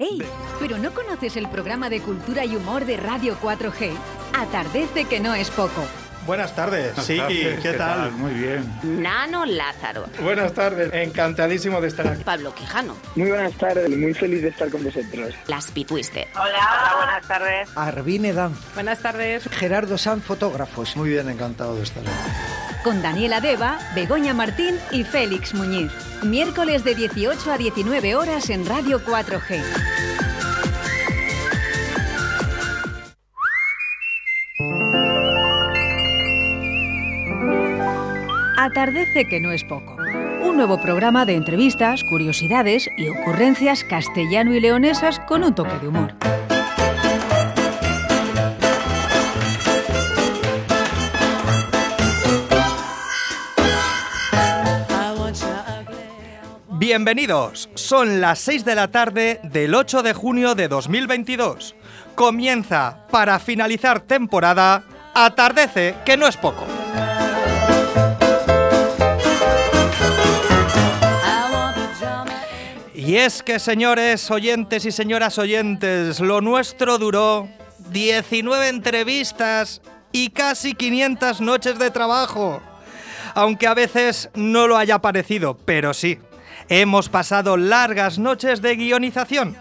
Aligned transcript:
¡Ey! 0.00 0.22
¿Pero 0.60 0.78
no 0.78 0.94
conoces 0.94 1.36
el 1.36 1.48
programa 1.48 1.90
de 1.90 2.00
cultura 2.00 2.44
y 2.44 2.54
humor 2.54 2.84
de 2.84 2.96
Radio 2.96 3.36
4G? 3.42 3.90
Atardece 4.32 5.06
que 5.06 5.18
no 5.18 5.34
es 5.34 5.50
poco. 5.50 5.84
Buenas 6.24 6.54
tardes. 6.54 6.94
Buenas 6.94 7.04
sí, 7.04 7.16
tardes, 7.16 7.60
¿qué, 7.60 7.72
tal? 7.72 8.12
Muy 8.12 8.32
bien. 8.34 8.62
Nano 8.84 9.44
Lázaro. 9.44 10.04
Buenas 10.22 10.52
tardes. 10.52 10.92
Encantadísimo 10.92 11.80
de 11.80 11.88
estar 11.88 12.06
aquí. 12.06 12.22
Pablo 12.22 12.54
Quijano. 12.54 12.94
Muy 13.16 13.30
buenas 13.30 13.54
tardes, 13.54 13.90
muy 13.90 14.14
feliz 14.14 14.42
de 14.42 14.48
estar 14.50 14.70
con 14.70 14.84
vosotros. 14.84 15.34
Las 15.48 15.68
Pitwister. 15.72 16.28
Hola, 16.34 16.44
hola, 16.44 16.94
buenas 16.98 17.26
tardes. 17.26 17.68
Arvine 17.74 18.32
Dan. 18.32 18.54
Buenas 18.74 19.00
tardes. 19.00 19.48
Gerardo 19.50 19.98
San, 19.98 20.22
fotógrafos. 20.22 20.96
Muy 20.96 21.08
bien, 21.08 21.28
encantado 21.28 21.74
de 21.74 21.82
estar 21.82 22.04
aquí. 22.04 22.12
Con 22.84 23.02
Daniela 23.02 23.40
Deva, 23.40 23.78
Begoña 23.94 24.34
Martín 24.34 24.76
y 24.92 25.02
Félix 25.02 25.52
Muñiz. 25.52 25.90
Miércoles 26.22 26.84
de 26.84 26.94
18 26.94 27.52
a 27.52 27.58
19 27.58 28.14
horas 28.14 28.50
en 28.50 28.64
Radio 28.66 29.00
4G. 29.04 29.62
Atardece 38.56 39.24
que 39.28 39.40
no 39.40 39.50
es 39.50 39.64
poco. 39.64 39.96
Un 40.42 40.56
nuevo 40.56 40.80
programa 40.80 41.24
de 41.24 41.34
entrevistas, 41.34 42.04
curiosidades 42.04 42.88
y 42.96 43.08
ocurrencias 43.08 43.82
castellano 43.82 44.54
y 44.54 44.60
leonesas 44.60 45.20
con 45.20 45.42
un 45.42 45.54
toque 45.54 45.78
de 45.80 45.88
humor. 45.88 46.14
Bienvenidos. 56.88 57.68
Son 57.74 58.22
las 58.22 58.38
6 58.38 58.64
de 58.64 58.74
la 58.74 58.88
tarde 58.88 59.40
del 59.42 59.74
8 59.74 60.02
de 60.02 60.14
junio 60.14 60.54
de 60.54 60.68
2022. 60.68 61.74
Comienza, 62.14 63.06
para 63.10 63.38
finalizar 63.38 64.00
temporada, 64.00 64.84
Atardece, 65.12 65.96
que 66.06 66.16
no 66.16 66.26
es 66.26 66.38
poco. 66.38 66.66
Y 72.94 73.16
es 73.16 73.42
que, 73.42 73.58
señores 73.58 74.30
oyentes 74.30 74.86
y 74.86 74.90
señoras 74.90 75.36
oyentes, 75.36 76.20
lo 76.20 76.40
nuestro 76.40 76.96
duró 76.96 77.50
19 77.90 78.66
entrevistas 78.66 79.82
y 80.10 80.30
casi 80.30 80.72
500 80.72 81.42
noches 81.42 81.78
de 81.78 81.90
trabajo. 81.90 82.62
Aunque 83.34 83.66
a 83.66 83.74
veces 83.74 84.30
no 84.34 84.66
lo 84.66 84.78
haya 84.78 85.00
parecido, 85.00 85.58
pero 85.66 85.92
sí, 85.92 86.18
hemos 86.68 87.08
pasado 87.08 87.56
largas 87.56 88.18
noches 88.18 88.62
de 88.62 88.76
guionización. 88.76 89.56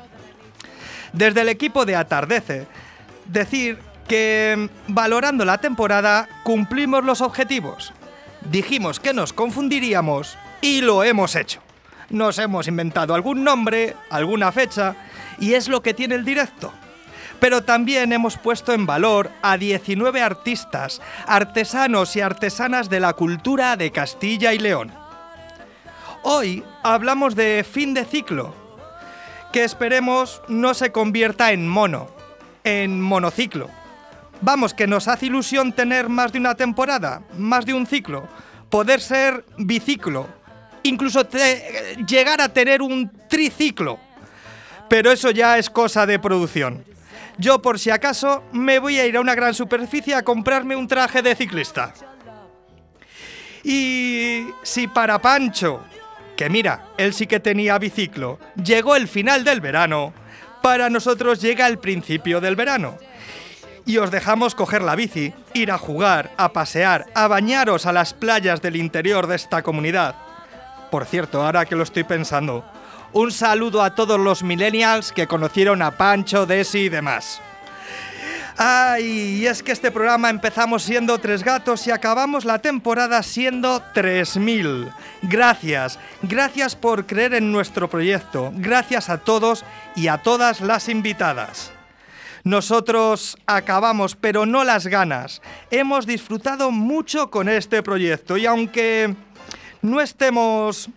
Desde 1.14 1.42
el 1.42 1.50
equipo 1.50 1.86
de 1.86 1.96
Atardece, 1.96 2.68
decir 3.26 3.80
que 4.08 4.70
valorando 4.88 5.46
la 5.46 5.58
temporada 5.58 6.28
cumplimos 6.44 7.04
los 7.04 7.22
objetivos. 7.22 7.94
Dijimos 8.50 9.00
que 9.00 9.14
nos 9.14 9.34
confundiríamos 9.34 10.38
y 10.62 10.82
lo 10.82 11.04
hemos 11.04 11.36
hecho. 11.36 11.62
Nos 12.10 12.40
hemos 12.40 12.68
inventado 12.68 13.14
algún 13.14 13.44
nombre, 13.44 13.96
alguna 14.10 14.52
fecha, 14.52 14.96
y 15.40 15.54
es 15.54 15.68
lo 15.68 15.82
que 15.82 15.94
tiene 15.94 16.16
el 16.16 16.24
directo. 16.24 16.72
Pero 17.40 17.64
también 17.64 18.14
hemos 18.14 18.38
puesto 18.38 18.74
en 18.74 18.86
valor 18.86 19.30
a 19.42 19.58
19 19.58 20.22
artistas, 20.22 21.02
artesanos 21.28 22.16
y 22.16 22.22
artesanas 22.22 22.90
de 22.90 23.00
la 23.00 23.14
cultura 23.14 23.76
de 23.76 23.92
Castilla 23.92 24.54
y 24.54 24.60
León. 24.60 25.07
Hoy 26.24 26.64
hablamos 26.84 27.36
de 27.36 27.66
fin 27.70 27.94
de 27.94 28.04
ciclo, 28.06 28.54
que 29.54 29.64
esperemos 29.64 30.42
no 30.48 30.74
se 30.74 30.92
convierta 30.92 31.52
en 31.52 31.68
mono, 31.68 32.10
en 32.64 33.00
monociclo. 33.02 33.70
Vamos, 34.42 34.74
que 34.74 34.88
nos 34.88 35.08
hace 35.08 35.28
ilusión 35.28 35.74
tener 35.74 36.10
más 36.10 36.32
de 36.32 36.40
una 36.40 36.56
temporada, 36.56 37.22
más 37.38 37.66
de 37.66 37.74
un 37.74 37.88
ciclo, 37.88 38.28
poder 38.70 39.02
ser 39.02 39.46
biciclo, 39.58 40.28
incluso 40.84 41.28
llegar 42.08 42.42
a 42.42 42.50
tener 42.50 42.82
un 42.82 43.12
triciclo. 43.30 44.00
Pero 44.90 45.12
eso 45.12 45.32
ya 45.32 45.58
es 45.58 45.70
cosa 45.70 46.06
de 46.06 46.20
producción. 46.20 46.84
Yo, 47.38 47.62
por 47.62 47.80
si 47.80 47.90
acaso, 47.90 48.44
me 48.52 48.80
voy 48.80 49.00
a 49.00 49.06
ir 49.06 49.18
a 49.18 49.22
una 49.22 49.36
gran 49.36 49.54
superficie 49.54 50.16
a 50.16 50.24
comprarme 50.24 50.76
un 50.76 50.88
traje 50.88 51.22
de 51.22 51.36
ciclista. 51.36 51.94
Y 53.64 54.48
si 54.64 54.88
para 54.88 55.20
Pancho, 55.20 55.82
que 56.38 56.50
mira, 56.50 56.86
él 56.98 57.14
sí 57.14 57.28
que 57.28 57.42
tenía 57.42 57.78
biciclo, 57.80 58.40
llegó 58.64 58.96
el 58.96 59.10
final 59.10 59.44
del 59.44 59.60
verano, 59.60 60.14
para 60.62 60.90
nosotros 60.90 61.42
llega 61.42 61.68
el 61.68 61.80
principio 61.80 62.40
del 62.40 62.56
verano. 62.56 62.98
Y 63.86 63.98
os 63.98 64.12
dejamos 64.12 64.54
coger 64.54 64.82
la 64.82 64.96
bici, 64.96 65.34
ir 65.54 65.72
a 65.72 65.78
jugar, 65.78 66.32
a 66.38 66.54
pasear, 66.54 67.08
a 67.16 67.28
bañaros 67.28 67.86
a 67.86 67.92
las 67.92 68.14
playas 68.14 68.62
del 68.62 68.76
interior 68.76 69.28
de 69.28 69.36
esta 69.36 69.64
comunidad. 69.64 70.16
Por 70.92 71.06
cierto, 71.06 71.44
ahora 71.44 71.66
que 71.66 71.76
lo 71.76 71.84
estoy 71.84 72.04
pensando, 72.04 72.64
un 73.14 73.32
saludo 73.32 73.82
a 73.82 73.96
todos 73.96 74.20
los 74.20 74.44
millennials 74.44 75.12
que 75.12 75.28
conocieron 75.28 75.82
a 75.82 75.98
Pancho, 75.98 76.46
Desi 76.46 76.80
y 76.80 76.90
demás. 76.90 77.42
Ay, 78.60 79.06
y 79.40 79.46
es 79.46 79.62
que 79.62 79.72
este 79.72 79.92
programa 79.92 80.32
empezamos 80.32 80.82
siendo 80.82 81.20
tres 81.20 81.44
gatos 81.44 81.86
y 81.86 81.92
acabamos 81.92 82.44
la 82.44 82.58
temporada 82.58 83.22
siendo 83.22 83.84
3000. 83.94 84.92
Gracias, 85.22 86.00
gracias 86.24 86.76
por 86.76 87.06
creer 87.06 87.36
en 87.36 87.52
nuestro 87.52 87.88
proyecto. 87.88 88.52
Gracias 88.56 89.12
a 89.12 89.20
todos 89.20 89.64
y 89.96 90.08
a 90.08 90.18
todas 90.24 90.62
las 90.62 90.90
invitadas. 90.90 91.72
Nosotros 92.44 93.38
acabamos, 93.46 94.16
pero 94.16 94.48
no 94.48 94.64
las 94.64 94.88
ganas. 94.88 95.44
Hemos 95.70 96.08
disfrutado 96.08 96.72
mucho 96.72 97.30
con 97.30 97.50
este 97.50 97.84
proyecto 97.84 98.38
y 98.38 98.48
aunque 98.48 99.14
no 99.84 100.02
estemos... 100.02 100.90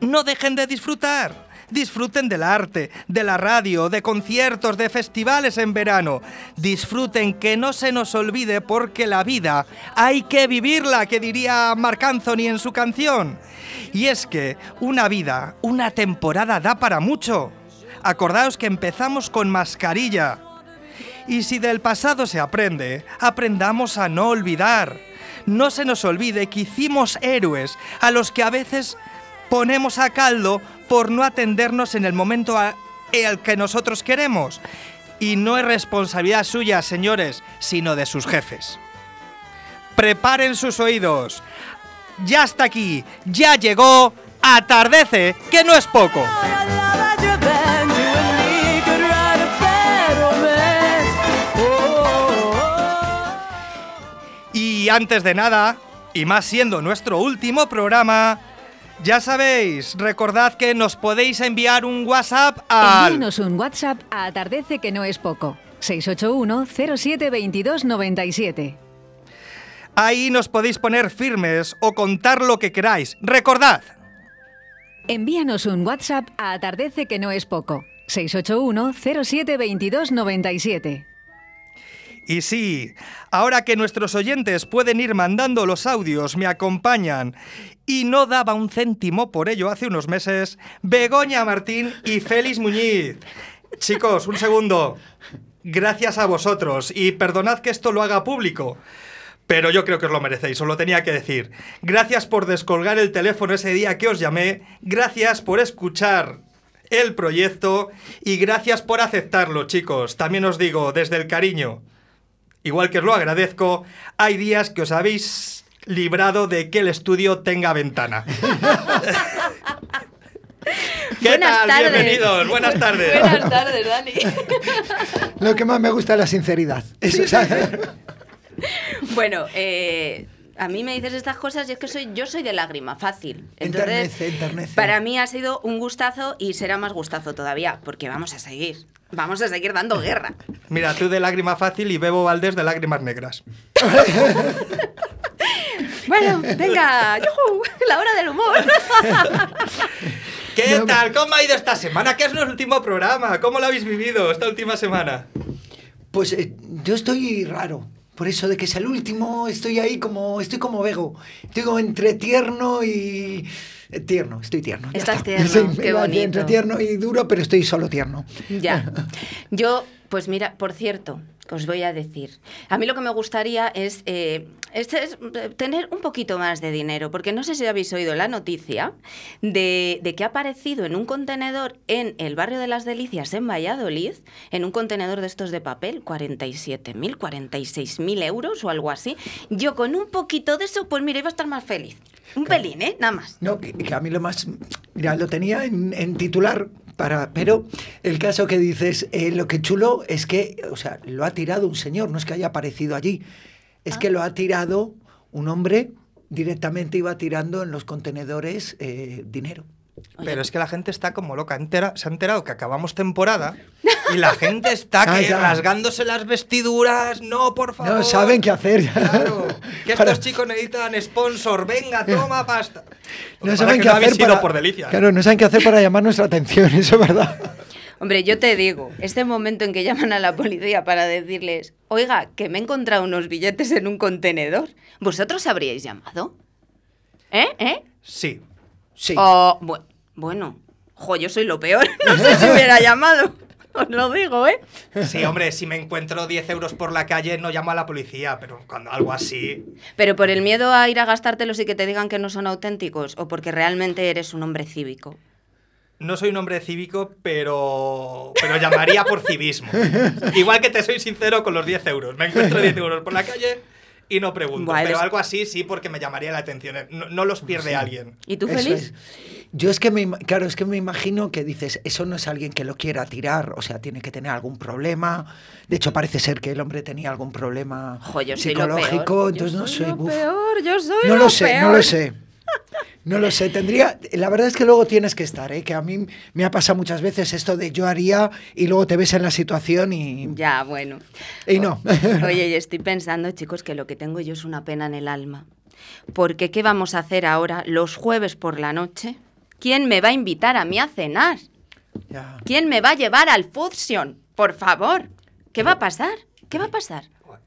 No 0.00 0.24
dejen 0.24 0.56
de 0.56 0.66
disfrutar. 0.66 1.47
Disfruten 1.70 2.28
del 2.28 2.42
arte, 2.42 2.90
de 3.08 3.24
la 3.24 3.36
radio, 3.36 3.90
de 3.90 4.00
conciertos, 4.00 4.78
de 4.78 4.88
festivales 4.88 5.58
en 5.58 5.74
verano. 5.74 6.22
Disfruten 6.56 7.34
que 7.34 7.56
no 7.58 7.72
se 7.74 7.92
nos 7.92 8.14
olvide 8.14 8.60
porque 8.62 9.06
la 9.06 9.22
vida 9.22 9.66
hay 9.94 10.22
que 10.22 10.46
vivirla, 10.46 11.06
que 11.06 11.20
diría 11.20 11.74
Marc 11.76 12.02
Anthony 12.04 12.46
en 12.46 12.58
su 12.58 12.72
canción. 12.72 13.38
Y 13.92 14.06
es 14.06 14.26
que 14.26 14.56
una 14.80 15.08
vida, 15.08 15.56
una 15.60 15.90
temporada 15.90 16.58
da 16.58 16.78
para 16.78 17.00
mucho. 17.00 17.52
Acordaos 18.02 18.56
que 18.56 18.66
empezamos 18.66 19.28
con 19.28 19.50
mascarilla. 19.50 20.38
Y 21.26 21.42
si 21.42 21.58
del 21.58 21.80
pasado 21.80 22.26
se 22.26 22.40
aprende, 22.40 23.04
aprendamos 23.20 23.98
a 23.98 24.08
no 24.08 24.28
olvidar. 24.28 24.98
No 25.44 25.70
se 25.70 25.84
nos 25.84 26.04
olvide 26.04 26.46
que 26.46 26.60
hicimos 26.60 27.18
héroes 27.20 27.76
a 28.00 28.10
los 28.10 28.32
que 28.32 28.42
a 28.42 28.50
veces 28.50 28.96
ponemos 29.48 29.98
a 29.98 30.10
caldo 30.10 30.60
por 30.88 31.10
no 31.10 31.22
atendernos 31.22 31.94
en 31.94 32.04
el 32.04 32.12
momento 32.12 32.58
al 32.58 32.74
que 33.42 33.56
nosotros 33.56 34.02
queremos. 34.02 34.60
Y 35.20 35.36
no 35.36 35.58
es 35.58 35.64
responsabilidad 35.64 36.44
suya, 36.44 36.80
señores, 36.82 37.42
sino 37.58 37.96
de 37.96 38.06
sus 38.06 38.26
jefes. 38.26 38.78
Preparen 39.96 40.54
sus 40.54 40.78
oídos. 40.78 41.42
Ya 42.24 42.44
está 42.44 42.64
aquí, 42.64 43.04
ya 43.24 43.56
llegó, 43.56 44.12
atardece, 44.40 45.34
que 45.50 45.64
no 45.64 45.74
es 45.74 45.86
poco. 45.86 46.24
Y 54.52 54.88
antes 54.88 55.22
de 55.22 55.34
nada, 55.34 55.76
y 56.14 56.24
más 56.24 56.44
siendo 56.44 56.80
nuestro 56.80 57.18
último 57.18 57.68
programa, 57.68 58.40
ya 59.02 59.20
sabéis, 59.20 59.94
recordad 59.96 60.54
que 60.54 60.74
nos 60.74 60.96
podéis 60.96 61.40
enviar 61.40 61.84
un 61.84 62.06
WhatsApp 62.06 62.58
al... 62.68 63.12
Envíanos 63.12 63.38
un 63.38 63.58
WhatsApp 63.58 64.00
a 64.10 64.26
Atardece 64.26 64.78
que 64.78 64.92
no 64.92 65.04
es 65.04 65.18
poco. 65.18 65.56
681 65.80 66.66
07 66.96 67.30
22 67.30 67.84
97. 67.84 68.76
Ahí 69.94 70.30
nos 70.30 70.48
podéis 70.48 70.78
poner 70.78 71.10
firmes 71.10 71.76
o 71.80 71.92
contar 71.92 72.42
lo 72.42 72.58
que 72.58 72.72
queráis. 72.72 73.16
Recordad, 73.20 73.82
Envíanos 75.10 75.64
un 75.64 75.86
WhatsApp 75.86 76.28
a 76.36 76.52
Atardece 76.52 77.06
que 77.06 77.18
no 77.18 77.30
es 77.30 77.46
poco. 77.46 77.84
681 78.08 78.92
07 79.24 79.56
22 79.56 80.12
97. 80.12 81.06
Y 82.28 82.42
sí, 82.42 82.94
ahora 83.30 83.64
que 83.64 83.74
nuestros 83.74 84.14
oyentes 84.14 84.66
pueden 84.66 85.00
ir 85.00 85.14
mandando 85.14 85.64
los 85.64 85.86
audios, 85.86 86.36
me 86.36 86.46
acompañan. 86.46 87.34
Y 87.86 88.04
no 88.04 88.26
daba 88.26 88.52
un 88.52 88.68
céntimo 88.68 89.32
por 89.32 89.48
ello 89.48 89.70
hace 89.70 89.86
unos 89.86 90.08
meses, 90.08 90.58
Begoña 90.82 91.42
Martín 91.46 91.94
y 92.04 92.20
Félix 92.20 92.58
Muñiz. 92.58 93.16
Chicos, 93.78 94.26
un 94.26 94.36
segundo. 94.36 94.98
Gracias 95.64 96.18
a 96.18 96.26
vosotros 96.26 96.92
y 96.94 97.12
perdonad 97.12 97.60
que 97.60 97.70
esto 97.70 97.92
lo 97.92 98.02
haga 98.02 98.24
público. 98.24 98.76
Pero 99.46 99.70
yo 99.70 99.86
creo 99.86 99.98
que 99.98 100.04
os 100.04 100.12
lo 100.12 100.20
merecéis, 100.20 100.60
os 100.60 100.66
lo 100.66 100.76
tenía 100.76 101.02
que 101.04 101.12
decir. 101.12 101.50
Gracias 101.80 102.26
por 102.26 102.44
descolgar 102.44 102.98
el 102.98 103.10
teléfono 103.10 103.54
ese 103.54 103.72
día 103.72 103.96
que 103.96 104.08
os 104.08 104.20
llamé. 104.20 104.66
Gracias 104.82 105.40
por 105.40 105.60
escuchar 105.60 106.40
el 106.90 107.14
proyecto 107.14 107.88
y 108.20 108.36
gracias 108.36 108.82
por 108.82 109.00
aceptarlo, 109.00 109.66
chicos. 109.66 110.18
También 110.18 110.44
os 110.44 110.58
digo, 110.58 110.92
desde 110.92 111.16
el 111.16 111.26
cariño, 111.26 111.80
igual 112.68 112.90
que 112.90 112.98
os 112.98 113.04
lo 113.04 113.14
agradezco, 113.14 113.84
hay 114.16 114.36
días 114.36 114.70
que 114.70 114.82
os 114.82 114.92
habéis 114.92 115.64
librado 115.86 116.46
de 116.46 116.70
que 116.70 116.78
el 116.80 116.88
estudio 116.88 117.40
tenga 117.40 117.72
ventana. 117.72 118.24
¿Qué 121.20 121.28
Buenas 121.30 121.50
tal? 121.50 121.68
tardes. 121.68 121.92
Bienvenidos, 121.92 122.48
buenas 122.48 122.78
tardes. 122.78 123.20
Buenas 123.20 123.50
tardes, 123.50 123.86
Dani. 123.86 124.12
Lo 125.40 125.54
que 125.56 125.64
más 125.64 125.80
me 125.80 125.90
gusta 125.90 126.12
es 126.14 126.18
la 126.20 126.26
sinceridad. 126.26 126.84
Eso, 127.00 127.26
¿sabes? 127.26 127.70
bueno, 129.14 129.46
eh, 129.54 130.26
a 130.58 130.68
mí 130.68 130.84
me 130.84 130.94
dices 130.94 131.14
estas 131.14 131.36
cosas 131.38 131.68
y 131.68 131.72
es 131.72 131.78
que 131.78 131.88
soy, 131.88 132.10
yo 132.14 132.26
soy 132.26 132.42
de 132.42 132.52
lágrima, 132.52 132.96
fácil. 132.96 133.48
Entonces, 133.56 133.90
Enternece, 133.90 134.28
enternece. 134.28 134.74
para 134.74 135.00
mí 135.00 135.18
ha 135.18 135.26
sido 135.26 135.60
un 135.60 135.78
gustazo 135.78 136.36
y 136.38 136.52
será 136.54 136.76
más 136.76 136.92
gustazo 136.92 137.34
todavía, 137.34 137.80
porque 137.84 138.08
vamos 138.08 138.34
a 138.34 138.38
seguir. 138.38 138.76
Vamos 139.10 139.40
a 139.42 139.48
seguir 139.48 139.72
dando 139.72 140.00
guerra. 140.00 140.34
Mira, 140.68 140.94
tú 140.94 141.08
de 141.08 141.20
lágrima 141.20 141.56
fácil 141.56 141.90
y 141.90 141.98
Bebo 141.98 142.24
Valdés 142.24 142.54
de 142.56 142.64
lágrimas 142.64 143.02
negras. 143.02 143.42
Bueno, 146.06 146.40
venga, 146.56 147.18
¡yujú! 147.18 147.62
la 147.86 147.98
hora 147.98 148.14
del 148.14 148.30
humor. 148.30 148.56
¿Qué 150.56 150.78
No, 150.78 150.86
tal? 150.86 151.12
¿Cómo 151.12 151.34
ha 151.34 151.42
ido 151.42 151.54
esta 151.54 151.76
semana? 151.76 152.16
¿Qué 152.16 152.24
es 152.24 152.32
el 152.32 152.48
último 152.48 152.80
programa? 152.82 153.38
¿Cómo 153.40 153.60
lo 153.60 153.66
habéis 153.66 153.84
vivido 153.84 154.30
esta 154.30 154.48
última 154.48 154.78
semana? 154.78 155.26
Pues 156.10 156.32
eh, 156.32 156.54
yo 156.82 156.94
estoy 156.94 157.44
raro. 157.44 157.86
Por 158.14 158.26
eso 158.26 158.48
de 158.48 158.56
que 158.56 158.64
es 158.64 158.74
el 158.74 158.86
último, 158.86 159.48
estoy 159.48 159.78
ahí 159.80 159.98
como, 159.98 160.40
estoy 160.40 160.58
como 160.58 160.82
Vego. 160.82 161.14
Estoy 161.44 161.62
como 161.62 161.78
entre 161.78 162.14
tierno 162.14 162.82
y... 162.82 163.46
eh, 163.90 164.00
Tierno, 164.00 164.40
estoy 164.40 164.62
tierno. 164.62 164.88
Estás 164.92 165.18
está. 165.18 165.36
tierno, 165.36 165.76
qué 165.80 165.92
bonito. 165.92 166.22
Entre 166.22 166.44
tierno 166.44 166.80
y 166.80 166.96
duro, 166.96 167.26
pero 167.26 167.42
estoy 167.42 167.62
solo 167.62 167.88
tierno. 167.88 168.24
Ya. 168.48 168.92
Yo, 169.50 169.84
pues 170.08 170.28
mira, 170.28 170.54
por 170.56 170.72
cierto, 170.72 171.20
os 171.50 171.66
voy 171.66 171.82
a 171.82 171.92
decir. 171.92 172.38
A 172.68 172.76
mí 172.78 172.86
lo 172.86 172.94
que 172.94 173.00
me 173.00 173.10
gustaría 173.10 173.68
es, 173.68 174.02
eh, 174.06 174.46
es- 174.74 174.92
es, 174.92 175.18
eh, 175.34 175.48
tener 175.56 175.88
un 175.90 176.00
poquito 176.00 176.38
más 176.38 176.60
de 176.60 176.70
dinero, 176.70 177.10
porque 177.10 177.32
no 177.32 177.42
sé 177.42 177.54
si 177.54 177.64
habéis 177.66 177.92
oído 177.92 178.14
la 178.14 178.28
noticia 178.28 178.92
de, 179.40 180.00
de 180.02 180.14
que 180.14 180.24
ha 180.24 180.28
aparecido 180.28 180.84
en 180.84 180.94
un 180.94 181.06
contenedor 181.06 181.78
en 181.86 182.14
el 182.18 182.36
barrio 182.36 182.58
de 182.58 182.66
las 182.68 182.84
Delicias, 182.84 183.32
en 183.34 183.46
Valladolid, 183.46 184.12
en 184.50 184.64
un 184.64 184.70
contenedor 184.72 185.20
de 185.20 185.26
estos 185.26 185.50
de 185.50 185.60
papel, 185.62 186.02
47.000, 186.04 187.16
46.000 187.16 188.22
euros 188.22 188.62
o 188.64 188.68
algo 188.70 188.90
así. 188.90 189.16
Yo 189.50 189.74
con 189.74 189.94
un 189.94 190.10
poquito 190.10 190.58
de 190.58 190.66
eso, 190.66 190.88
pues 190.88 191.02
mira, 191.02 191.18
iba 191.20 191.28
a 191.28 191.30
estar 191.30 191.46
más 191.46 191.64
feliz. 191.64 191.96
Un 192.36 192.44
pelín, 192.44 192.82
¿eh? 192.82 192.96
Nada 193.00 193.12
más. 193.12 193.38
No, 193.40 193.58
que, 193.58 193.72
que 193.72 193.94
a 193.94 194.00
mí 194.00 194.10
lo 194.10 194.20
más... 194.20 194.46
Mira, 194.94 195.16
lo 195.16 195.26
tenía 195.28 195.64
en, 195.64 195.94
en 195.94 196.14
titular, 196.16 196.68
para, 196.98 197.32
pero 197.32 197.64
el 198.02 198.18
caso 198.18 198.48
que 198.48 198.58
dices, 198.58 199.06
eh, 199.12 199.30
lo 199.30 199.46
que 199.46 199.62
chulo 199.62 200.02
es 200.08 200.26
que, 200.26 200.56
o 200.70 200.76
sea, 200.76 200.98
lo 201.06 201.24
ha 201.24 201.30
tirado 201.30 201.68
un 201.68 201.76
señor, 201.76 202.10
no 202.10 202.18
es 202.18 202.24
que 202.26 202.34
haya 202.34 202.48
aparecido 202.48 202.96
allí, 202.96 203.22
es 203.84 203.94
Ah. 203.94 203.98
que 204.00 204.10
lo 204.10 204.20
ha 204.20 204.34
tirado 204.34 204.94
un 205.30 205.46
hombre, 205.46 205.92
directamente 206.28 206.98
iba 206.98 207.16
tirando 207.16 207.62
en 207.62 207.70
los 207.70 207.84
contenedores 207.84 208.76
eh, 208.80 209.24
dinero. 209.30 209.64
Oye, 210.16 210.26
Pero 210.26 210.42
es 210.42 210.50
que 210.50 210.58
la 210.58 210.66
gente 210.66 210.90
está 210.90 211.14
como 211.14 211.36
loca. 211.36 211.54
Entera, 211.54 211.92
se 211.96 212.08
ha 212.08 212.12
enterado 212.12 212.42
que 212.44 212.50
acabamos 212.52 212.94
temporada 212.94 213.56
y 214.14 214.16
la 214.18 214.30
gente 214.34 214.72
está 214.72 215.02
Ah, 215.06 215.18
que 215.18 215.28
ya. 215.28 215.38
rasgándose 215.38 216.04
las 216.04 216.26
vestiduras. 216.26 217.20
No, 217.20 217.54
por 217.54 217.74
favor. 217.74 217.94
No 217.94 218.02
saben 218.02 218.40
qué 218.40 218.50
hacer. 218.50 218.86
Claro. 218.90 219.46
Que 219.86 219.94
Para- 219.96 220.12
estos 220.12 220.24
chicos 220.24 220.46
necesitan 220.46 221.00
sponsor. 221.00 221.66
Venga, 221.66 222.04
toma 222.06 222.44
pasta. 222.46 222.84
No 223.42 223.56
saben 223.56 223.80
qué 223.80 223.88
no 223.88 223.94
hacer 223.94 224.16
para... 224.18 224.40
por 224.40 224.52
delicias. 224.52 224.90
Claro, 224.90 225.12
no 225.12 225.22
saben 225.22 225.38
qué 225.38 225.44
hacer 225.44 225.62
para 225.64 225.80
llamar 225.80 226.02
nuestra 226.02 226.24
atención, 226.26 226.66
eso 226.74 226.96
es 227.00 227.08
verdad. 227.08 227.38
Hombre, 228.00 228.22
yo 228.22 228.38
te 228.38 228.54
digo, 228.54 228.92
este 229.00 229.24
momento 229.24 229.64
en 229.64 229.72
que 229.72 229.82
llaman 229.82 230.12
a 230.12 230.20
la 230.20 230.36
policía 230.36 230.84
para 230.84 231.06
decirles, 231.06 231.74
oiga, 231.88 232.28
que 232.36 232.48
me 232.48 232.58
he 232.58 232.62
encontrado 232.62 233.02
unos 233.02 233.26
billetes 233.26 233.72
en 233.72 233.88
un 233.88 233.98
contenedor, 233.98 234.68
¿vosotros 235.00 235.46
habríais 235.48 235.82
llamado? 235.82 236.36
¿Eh? 237.32 237.46
¿Eh? 237.58 237.82
Sí. 238.02 238.40
Sí. 238.94 239.14
O, 239.18 239.58
bu- 239.60 239.82
bueno, 240.14 240.60
jo, 240.94 241.16
yo 241.16 241.28
soy 241.28 241.42
lo 241.44 241.58
peor, 241.58 241.86
no 242.06 242.16
sé 242.16 242.36
si 242.36 242.44
hubiera 242.48 242.78
llamado, 242.80 243.34
os 243.78 243.88
lo 243.90 244.10
digo, 244.10 244.46
¿eh? 244.46 244.60
Sí, 245.06 245.24
hombre, 245.24 245.52
si 245.52 245.66
me 245.66 245.76
encuentro 245.76 246.26
10 246.26 246.50
euros 246.50 246.74
por 246.74 246.92
la 246.92 247.06
calle 247.06 247.38
no 247.38 247.50
llamo 247.50 247.70
a 247.70 247.74
la 247.74 247.86
policía, 247.86 248.38
pero 248.40 248.60
cuando 248.66 248.90
algo 248.92 249.12
así... 249.12 249.64
Pero 249.96 250.16
por 250.16 250.30
el 250.30 250.42
miedo 250.42 250.72
a 250.72 250.88
ir 250.88 250.98
a 251.00 251.04
gastártelos 251.04 251.58
y 251.60 251.64
que 251.64 251.74
te 251.74 251.86
digan 251.86 252.08
que 252.08 252.18
no 252.18 252.30
son 252.30 252.46
auténticos, 252.46 253.14
o 253.18 253.28
porque 253.28 253.52
realmente 253.52 254.10
eres 254.10 254.34
un 254.34 254.42
hombre 254.42 254.64
cívico. 254.64 255.16
No 256.00 256.16
soy 256.16 256.28
un 256.28 256.36
hombre 256.36 256.60
cívico, 256.60 257.12
pero, 257.22 258.32
pero 258.40 258.56
llamaría 258.58 259.02
por 259.04 259.20
civismo. 259.20 259.68
Igual 260.36 260.60
que 260.60 260.70
te 260.70 260.82
soy 260.82 261.00
sincero 261.00 261.42
con 261.42 261.54
los 261.54 261.66
10 261.66 261.86
euros. 261.88 262.16
Me 262.16 262.26
encuentro 262.26 262.60
10 262.60 262.76
euros 262.76 263.02
por 263.02 263.12
la 263.12 263.24
calle 263.24 263.60
y 264.08 264.20
no 264.20 264.32
pregunto. 264.32 264.66
Buah, 264.66 264.78
pero 264.82 264.90
eres- 264.90 265.02
algo 265.02 265.18
así 265.18 265.44
sí, 265.44 265.64
porque 265.64 265.88
me 265.88 265.98
llamaría 265.98 266.30
la 266.30 266.38
atención. 266.38 266.76
No, 266.90 267.08
no 267.08 267.24
los 267.24 267.40
pierde 267.40 267.74
alguien. 267.74 268.14
¿Y 268.26 268.36
tú 268.36 268.46
feliz? 268.46 268.92
es. 268.92 268.94
Yo 269.52 269.70
es 269.70 269.80
que 269.80 269.90
me, 269.90 270.10
claro, 270.10 270.44
es 270.46 270.56
que 270.56 270.66
me 270.66 270.76
imagino 270.76 271.32
que 271.32 271.42
dices, 271.42 271.80
eso 271.84 272.04
no 272.04 272.16
es 272.16 272.28
alguien 272.28 272.52
que 272.52 272.64
lo 272.64 272.76
quiera 272.76 273.06
tirar, 273.06 273.54
o 273.56 273.62
sea, 273.62 273.78
tiene 273.80 274.00
que 274.02 274.10
tener 274.10 274.30
algún 274.30 274.58
problema. 274.58 275.24
De 275.68 275.76
hecho, 275.76 275.92
parece 275.92 276.18
ser 276.18 276.40
que 276.40 276.50
el 276.52 276.60
hombre 276.60 276.82
tenía 276.82 277.10
algún 277.10 277.32
problema 277.32 277.98
Jo, 278.02 278.20
yo 278.20 278.36
soy 278.36 278.54
lo 278.54 278.60
psicológico, 278.64 279.04
peor. 279.04 279.32
entonces 279.32 279.52
Yo 279.52 279.58
no 279.60 279.66
soy 279.66 279.76
sé. 279.86 279.90
lo 279.90 280.04
peor, 280.04 280.62
yo 280.62 280.80
soy 280.80 281.08
No 281.08 281.16
lo 281.16 281.24
lo 281.24 281.30
sé, 281.30 281.60
no 281.60 281.72
lo 281.72 281.82
sé. 281.82 282.12
No 283.04 283.18
lo 283.18 283.30
sé, 283.30 283.48
tendría. 283.48 283.98
La 284.12 284.28
verdad 284.28 284.48
es 284.48 284.56
que 284.56 284.66
luego 284.66 284.84
tienes 284.86 285.14
que 285.14 285.22
estar, 285.22 285.50
¿eh? 285.52 285.62
que 285.62 285.72
a 285.72 285.80
mí 285.80 286.06
me 286.34 286.44
ha 286.44 286.50
pasado 286.50 286.76
muchas 286.76 287.00
veces 287.00 287.32
esto 287.32 287.56
de 287.56 287.70
yo 287.72 287.86
haría 287.86 288.30
y 288.54 288.66
luego 288.66 288.86
te 288.86 288.98
ves 288.98 289.14
en 289.14 289.22
la 289.22 289.30
situación 289.30 289.94
y. 289.94 290.28
Ya, 290.34 290.62
bueno. 290.64 290.98
Y 291.46 291.58
no. 291.58 291.80
Oye, 292.26 292.48
y 292.48 292.54
estoy 292.54 292.80
pensando, 292.80 293.30
chicos, 293.30 293.62
que 293.62 293.74
lo 293.74 293.86
que 293.86 293.96
tengo 293.96 294.20
yo 294.20 294.34
es 294.34 294.44
una 294.44 294.64
pena 294.64 294.84
en 294.86 294.94
el 294.94 295.08
alma. 295.08 295.46
Porque, 296.12 296.50
¿qué 296.50 296.62
vamos 296.62 296.94
a 296.94 296.98
hacer 296.98 297.24
ahora 297.24 297.62
los 297.66 297.96
jueves 297.96 298.36
por 298.36 298.60
la 298.60 298.74
noche? 298.74 299.16
¿Quién 299.58 299.88
me 299.88 300.00
va 300.00 300.08
a 300.08 300.12
invitar 300.12 300.56
a 300.56 300.64
mí 300.64 300.78
a 300.78 300.88
cenar? 300.88 301.38
¿Quién 302.44 302.68
me 302.68 302.80
va 302.80 302.90
a 302.90 302.94
llevar 302.94 303.28
al 303.28 303.44
Fusion? 303.44 304.20
Por 304.34 304.54
favor. 304.54 305.08
¿Qué 305.52 305.62
va 305.62 305.72
a 305.72 305.78
pasar? 305.78 306.16
¿Qué 306.48 306.58
va 306.58 306.66
a 306.66 306.70
pasar? 306.70 307.04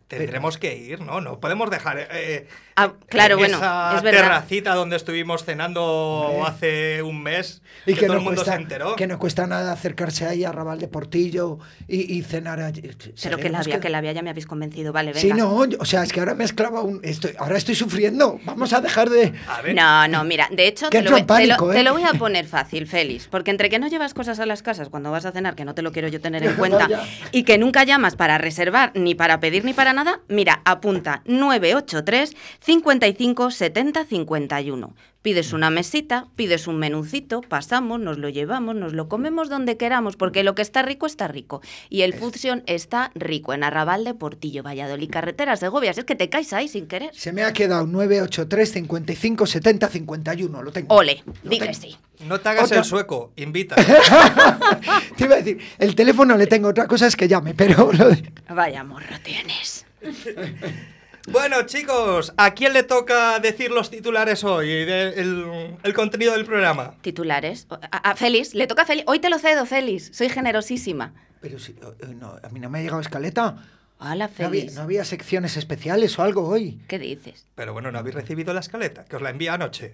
Tendremos 0.07 0.57
que 0.57 0.75
ir, 0.75 0.99
¿no? 0.99 1.21
No 1.21 1.39
podemos 1.39 1.69
dejar 1.69 2.09
eh, 2.11 2.47
Ah, 2.83 2.93
claro, 3.07 3.35
en 3.35 3.39
bueno, 3.39 3.57
esa 3.57 3.95
es 3.97 4.01
verdad. 4.03 4.21
terracita 4.21 4.73
donde 4.75 4.95
estuvimos 4.95 5.43
cenando 5.43 6.43
hace 6.45 7.01
un 7.01 7.21
mes 7.21 7.61
Y 7.85 7.93
que, 7.93 8.01
que 8.01 8.05
todo 8.07 8.13
no, 8.15 8.19
el 8.19 8.25
mundo 8.25 8.41
cuesta, 8.41 8.55
se 8.55 8.61
enteró. 8.61 8.95
que 8.95 9.07
no 9.07 9.19
cuesta 9.19 9.47
nada 9.47 9.71
acercarse 9.71 10.25
ahí 10.25 10.43
a 10.43 10.51
Raval 10.51 10.79
de 10.79 10.87
Portillo 10.87 11.59
y, 11.87 12.17
y 12.17 12.21
cenar 12.23 12.59
allí. 12.59 12.81
Pero 13.21 13.37
que 13.37 13.49
la 13.49 13.59
había, 13.59 13.79
que 13.79 13.89
la 13.89 13.97
había, 13.99 14.11
ya 14.11 14.21
me 14.21 14.29
habéis 14.29 14.45
convencido. 14.47 14.93
Vale, 14.93 15.13
venga. 15.13 15.21
Sí, 15.21 15.33
no, 15.33 15.65
yo- 15.65 15.77
o 15.79 15.85
sea, 15.85 16.03
es 16.03 16.11
que 16.11 16.19
ahora 16.19 16.35
me 16.35 16.43
esclava 16.43 16.81
un. 16.81 16.99
Estoy, 17.03 17.33
ahora 17.37 17.57
estoy 17.57 17.75
sufriendo. 17.75 18.39
Vamos 18.45 18.73
a 18.73 18.81
dejar 18.81 19.09
de. 19.09 19.33
A 19.47 19.61
ver, 19.61 19.75
No, 19.75 20.07
no, 20.07 20.23
mira, 20.23 20.47
de 20.51 20.67
hecho 20.67 20.89
Que 20.89 21.01
te 21.01 21.09
lo, 21.09 21.11
en 21.11 21.15
te 21.15 21.21
lo- 21.21 21.27
pánico, 21.27 21.71
te 21.71 21.79
¿eh? 21.79 21.83
lo 21.83 21.93
voy 21.93 22.03
a 22.03 22.13
poner 22.13 22.45
fácil, 22.45 22.87
Félix, 22.87 23.27
porque 23.27 23.51
entre 23.51 23.69
que 23.69 23.79
no 23.79 23.87
llevas 23.87 24.13
cosas 24.13 24.39
a 24.39 24.45
las 24.45 24.61
casas 24.63 24.89
cuando 24.89 25.11
vas 25.11 25.25
a 25.25 25.31
cenar, 25.31 25.55
que 25.55 25.65
no 25.65 25.75
te 25.75 25.81
lo 25.81 25.91
quiero 25.91 26.07
yo 26.07 26.19
tener 26.21 26.43
en 26.43 26.53
cuenta, 26.55 26.87
y 27.31 27.43
que 27.43 27.57
nunca 27.57 27.83
llamas 27.83 28.15
para 28.15 28.37
reservar, 28.37 28.91
ni 28.95 29.15
para 29.15 29.39
pedir, 29.39 29.65
ni 29.65 29.73
para 29.73 29.93
nada, 29.93 30.19
mira, 30.27 30.61
apunta 30.65 31.21
983 31.25 32.35
55 32.75 33.51
70 33.51 34.05
51. 34.05 34.95
Pides 35.21 35.51
una 35.51 35.69
mesita, 35.69 36.27
pides 36.37 36.67
un 36.67 36.77
menucito, 36.79 37.41
pasamos, 37.41 37.99
nos 37.99 38.17
lo 38.17 38.29
llevamos, 38.29 38.75
nos 38.75 38.93
lo 38.93 39.09
comemos 39.09 39.49
donde 39.49 39.75
queramos, 39.75 40.15
porque 40.15 40.43
lo 40.43 40.55
que 40.55 40.61
está 40.61 40.81
rico 40.81 41.05
está 41.05 41.27
rico. 41.27 41.61
Y 41.89 42.03
el 42.03 42.13
Fusion 42.13 42.63
está 42.67 43.11
rico 43.13 43.53
en 43.53 43.65
Arrabal 43.65 44.05
de 44.05 44.13
Portillo, 44.13 44.63
Valladolid, 44.63 45.09
carretera 45.11 45.57
Segovia. 45.57 45.93
Si 45.93 45.99
es 45.99 46.05
que 46.05 46.15
te 46.15 46.29
caes 46.29 46.53
ahí 46.53 46.69
sin 46.69 46.87
querer. 46.87 47.11
Se 47.13 47.33
me 47.33 47.43
ha 47.43 47.51
quedado 47.51 47.85
983 47.85 48.71
55 48.71 49.45
70 49.45 49.87
51. 49.89 50.63
Lo 50.63 50.71
tengo. 50.71 50.95
Ole, 50.95 51.21
Lo 51.43 51.49
di 51.49 51.59
que 51.59 51.65
tengo. 51.67 51.73
sí. 51.77 51.97
no 52.25 52.39
te 52.39 52.47
hagas 52.49 52.65
Otra- 52.67 52.77
el 52.79 52.85
sueco, 52.85 53.33
invita. 53.35 53.75
Te 55.17 55.25
iba 55.25 55.35
a 55.35 55.37
decir, 55.39 55.59
el 55.77 55.93
teléfono 55.93 56.37
le 56.37 56.47
tengo, 56.47 56.69
otra 56.69 56.87
cosa 56.87 57.05
es 57.05 57.17
que 57.17 57.27
llame, 57.27 57.53
pero 57.53 57.91
lo 57.91 58.09
de- 58.09 58.31
Vaya 58.49 58.83
morro 58.85 59.17
tienes. 59.23 59.85
bueno, 61.27 61.63
chicos, 61.65 62.33
¿a 62.37 62.53
quién 62.53 62.73
le 62.73 62.83
toca 62.83 63.39
decir 63.39 63.71
los 63.71 63.89
titulares 63.91 64.43
hoy? 64.43 64.67
de- 64.85 65.09
el, 65.09 65.75
el 65.83 65.93
contenido 65.93 66.33
del 66.33 66.45
programa. 66.45 66.95
Titulares. 67.01 67.67
A, 67.91 68.11
a 68.11 68.15
Félix, 68.15 68.53
le 68.55 68.67
toca 68.67 68.83
a 68.83 68.85
Félix. 68.85 69.07
Hoy 69.07 69.19
te 69.19 69.29
lo 69.29 69.37
cedo, 69.39 69.65
Félix. 69.65 70.09
Soy 70.13 70.29
generosísima. 70.29 71.13
Pero 71.41 71.59
si, 71.59 71.71
eh, 71.73 71.75
no, 72.19 72.35
a 72.41 72.49
mí 72.49 72.59
no 72.59 72.69
me 72.69 72.79
ha 72.79 72.81
llegado 72.81 73.01
escaleta. 73.01 73.63
Hola, 74.03 74.31
No 74.39 74.47
había, 74.47 74.49
Félix. 74.61 74.73
no 74.75 74.81
había 74.81 75.05
secciones 75.05 75.57
especiales 75.57 76.17
o 76.17 76.23
algo 76.23 76.47
hoy. 76.47 76.79
¿Qué 76.87 76.97
dices? 76.97 77.45
Pero 77.53 77.73
bueno, 77.73 77.91
¿no 77.91 77.99
habéis 77.99 78.15
recibido 78.15 78.51
la 78.51 78.59
escaleta? 78.61 79.05
Que 79.05 79.15
os 79.15 79.21
la 79.21 79.29
envía 79.29 79.53
anoche. 79.53 79.93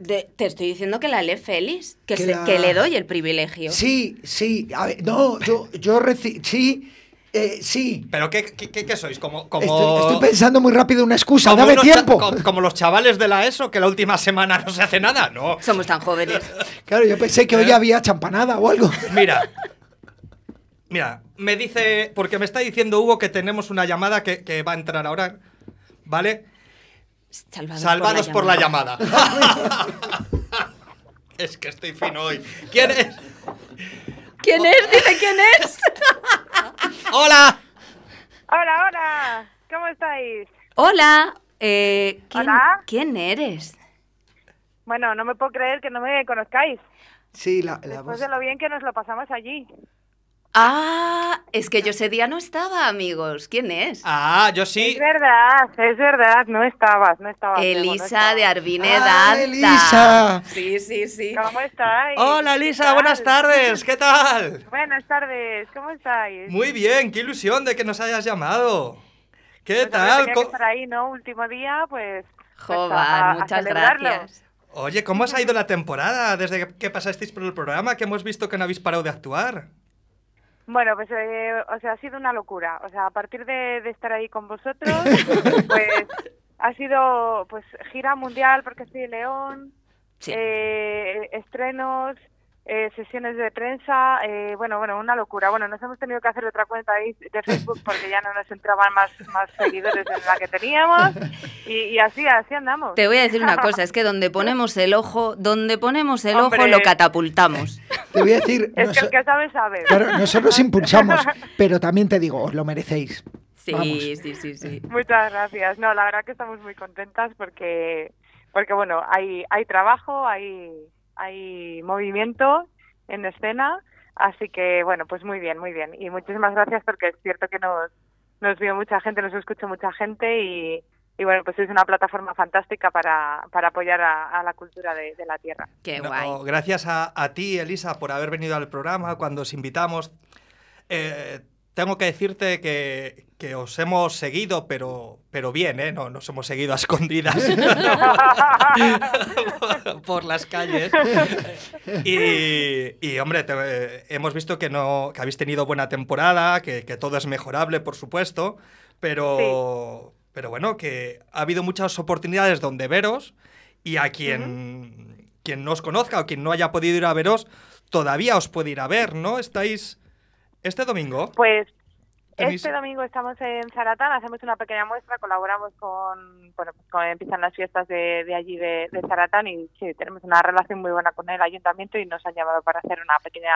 De- 0.00 0.28
te 0.34 0.46
estoy 0.46 0.66
diciendo 0.66 0.98
que 0.98 1.06
la 1.06 1.22
lee 1.22 1.36
Félix. 1.36 1.96
Que, 2.04 2.16
Que 2.16 2.24
se- 2.24 2.30
la- 2.32 2.44
que 2.44 2.58
le 2.58 2.74
doy 2.74 2.96
el 2.96 3.06
privilegio. 3.06 3.70
Sí, 3.70 4.18
sí. 4.24 4.66
A 4.74 4.86
ver, 4.86 5.04
no, 5.04 5.38
yo, 5.38 5.68
yo 5.72 6.00
reci- 6.00 6.42
sí, 6.44 6.92
Eh, 7.36 7.58
sí. 7.62 8.06
¿Pero 8.12 8.30
qué, 8.30 8.44
qué, 8.44 8.70
qué- 8.70 8.86
qué 8.86 8.96
sois? 8.96 9.18
Como, 9.18 9.48
como, 9.48 9.64
Estoy, 9.64 10.00
estoy 10.12 10.28
pensando 10.28 10.60
muy 10.60 10.72
rápido 10.72 11.02
una 11.02 11.16
excusa. 11.16 11.50
como 11.50 11.66
Dame 11.66 11.80
tiempo. 11.80 12.16
co- 12.16 12.36
como 12.44 12.60
los 12.60 12.74
chavales 12.74 13.18
de 13.18 13.26
la 13.26 13.44
ESO, 13.44 13.72
que 13.72 13.80
la 13.80 13.88
última 13.88 14.16
semana 14.18 14.58
no 14.58 14.70
se 14.72 14.80
hace 14.82 15.00
nada. 15.00 15.30
No. 15.30 15.56
Somos 15.60 15.84
tan 15.86 16.00
jóvenes. 16.00 16.40
Claro, 16.84 17.04
yo 17.04 17.18
pensé 17.18 17.48
que 17.48 17.56
hoy 17.56 17.68
¿Eh? 17.68 17.74
había 17.74 18.00
champanada 18.00 18.58
o 18.58 18.70
algo. 18.70 18.88
Mira. 19.12 19.50
Mira, 20.88 21.22
me 21.36 21.56
dice. 21.56 22.12
Porque 22.14 22.38
me 22.38 22.44
está 22.44 22.60
diciendo 22.60 23.00
Hugo 23.00 23.18
que 23.18 23.28
tenemos 23.28 23.70
una 23.70 23.84
llamada 23.84 24.22
que, 24.22 24.44
que 24.44 24.62
va 24.62 24.72
a 24.72 24.76
entrar 24.76 25.04
ahora. 25.04 25.38
¿Vale? 26.04 26.44
Salvados, 27.30 27.82
Salvados 27.82 28.28
por 28.28 28.44
la 28.46 28.54
llamada. 28.56 28.96
es 31.38 31.58
que 31.58 31.68
estoy 31.68 31.92
fino 31.94 32.22
hoy. 32.22 32.40
¿Quién 32.70 32.92
es? 32.92 33.08
¿Quién 34.44 34.64
es? 34.66 34.90
Dime 34.90 35.18
quién 35.18 35.36
es. 35.60 35.78
¡Hola! 37.12 37.58
Hola, 38.50 38.86
hola. 38.88 39.48
¿Cómo 39.70 39.86
estáis? 39.88 40.48
Hola. 40.76 41.34
eh, 41.60 42.20
¿quién, 42.28 42.42
Hola. 42.42 42.82
¿Quién 42.86 43.16
eres? 43.16 43.76
Bueno, 44.84 45.14
no 45.14 45.24
me 45.24 45.34
puedo 45.34 45.50
creer 45.50 45.80
que 45.80 45.90
no 45.90 46.00
me 46.00 46.24
conozcáis. 46.26 46.78
Sí, 47.32 47.62
la, 47.62 47.72
la 47.82 47.88
Después 47.88 48.04
voz. 48.04 48.20
de 48.20 48.28
lo 48.28 48.38
bien 48.38 48.58
que 48.58 48.68
nos 48.68 48.82
lo 48.82 48.92
pasamos 48.92 49.30
allí. 49.30 49.66
Ah, 50.56 51.40
es 51.50 51.68
que 51.68 51.82
yo 51.82 51.90
ese 51.90 52.08
día 52.08 52.28
no 52.28 52.38
estaba, 52.38 52.86
amigos. 52.86 53.48
¿Quién 53.48 53.72
es? 53.72 54.02
Ah, 54.04 54.52
yo 54.54 54.64
sí. 54.64 54.92
Es 54.92 54.98
verdad, 55.00 55.68
es 55.76 55.98
verdad. 55.98 56.46
No 56.46 56.62
estabas, 56.62 57.18
no 57.18 57.28
estabas. 57.28 57.58
No 57.58 57.64
Elisa 57.64 58.36
de 58.36 58.44
Arbine 58.44 58.96
¡Ah. 59.00 59.34
Elisa! 59.36 60.42
Sí, 60.44 60.78
sí, 60.78 61.08
sí. 61.08 61.34
¿Cómo 61.34 61.58
estáis? 61.58 62.16
Hola, 62.20 62.52
¿Qué 62.52 62.56
Elisa, 62.66 62.94
buenas 62.94 63.20
tardes. 63.24 63.82
¿Qué 63.82 63.96
tal? 63.96 64.64
Buenas 64.70 65.04
tardes, 65.08 65.66
¿cómo 65.74 65.90
estáis? 65.90 66.48
Muy 66.50 66.70
bien, 66.70 67.10
qué 67.10 67.20
ilusión 67.20 67.64
de 67.64 67.74
que 67.74 67.82
nos 67.84 67.98
hayas 68.00 68.24
llamado. 68.24 68.96
¿Qué 69.64 69.74
Pues, 69.74 69.90
tal? 69.90 70.18
tenía 70.26 70.34
que 70.34 70.40
estar 70.40 70.62
ahí, 70.62 70.86
¿no? 70.86 71.10
Último 71.10 71.48
día, 71.48 71.84
pues... 71.88 72.24
pues, 72.64 72.78
a 72.92 73.36
muchas 73.40 73.64
gracias. 73.64 74.44
Oye, 74.70 75.02
¿cómo 75.02 75.24
os 75.24 75.34
ha 75.34 75.40
ido 75.40 75.52
la 75.52 75.66
temporada 75.66 76.36
desde 76.36 76.58
que- 76.68 76.76
que 76.76 76.90
pasasteis 76.90 77.32
por 77.32 77.42
el 77.42 77.54
programa? 77.54 77.96
Que 77.96 78.04
hemos 78.04 78.22
visto 78.22 78.48
que 78.48 78.56
no 78.56 78.64
habéis 78.64 78.78
parado 78.80 79.02
de 79.02 79.10
actuar. 79.10 79.66
Bueno, 80.66 80.94
pues 80.96 81.10
eh, 81.10 81.52
o 81.74 81.78
sea, 81.80 81.92
ha 81.92 81.96
sido 81.98 82.16
una 82.16 82.32
locura. 82.32 82.80
O 82.84 82.88
sea, 82.88 83.06
a 83.06 83.10
partir 83.10 83.44
de, 83.44 83.80
de 83.82 83.90
estar 83.90 84.12
ahí 84.12 84.28
con 84.28 84.48
vosotros, 84.48 84.94
pues 85.68 86.06
ha 86.58 86.72
sido 86.74 87.46
pues 87.48 87.64
gira 87.92 88.14
mundial 88.14 88.62
porque 88.62 88.84
estoy 88.84 89.02
de 89.02 89.08
León, 89.08 89.72
Sí. 90.18 90.32
eh, 90.34 91.28
estrenos, 91.32 92.16
eh, 92.66 92.90
sesiones 92.96 93.36
de 93.36 93.50
prensa, 93.50 94.20
eh, 94.26 94.54
bueno, 94.56 94.78
bueno, 94.78 94.98
una 94.98 95.14
locura. 95.14 95.50
Bueno, 95.50 95.68
nos 95.68 95.82
hemos 95.82 95.98
tenido 95.98 96.20
que 96.20 96.28
hacer 96.28 96.46
otra 96.46 96.64
cuenta 96.64 96.92
ahí 96.94 97.14
de 97.32 97.42
Facebook 97.42 97.78
porque 97.84 98.08
ya 98.08 98.22
no 98.22 98.32
nos 98.32 98.50
entraban 98.50 98.92
más, 98.94 99.10
más 99.32 99.50
seguidores 99.58 100.04
de 100.04 100.12
la 100.26 100.36
que 100.38 100.48
teníamos 100.48 101.10
y, 101.66 101.74
y 101.74 101.98
así, 101.98 102.26
así 102.26 102.54
andamos. 102.54 102.94
Te 102.94 103.06
voy 103.06 103.18
a 103.18 103.22
decir 103.22 103.42
una 103.42 103.58
cosa, 103.58 103.82
es 103.82 103.92
que 103.92 104.02
donde 104.02 104.30
ponemos 104.30 104.76
el 104.78 104.94
ojo, 104.94 105.36
donde 105.36 105.76
ponemos 105.76 106.24
el 106.24 106.36
ojo 106.38 106.66
lo 106.66 106.80
catapultamos. 106.80 107.80
Te 108.12 108.22
voy 108.22 108.32
a 108.32 108.36
decir. 108.36 108.72
Es 108.76 108.98
que 108.98 109.04
el 109.04 109.10
que 109.10 109.24
sabe, 109.24 109.50
sabe. 109.50 109.84
claro, 109.84 110.18
nosotros 110.18 110.58
impulsamos, 110.58 111.20
pero 111.58 111.78
también 111.78 112.08
te 112.08 112.18
digo, 112.18 112.42
os 112.42 112.54
lo 112.54 112.64
merecéis. 112.64 113.24
Sí, 113.56 113.72
Vamos. 113.72 113.86
sí, 113.86 114.34
sí, 114.34 114.56
sí. 114.56 114.80
Muchas 114.88 115.32
gracias. 115.32 115.78
No, 115.78 115.94
la 115.94 116.04
verdad 116.04 116.24
que 116.24 116.32
estamos 116.32 116.60
muy 116.60 116.74
contentas 116.74 117.32
porque, 117.36 118.12
porque 118.52 118.74
bueno, 118.74 119.02
hay, 119.08 119.44
hay 119.48 119.64
trabajo, 119.64 120.26
hay, 120.26 120.70
hay 121.16 121.82
movimiento 121.82 122.68
en 123.08 123.24
escena, 123.26 123.80
así 124.16 124.48
que 124.48 124.82
bueno, 124.84 125.06
pues 125.06 125.24
muy 125.24 125.40
bien, 125.40 125.58
muy 125.58 125.72
bien. 125.72 125.90
Y 126.00 126.10
muchísimas 126.10 126.54
gracias 126.54 126.82
porque 126.84 127.08
es 127.08 127.16
cierto 127.22 127.48
que 127.48 127.58
nos, 127.58 127.90
nos 128.40 128.58
vio 128.58 128.74
mucha 128.74 129.00
gente, 129.00 129.22
nos 129.22 129.34
escuchó 129.34 129.68
mucha 129.68 129.92
gente 129.92 130.40
y, 130.42 130.84
y 131.18 131.24
bueno, 131.24 131.44
pues 131.44 131.58
es 131.58 131.68
una 131.70 131.84
plataforma 131.84 132.34
fantástica 132.34 132.90
para, 132.90 133.44
para 133.50 133.68
apoyar 133.68 134.00
a, 134.00 134.28
a 134.40 134.42
la 134.42 134.52
cultura 134.54 134.94
de, 134.94 135.14
de 135.14 135.26
la 135.26 135.38
tierra. 135.38 135.68
Qué 135.82 136.00
No, 136.00 136.08
guay. 136.08 136.28
gracias 136.46 136.86
a, 136.86 137.12
a 137.14 137.34
ti, 137.34 137.58
Elisa, 137.58 137.98
por 137.98 138.10
haber 138.12 138.30
venido 138.30 138.56
al 138.56 138.68
programa 138.68 139.16
cuando 139.16 139.42
os 139.42 139.52
invitamos. 139.52 140.10
Eh, 140.88 141.40
tengo 141.74 141.98
que 141.98 142.04
decirte 142.06 142.60
que, 142.60 143.26
que 143.38 143.54
os 143.56 143.76
hemos 143.78 144.14
seguido, 144.16 144.66
pero, 144.68 145.18
pero 145.30 145.50
bien, 145.52 145.80
¿eh? 145.80 145.92
No 145.92 146.08
nos 146.08 146.28
hemos 146.28 146.46
seguido 146.46 146.72
a 146.72 146.76
escondidas 146.76 147.36
por 150.06 150.24
las 150.24 150.46
calles. 150.46 150.92
Y, 152.04 153.06
y, 153.06 153.18
hombre, 153.18 153.44
te- 153.44 154.14
hemos 154.14 154.34
visto 154.34 154.58
que, 154.58 154.70
no, 154.70 155.10
que 155.14 155.20
habéis 155.20 155.36
tenido 155.36 155.66
buena 155.66 155.88
temporada, 155.88 156.62
que, 156.62 156.84
que 156.84 156.96
todo 156.96 157.16
es 157.16 157.26
mejorable, 157.26 157.80
por 157.80 157.96
supuesto, 157.96 158.56
pero, 159.00 160.14
pero 160.32 160.50
bueno, 160.50 160.76
que 160.76 161.20
ha 161.32 161.40
habido 161.42 161.62
muchas 161.62 161.98
oportunidades 161.98 162.60
donde 162.60 162.88
veros 162.88 163.34
y 163.82 163.96
a 163.96 164.10
quien, 164.10 165.28
quien 165.42 165.64
no 165.64 165.72
os 165.72 165.82
conozca 165.82 166.20
o 166.20 166.26
quien 166.26 166.42
no 166.42 166.52
haya 166.52 166.72
podido 166.72 166.96
ir 166.96 167.04
a 167.04 167.12
veros, 167.12 167.46
todavía 167.90 168.36
os 168.36 168.48
puede 168.48 168.70
ir 168.70 168.80
a 168.80 168.86
ver, 168.88 169.14
¿no? 169.14 169.38
Estáis 169.38 169.98
este 170.64 170.84
domingo. 170.84 171.30
Pues 171.32 171.68
Tenéis- 172.36 172.56
este 172.56 172.72
domingo 172.72 173.04
estamos 173.04 173.40
en 173.40 173.62
Zaratán, 173.70 174.10
hacemos 174.10 174.42
una 174.42 174.56
pequeña 174.56 174.84
muestra, 174.84 175.18
colaboramos 175.18 175.72
con, 175.74 176.52
bueno, 176.56 176.72
pues 176.72 176.88
con- 176.90 177.04
empiezan 177.06 177.40
las 177.40 177.54
fiestas 177.54 177.86
de, 177.86 178.24
de 178.24 178.34
allí 178.34 178.56
de, 178.56 178.88
de 178.90 179.00
Zaratán 179.02 179.46
y 179.46 179.68
sí, 179.78 179.94
tenemos 179.94 180.24
una 180.24 180.42
relación 180.42 180.80
muy 180.80 180.90
buena 180.90 181.12
con 181.12 181.30
el 181.30 181.40
ayuntamiento 181.40 181.96
y 181.96 182.06
nos 182.06 182.26
han 182.26 182.34
llamado 182.34 182.60
para 182.62 182.80
hacer 182.80 183.00
una 183.00 183.18
pequeña 183.22 183.54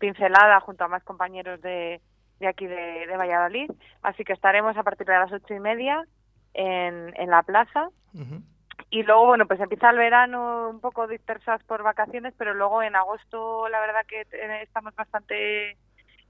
pincelada 0.00 0.58
junto 0.60 0.82
a 0.82 0.88
más 0.88 1.04
compañeros 1.04 1.60
de, 1.62 2.00
de 2.40 2.46
aquí 2.48 2.66
de, 2.66 3.06
de 3.06 3.16
Valladolid. 3.16 3.70
Así 4.02 4.24
que 4.24 4.32
estaremos 4.32 4.76
a 4.76 4.82
partir 4.82 5.06
de 5.06 5.12
las 5.14 5.30
ocho 5.32 5.54
y 5.54 5.60
media 5.60 6.04
en, 6.54 7.12
en 7.16 7.30
la 7.30 7.44
plaza 7.44 7.88
y 8.90 9.02
luego, 9.04 9.26
bueno, 9.26 9.46
pues 9.46 9.60
empieza 9.60 9.90
el 9.90 9.96
verano 9.98 10.70
un 10.70 10.80
poco 10.80 11.06
dispersas 11.06 11.62
por 11.64 11.84
vacaciones, 11.84 12.34
pero 12.36 12.52
luego 12.54 12.82
en 12.82 12.96
agosto 12.96 13.68
la 13.68 13.78
verdad 13.80 14.04
que 14.08 14.26
estamos 14.62 14.92
bastante... 14.96 15.76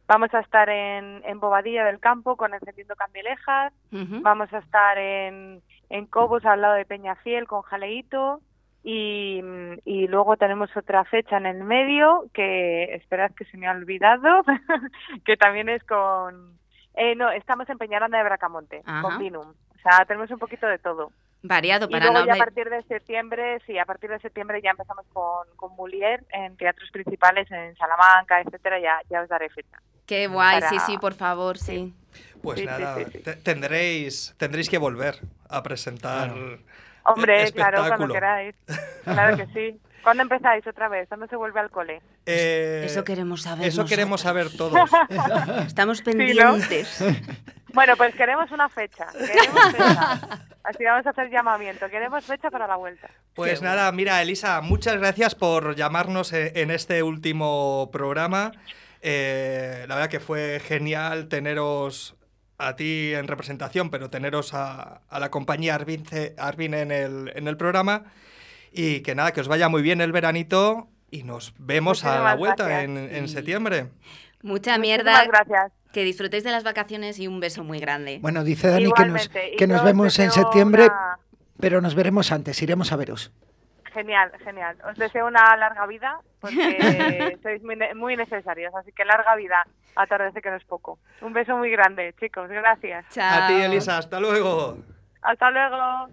Vamos 0.08 0.32
a 0.32 0.40
estar 0.40 0.70
en, 0.70 1.22
en 1.26 1.38
Bobadilla 1.38 1.84
del 1.84 2.00
Campo 2.00 2.36
con 2.36 2.54
Encendiendo 2.54 2.96
Candilejas, 2.96 3.74
Ujú. 3.92 4.22
vamos 4.22 4.50
a 4.54 4.58
estar 4.58 4.96
en, 4.96 5.60
en 5.90 6.06
Cobos 6.06 6.46
al 6.46 6.62
lado 6.62 6.74
de 6.74 6.86
Peñafiel 6.86 7.46
con 7.46 7.60
Jaleito 7.60 8.40
y, 8.82 9.42
y 9.84 10.08
luego 10.08 10.38
tenemos 10.38 10.74
otra 10.74 11.04
fecha 11.04 11.36
en 11.36 11.44
el 11.44 11.62
medio 11.62 12.24
que 12.32 12.94
esperad 12.94 13.32
que 13.36 13.44
se 13.44 13.58
me 13.58 13.66
ha 13.66 13.72
olvidado, 13.72 14.44
que 15.26 15.36
también 15.36 15.68
es 15.68 15.84
con... 15.84 16.56
Eh, 16.94 17.14
no, 17.14 17.30
estamos 17.30 17.68
en 17.68 17.76
Peñaranda 17.76 18.16
de 18.16 18.24
Bracamonte, 18.24 18.82
con 19.02 19.18
Vinum. 19.18 19.46
O 19.48 19.78
sea, 19.82 20.04
tenemos 20.06 20.30
un 20.30 20.38
poquito 20.38 20.66
de 20.66 20.78
todo. 20.78 21.12
Variado 21.42 21.86
Y 21.88 21.92
para 21.92 22.06
luego 22.06 22.20
no 22.20 22.26
ya 22.26 22.34
a 22.34 22.36
partir 22.36 22.68
de 22.68 22.82
septiembre, 22.84 23.58
sí, 23.64 23.78
a 23.78 23.84
partir 23.84 24.10
de 24.10 24.18
septiembre 24.18 24.60
ya 24.62 24.70
empezamos 24.70 25.06
con, 25.12 25.46
con 25.56 25.72
Mulier 25.76 26.24
en 26.32 26.56
teatros 26.56 26.90
principales 26.90 27.48
en 27.50 27.76
Salamanca, 27.76 28.40
etcétera, 28.40 28.80
ya, 28.80 29.00
ya 29.08 29.22
os 29.22 29.28
daré 29.28 29.48
fecha. 29.50 29.80
Qué 30.04 30.26
guay, 30.26 30.60
sí, 30.62 30.76
para- 30.76 30.80
sí, 30.86 30.98
por 30.98 31.14
favor, 31.14 31.58
sí. 31.58 31.94
Pues 32.42 32.58
Sí, 32.60 32.66
nada, 32.66 32.96
sí, 32.96 33.04
sí. 33.12 33.18
te- 33.20 33.36
tendréis, 33.36 34.34
tendréis 34.38 34.68
que 34.68 34.78
volver 34.78 35.16
a 35.48 35.62
presentar. 35.62 36.30
Hombre, 37.04 37.52
claro, 37.52 37.86
cuando 37.88 38.06
espectáculo. 38.06 38.14
queráis. 38.14 38.54
Claro 39.04 39.36
que 39.36 39.46
sí. 39.54 39.80
¿Cuándo 40.08 40.22
empezáis 40.22 40.66
otra 40.66 40.88
vez? 40.88 41.06
¿Cuándo 41.08 41.26
se 41.26 41.36
vuelve 41.36 41.60
al 41.60 41.70
cole? 41.70 42.00
Eh, 42.24 42.82
Eso 42.86 43.04
queremos 43.04 43.42
saber 43.42 43.68
Eso 43.68 43.84
queremos 43.84 44.24
nosotros. 44.24 44.50
saber 44.90 45.06
todos. 45.46 45.66
Estamos 45.66 45.98
¿no? 45.98 46.04
pendientes. 46.04 47.04
Bueno, 47.74 47.94
pues 47.98 48.14
queremos 48.14 48.50
una 48.50 48.70
fecha. 48.70 49.06
Queremos 49.12 49.72
fecha. 49.72 50.12
Así 50.64 50.84
vamos 50.84 51.06
a 51.06 51.10
hacer 51.10 51.28
llamamiento. 51.30 51.90
Queremos 51.90 52.24
fecha 52.24 52.50
para 52.50 52.66
la 52.66 52.76
vuelta. 52.76 53.10
Pues 53.34 53.58
Qué 53.58 53.64
nada, 53.66 53.92
mira, 53.92 54.22
Elisa, 54.22 54.62
muchas 54.62 54.96
gracias 54.96 55.34
por 55.34 55.76
llamarnos 55.76 56.32
e- 56.32 56.52
en 56.62 56.70
este 56.70 57.02
último 57.02 57.90
programa. 57.92 58.52
Eh, 59.02 59.84
la 59.88 59.94
verdad 59.94 60.08
que 60.10 60.20
fue 60.20 60.58
genial 60.64 61.28
teneros 61.28 62.16
a 62.56 62.76
ti 62.76 63.12
en 63.14 63.28
representación, 63.28 63.90
pero 63.90 64.08
teneros 64.08 64.54
a, 64.54 65.02
a 65.08 65.20
la 65.20 65.30
compañía 65.30 65.74
Arvin, 65.74 66.04
Arvin 66.38 66.72
en, 66.72 66.90
el, 66.92 67.30
en 67.36 67.46
el 67.46 67.56
programa. 67.58 68.04
Y 68.72 69.00
que 69.00 69.14
nada, 69.14 69.32
que 69.32 69.40
os 69.40 69.48
vaya 69.48 69.68
muy 69.68 69.82
bien 69.82 70.00
el 70.00 70.12
veranito 70.12 70.88
y 71.10 71.22
nos 71.22 71.54
vemos 71.58 72.04
a 72.04 72.08
la 72.08 72.36
Muchísimas 72.36 72.38
vuelta 72.38 72.82
en, 72.82 72.96
en 72.98 73.28
septiembre. 73.28 73.86
Mucha 74.42 74.78
Muchísimas 74.78 74.78
mierda. 74.80 75.24
gracias. 75.26 75.72
Que 75.92 76.04
disfrutéis 76.04 76.44
de 76.44 76.50
las 76.50 76.64
vacaciones 76.64 77.18
y 77.18 77.26
un 77.28 77.40
beso 77.40 77.64
muy 77.64 77.80
grande. 77.80 78.18
Bueno, 78.20 78.44
dice 78.44 78.68
Dani 78.68 78.92
que 78.92 79.04
nos, 79.06 79.28
que 79.28 79.66
nos 79.66 79.82
vemos 79.82 80.18
en 80.18 80.30
septiembre, 80.30 80.84
una- 80.84 81.18
pero 81.58 81.80
nos 81.80 81.94
veremos 81.94 82.30
antes, 82.30 82.60
iremos 82.62 82.92
a 82.92 82.96
veros. 82.96 83.32
Genial, 83.94 84.30
genial. 84.44 84.76
Os 84.88 84.96
deseo 84.98 85.26
una 85.26 85.56
larga 85.56 85.86
vida 85.86 86.20
porque 86.40 87.38
sois 87.42 87.62
muy, 87.64 87.76
muy 87.96 88.16
necesarios. 88.16 88.72
Así 88.74 88.92
que 88.92 89.04
larga 89.06 89.34
vida. 89.34 89.66
Atardece 89.96 90.42
que 90.42 90.50
no 90.50 90.56
es 90.56 90.64
poco. 90.64 90.98
Un 91.22 91.32
beso 91.32 91.56
muy 91.56 91.70
grande, 91.70 92.14
chicos. 92.20 92.48
Gracias. 92.50 93.06
Chao. 93.10 93.44
A 93.44 93.46
ti, 93.48 93.54
Elisa, 93.54 93.96
hasta 93.98 94.20
luego. 94.20 94.76
Hasta 95.22 95.50
luego. 95.50 96.08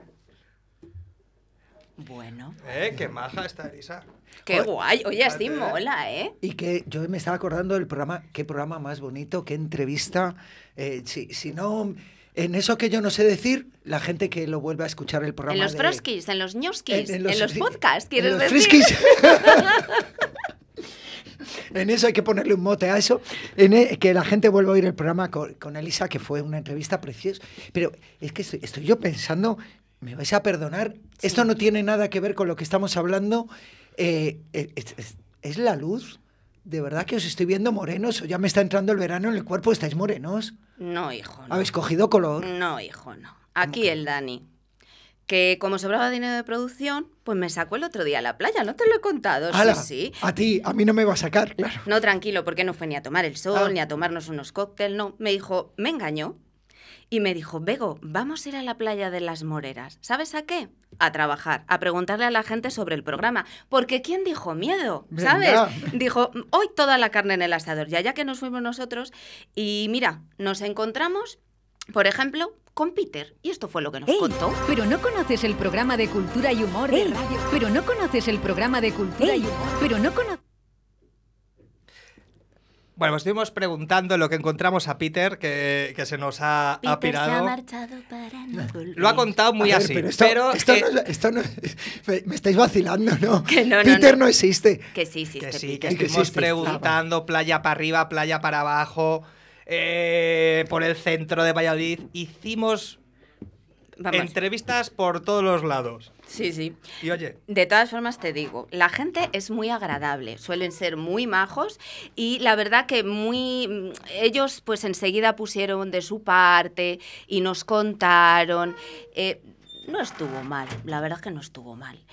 Bueno, 1.98 2.54
¿Eh? 2.68 2.94
Qué 2.98 3.08
maja 3.08 3.46
está 3.46 3.68
Elisa. 3.70 4.04
qué 4.44 4.56
Joder, 4.56 4.68
guay. 4.70 5.04
Oye, 5.06 5.24
así 5.24 5.50
mola, 5.50 6.12
¿eh? 6.12 6.34
Y 6.42 6.52
que 6.52 6.84
yo 6.88 7.08
me 7.08 7.18
estaba 7.18 7.38
acordando 7.38 7.76
del 7.76 7.88
programa, 7.88 8.24
qué 8.34 8.44
programa 8.44 8.80
más 8.80 9.00
bonito, 9.00 9.46
qué 9.46 9.54
entrevista. 9.54 10.36
Eh, 10.76 11.04
si, 11.06 11.34
si 11.34 11.54
no, 11.54 11.96
en 12.36 12.56
eso 12.56 12.78
que 12.78 12.90
yo 12.90 13.00
no 13.00 13.10
sé 13.10 13.24
decir, 13.24 13.68
la 13.86 14.02
gente 14.02 14.30
que 14.30 14.46
lo 14.46 14.60
vuelve 14.60 14.84
a 14.84 14.88
escuchar 14.88 15.24
el 15.24 15.34
programa. 15.34 15.56
En 15.58 15.64
los 15.64 15.72
de- 15.72 15.78
froskis, 15.80 16.28
en 16.28 16.40
los 16.40 16.54
ñoskis, 16.56 17.10
en, 17.10 17.24
los, 17.24 17.52
sí, 17.52 17.60
podcasts, 17.60 18.04
en 18.06 18.10
¿quieres 18.10 18.32
los 18.34 18.42
decir? 18.42 18.58
friskis. 18.60 18.98
En 21.74 21.90
eso 21.90 22.08
hay 22.08 22.14
que 22.14 22.24
ponerle 22.24 22.54
un 22.54 22.62
mote 22.62 22.90
a 22.90 22.98
eso. 22.98 23.22
En 23.58 23.74
e- 23.74 23.98
que 24.00 24.14
la 24.14 24.24
gente 24.24 24.48
vuelva 24.50 24.72
a 24.72 24.74
oír 24.76 24.86
el 24.86 24.96
programa 24.96 25.30
con, 25.30 25.54
con 25.56 25.76
Elisa, 25.76 26.08
que 26.08 26.20
fue 26.20 26.42
una 26.42 26.58
entrevista 26.58 27.02
preciosa. 27.02 27.42
Pero 27.74 27.92
es 28.22 28.32
que 28.32 28.42
estoy, 28.44 28.60
estoy 28.64 28.84
yo 28.86 29.00
pensando, 29.00 29.58
me 30.00 30.16
vais 30.16 30.32
a 30.34 30.44
perdonar, 30.44 30.96
esto 31.22 31.46
no 31.46 31.56
tiene 31.56 31.82
nada 31.84 32.10
que 32.10 32.20
ver 32.20 32.36
con 32.36 32.48
lo 32.48 32.56
que 32.56 32.64
estamos 32.64 32.98
hablando. 32.98 33.48
eh, 33.98 34.42
eh, 34.54 34.72
es, 34.76 34.94
es- 34.98 35.18
es 35.42 35.58
la 35.58 35.76
luz. 35.76 36.20
De 36.66 36.82
verdad 36.82 37.06
que 37.06 37.16
os 37.16 37.26
estoy 37.26 37.46
viendo 37.46 37.72
morenos, 37.72 38.22
o 38.24 38.26
ya 38.26 38.38
me 38.40 38.48
está 38.48 38.60
entrando 38.62 38.92
el 38.92 38.98
verano 38.98 39.30
en 39.30 39.36
el 39.36 39.44
cuerpo, 39.46 39.72
estáis 39.72 39.96
morenos. 39.96 40.56
No, 40.78 41.14
hijo, 41.14 41.46
no. 41.48 41.54
Habéis 41.54 41.72
cogido 41.72 42.10
color. 42.10 42.44
No, 42.46 42.80
hijo, 42.82 43.16
no. 43.16 43.34
Aquí 43.54 43.88
el 43.88 44.04
Dani. 44.04 44.48
Que 45.28 45.58
como 45.60 45.80
sobraba 45.80 46.10
dinero 46.10 46.34
de 46.36 46.44
producción, 46.44 47.08
pues 47.24 47.38
me 47.38 47.50
sacó 47.50 47.78
el 47.78 47.84
otro 47.84 48.04
día 48.04 48.20
a 48.20 48.22
la 48.22 48.38
playa. 48.38 48.64
No 48.64 48.76
te 48.76 48.88
lo 48.88 48.96
he 48.96 49.00
contado, 49.02 49.52
sí, 49.54 49.82
sí. 49.84 50.14
A 50.22 50.36
ti, 50.36 50.62
a 50.64 50.74
mí 50.74 50.86
no 50.86 50.94
me 50.94 51.04
va 51.06 51.14
a 51.14 51.18
sacar, 51.18 51.56
claro. 51.56 51.82
No, 51.88 52.00
tranquilo, 52.02 52.44
porque 52.44 52.64
no 52.64 52.74
fue 52.74 52.86
ni 52.88 52.96
a 52.96 53.02
tomar 53.02 53.26
el 53.26 53.36
sol, 53.38 53.58
Ah. 53.60 53.70
ni 53.70 53.80
a 53.80 53.88
tomarnos 53.88 54.28
unos 54.28 54.52
cócteles, 54.52 54.96
no. 54.98 55.16
Me 55.20 55.32
dijo, 55.32 55.74
me 55.78 55.90
engañó. 55.90 56.38
Y 57.10 57.20
me 57.20 57.34
dijo, 57.34 57.60
Bego, 57.60 58.00
vamos 58.02 58.46
a 58.46 58.50
ir 58.50 58.56
a 58.56 58.64
la 58.64 58.78
playa 58.78 59.10
de 59.12 59.22
las 59.22 59.44
Moreras. 59.44 59.98
¿Sabes 60.02 60.34
a 60.34 60.44
qué? 60.44 60.70
A 60.98 61.12
trabajar, 61.12 61.64
a 61.68 61.80
preguntarle 61.80 62.26
a 62.26 62.32
la 62.32 62.44
gente 62.44 62.72
sobre 62.72 62.96
el 62.96 63.04
programa. 63.04 63.46
Porque 63.70 64.02
¿quién 64.02 64.24
dijo 64.24 64.56
miedo? 64.56 65.08
¿Sabes? 65.18 65.52
Venga. 65.52 65.70
Dijo, 65.94 66.32
hoy 66.52 66.68
toda 66.76 66.98
la 66.98 67.10
carne 67.10 67.36
en 67.36 67.42
el 67.42 67.54
asador. 67.54 67.88
Ya, 67.88 68.02
ya 68.02 68.14
que 68.14 68.26
nos 68.26 68.40
fuimos 68.40 68.62
nosotros. 68.62 69.14
Y 69.54 69.88
mira, 69.90 70.22
nos 70.38 70.62
encontramos, 70.62 71.40
por 71.94 72.08
ejemplo, 72.08 72.58
con 72.74 72.94
Peter. 72.94 73.36
Y 73.42 73.52
esto 73.52 73.68
fue 73.68 73.82
lo 73.82 73.92
que 73.92 74.02
nos 74.02 74.10
¡Ey! 74.10 74.20
contó. 74.20 74.54
Pero 74.68 74.86
no 74.86 75.02
conoces 75.02 75.44
el 75.44 75.56
programa 75.56 75.98
de 75.98 76.10
cultura 76.10 76.52
y 76.54 76.64
humor 76.64 76.92
de 76.92 77.06
radio. 77.06 77.40
Pero 77.52 77.70
no 77.70 77.86
conoces 77.86 78.28
el 78.28 78.40
programa 78.40 78.82
de 78.82 78.94
cultura 78.94 79.36
y 79.36 79.42
humor. 79.42 79.78
Pero 79.80 79.98
no 79.98 80.14
conoces. 80.14 80.45
Bueno, 82.98 83.12
pues 83.14 83.22
estuvimos 83.24 83.52
preguntando 83.52 84.18
lo 84.18 84.30
que 84.30 84.36
encontramos 84.36 84.88
a 84.88 84.98
Peter, 84.98 85.38
que, 85.38 85.92
que 85.98 86.06
se 86.06 86.18
nos 86.18 86.40
ha, 86.40 86.76
ha 86.76 87.00
pirado. 87.00 87.44
marchado 87.44 87.98
para 88.10 88.46
no 88.48 88.66
volver. 88.74 88.98
Lo 88.98 89.10
ha 89.10 89.16
contado 89.16 89.52
muy 89.54 89.70
ver, 89.72 89.78
así. 89.80 89.94
pero 89.94 90.08
esto, 90.08 90.24
esto 90.54 90.74
no, 90.80 91.00
es- 91.02 91.10
esto 91.10 91.32
no 91.32 91.42
me, 92.26 92.36
estáis 92.36 92.56
vacilando, 92.56 93.12
¿no? 93.20 93.44
Que 93.48 93.66
no, 93.66 93.78
no, 93.78 93.84
Peter 93.84 94.18
no, 94.18 94.24
no. 94.26 94.30
existe. 94.30 94.80
Que 94.94 95.06
sí, 95.06 95.26
sí, 95.26 95.40
que 95.40 95.52
sí, 95.52 95.68
Peter. 95.74 95.80
que 95.92 95.98
que 95.98 96.04
estuvimos 96.06 96.18
existe. 96.30 96.40
preguntando 96.40 97.26
playa 97.26 97.62
para 97.62 97.72
arriba, 97.72 98.08
playa 98.08 98.40
para 98.40 98.62
abajo, 98.62 99.24
eh, 99.66 100.64
por 100.70 100.82
el 100.84 100.96
centro 100.96 101.44
de 101.44 101.52
Valladolid. 101.52 102.00
Hicimos 102.14 103.00
Vamos. 103.98 104.22
entrevistas 104.22 104.90
por 104.90 105.20
todos 105.22 105.44
los 105.44 105.64
lados. 105.66 106.14
Sí, 106.36 106.52
sí. 106.54 106.76
Y 107.02 107.10
oye, 107.12 107.38
De 107.48 107.66
todas 107.66 107.90
formas 107.90 108.20
te 108.20 108.34
digo, 108.34 108.68
la 108.72 108.90
gente 108.90 109.30
es 109.32 109.50
muy 109.50 109.70
agradable, 109.70 110.38
suelen 110.38 110.72
ser 110.72 110.98
muy 110.98 111.28
majos 111.28 111.80
y 112.16 112.40
la 112.40 112.56
verdad 112.56 112.86
que 112.86 113.04
muy 113.04 113.68
mm, 113.68 113.92
ellos 114.22 114.62
pues 114.62 114.84
enseguida 114.84 115.36
pusieron 115.36 115.92
de 115.92 116.02
su 116.02 116.24
parte 116.24 117.00
y 117.28 117.42
nos 117.42 117.64
contaron. 117.64 118.76
eh, 119.16 119.42
no 119.88 120.02
estuvo 120.02 120.44
mal, 120.44 120.68
la 120.84 121.00
verdad 121.00 121.20
que 121.22 121.32
no 121.32 121.40
estuvo 121.42 121.76
mal. 121.76 122.04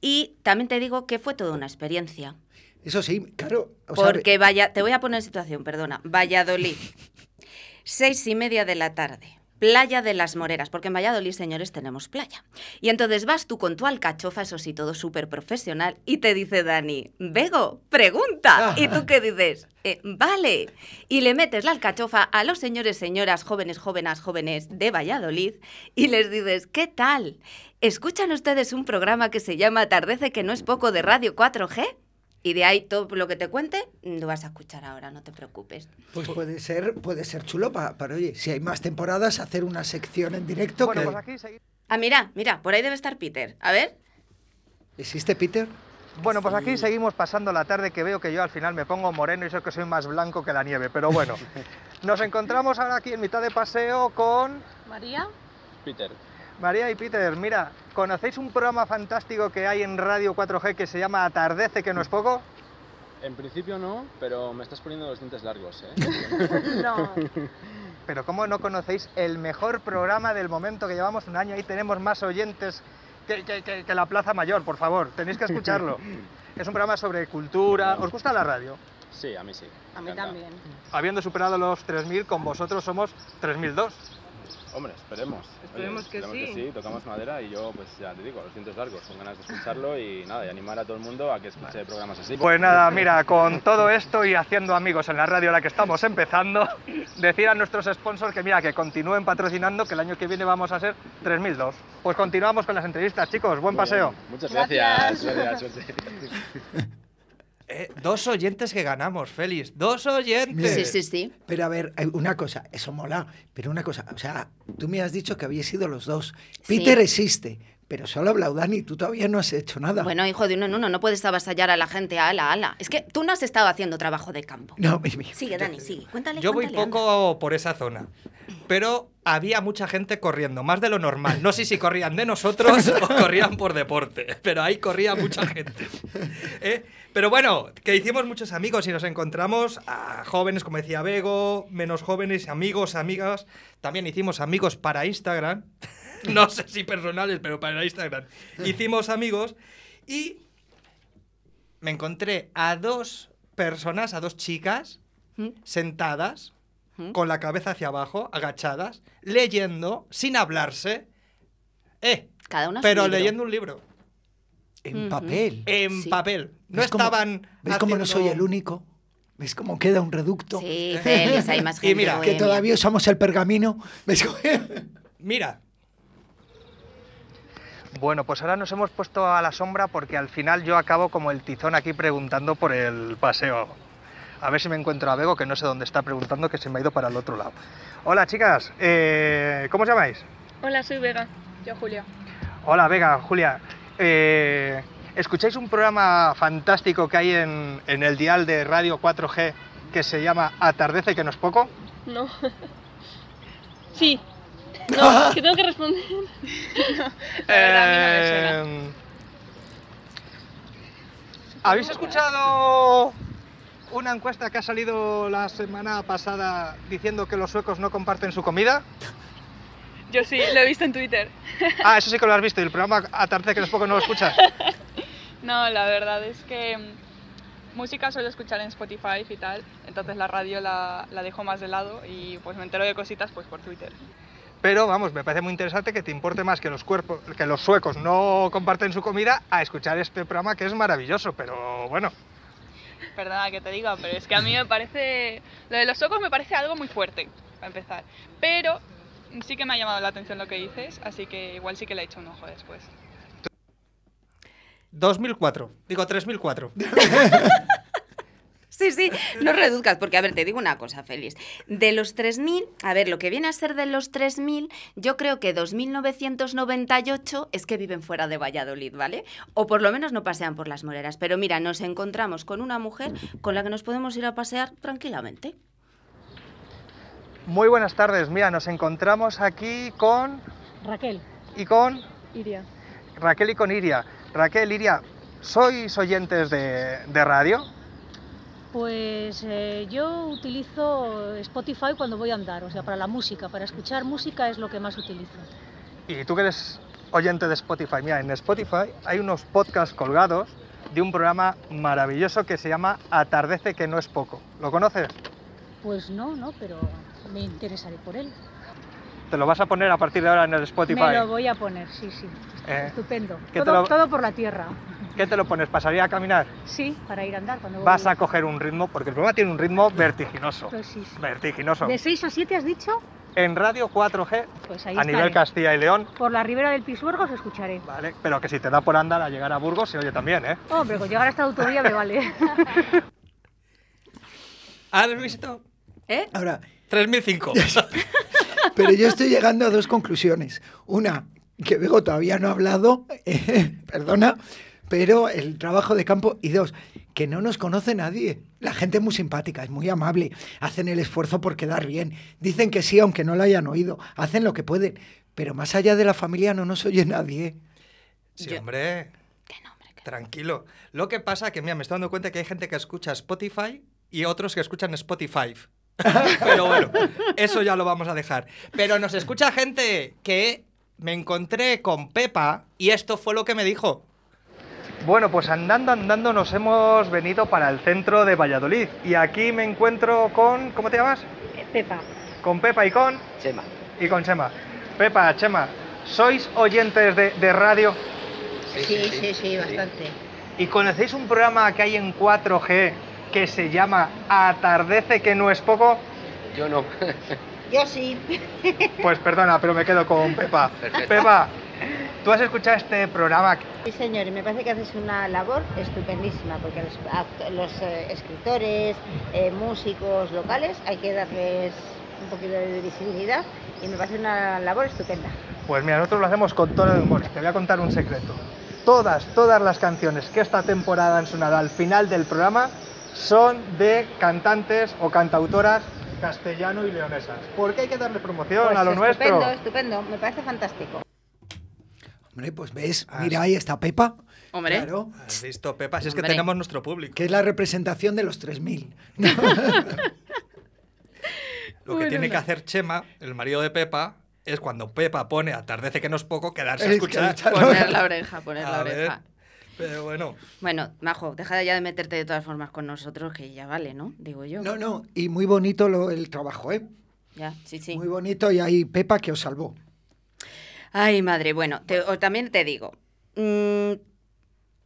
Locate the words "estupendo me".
429.52-430.18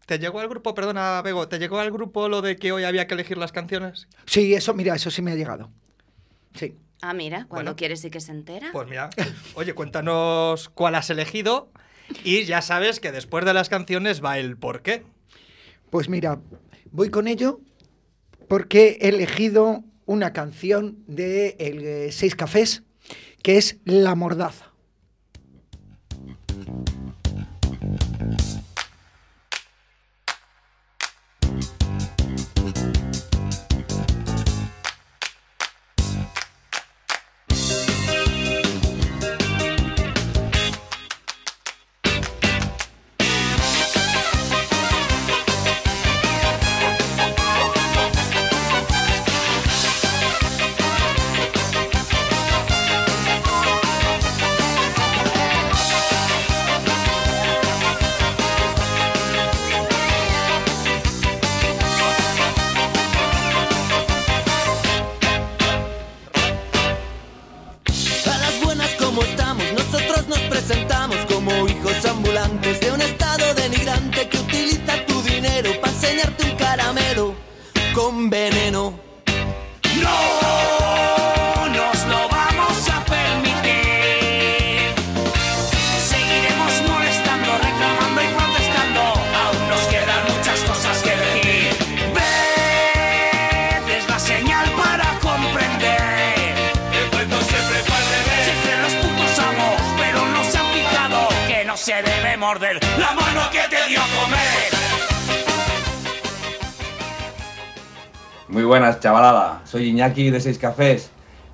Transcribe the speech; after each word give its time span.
¿te 0.06 0.18
llegó 0.18 0.40
al 0.40 0.48
grupo, 0.48 0.74
perdona, 0.74 1.22
Bego, 1.22 1.48
¿te 1.48 1.58
llegó 1.58 1.78
al 1.80 1.90
grupo 1.90 2.28
lo 2.28 2.42
de 2.42 2.56
que 2.56 2.72
hoy 2.72 2.84
había 2.84 3.06
que 3.06 3.14
elegir 3.14 3.38
las 3.38 3.52
canciones? 3.52 4.06
Sí, 4.26 4.54
eso, 4.54 4.74
mira, 4.74 4.94
eso 4.94 5.10
sí 5.10 5.22
me 5.22 5.32
ha 5.32 5.34
llegado. 5.34 5.70
Sí. 6.54 6.76
ah, 7.00 7.14
mira, 7.14 7.46
cuando 7.48 7.70
Bueno. 7.70 7.76
quieres 7.76 8.00
sí 8.00 8.10
que 8.10 8.20
se 8.20 8.32
entera. 8.32 8.68
Pues 8.72 8.86
mira, 8.88 9.08
oye, 9.54 9.72
cuéntanos 9.74 10.68
cuál 10.68 10.94
has 10.94 11.08
elegido 11.10 11.70
Y 12.22 12.44
ya 12.44 12.60
sabes 12.60 13.00
que 13.00 13.12
después 13.12 13.44
de 13.46 13.54
las 13.54 13.68
canciones 13.70 14.22
va 14.22 14.38
el 14.38 14.56
por 14.58 14.82
qué. 14.82 15.02
Pues 15.90 16.08
mira, 16.10 16.38
voy 16.92 17.08
con 17.08 17.26
ello 17.28 17.60
porque 18.46 18.98
he 19.00 19.08
elegido 19.08 19.82
una 20.06 20.32
canción 20.34 20.98
de 21.06 21.56
el, 21.58 21.82
eh, 21.82 22.12
Seis 22.12 22.34
Cafés 22.36 22.82
que 23.42 23.56
es 23.56 23.78
La 23.86 24.14
Mordaza. 24.14 24.70
Soy 109.74 109.88
Iñaki 109.88 110.30
de 110.30 110.40
Seis 110.40 110.56
Cafés. 110.56 111.10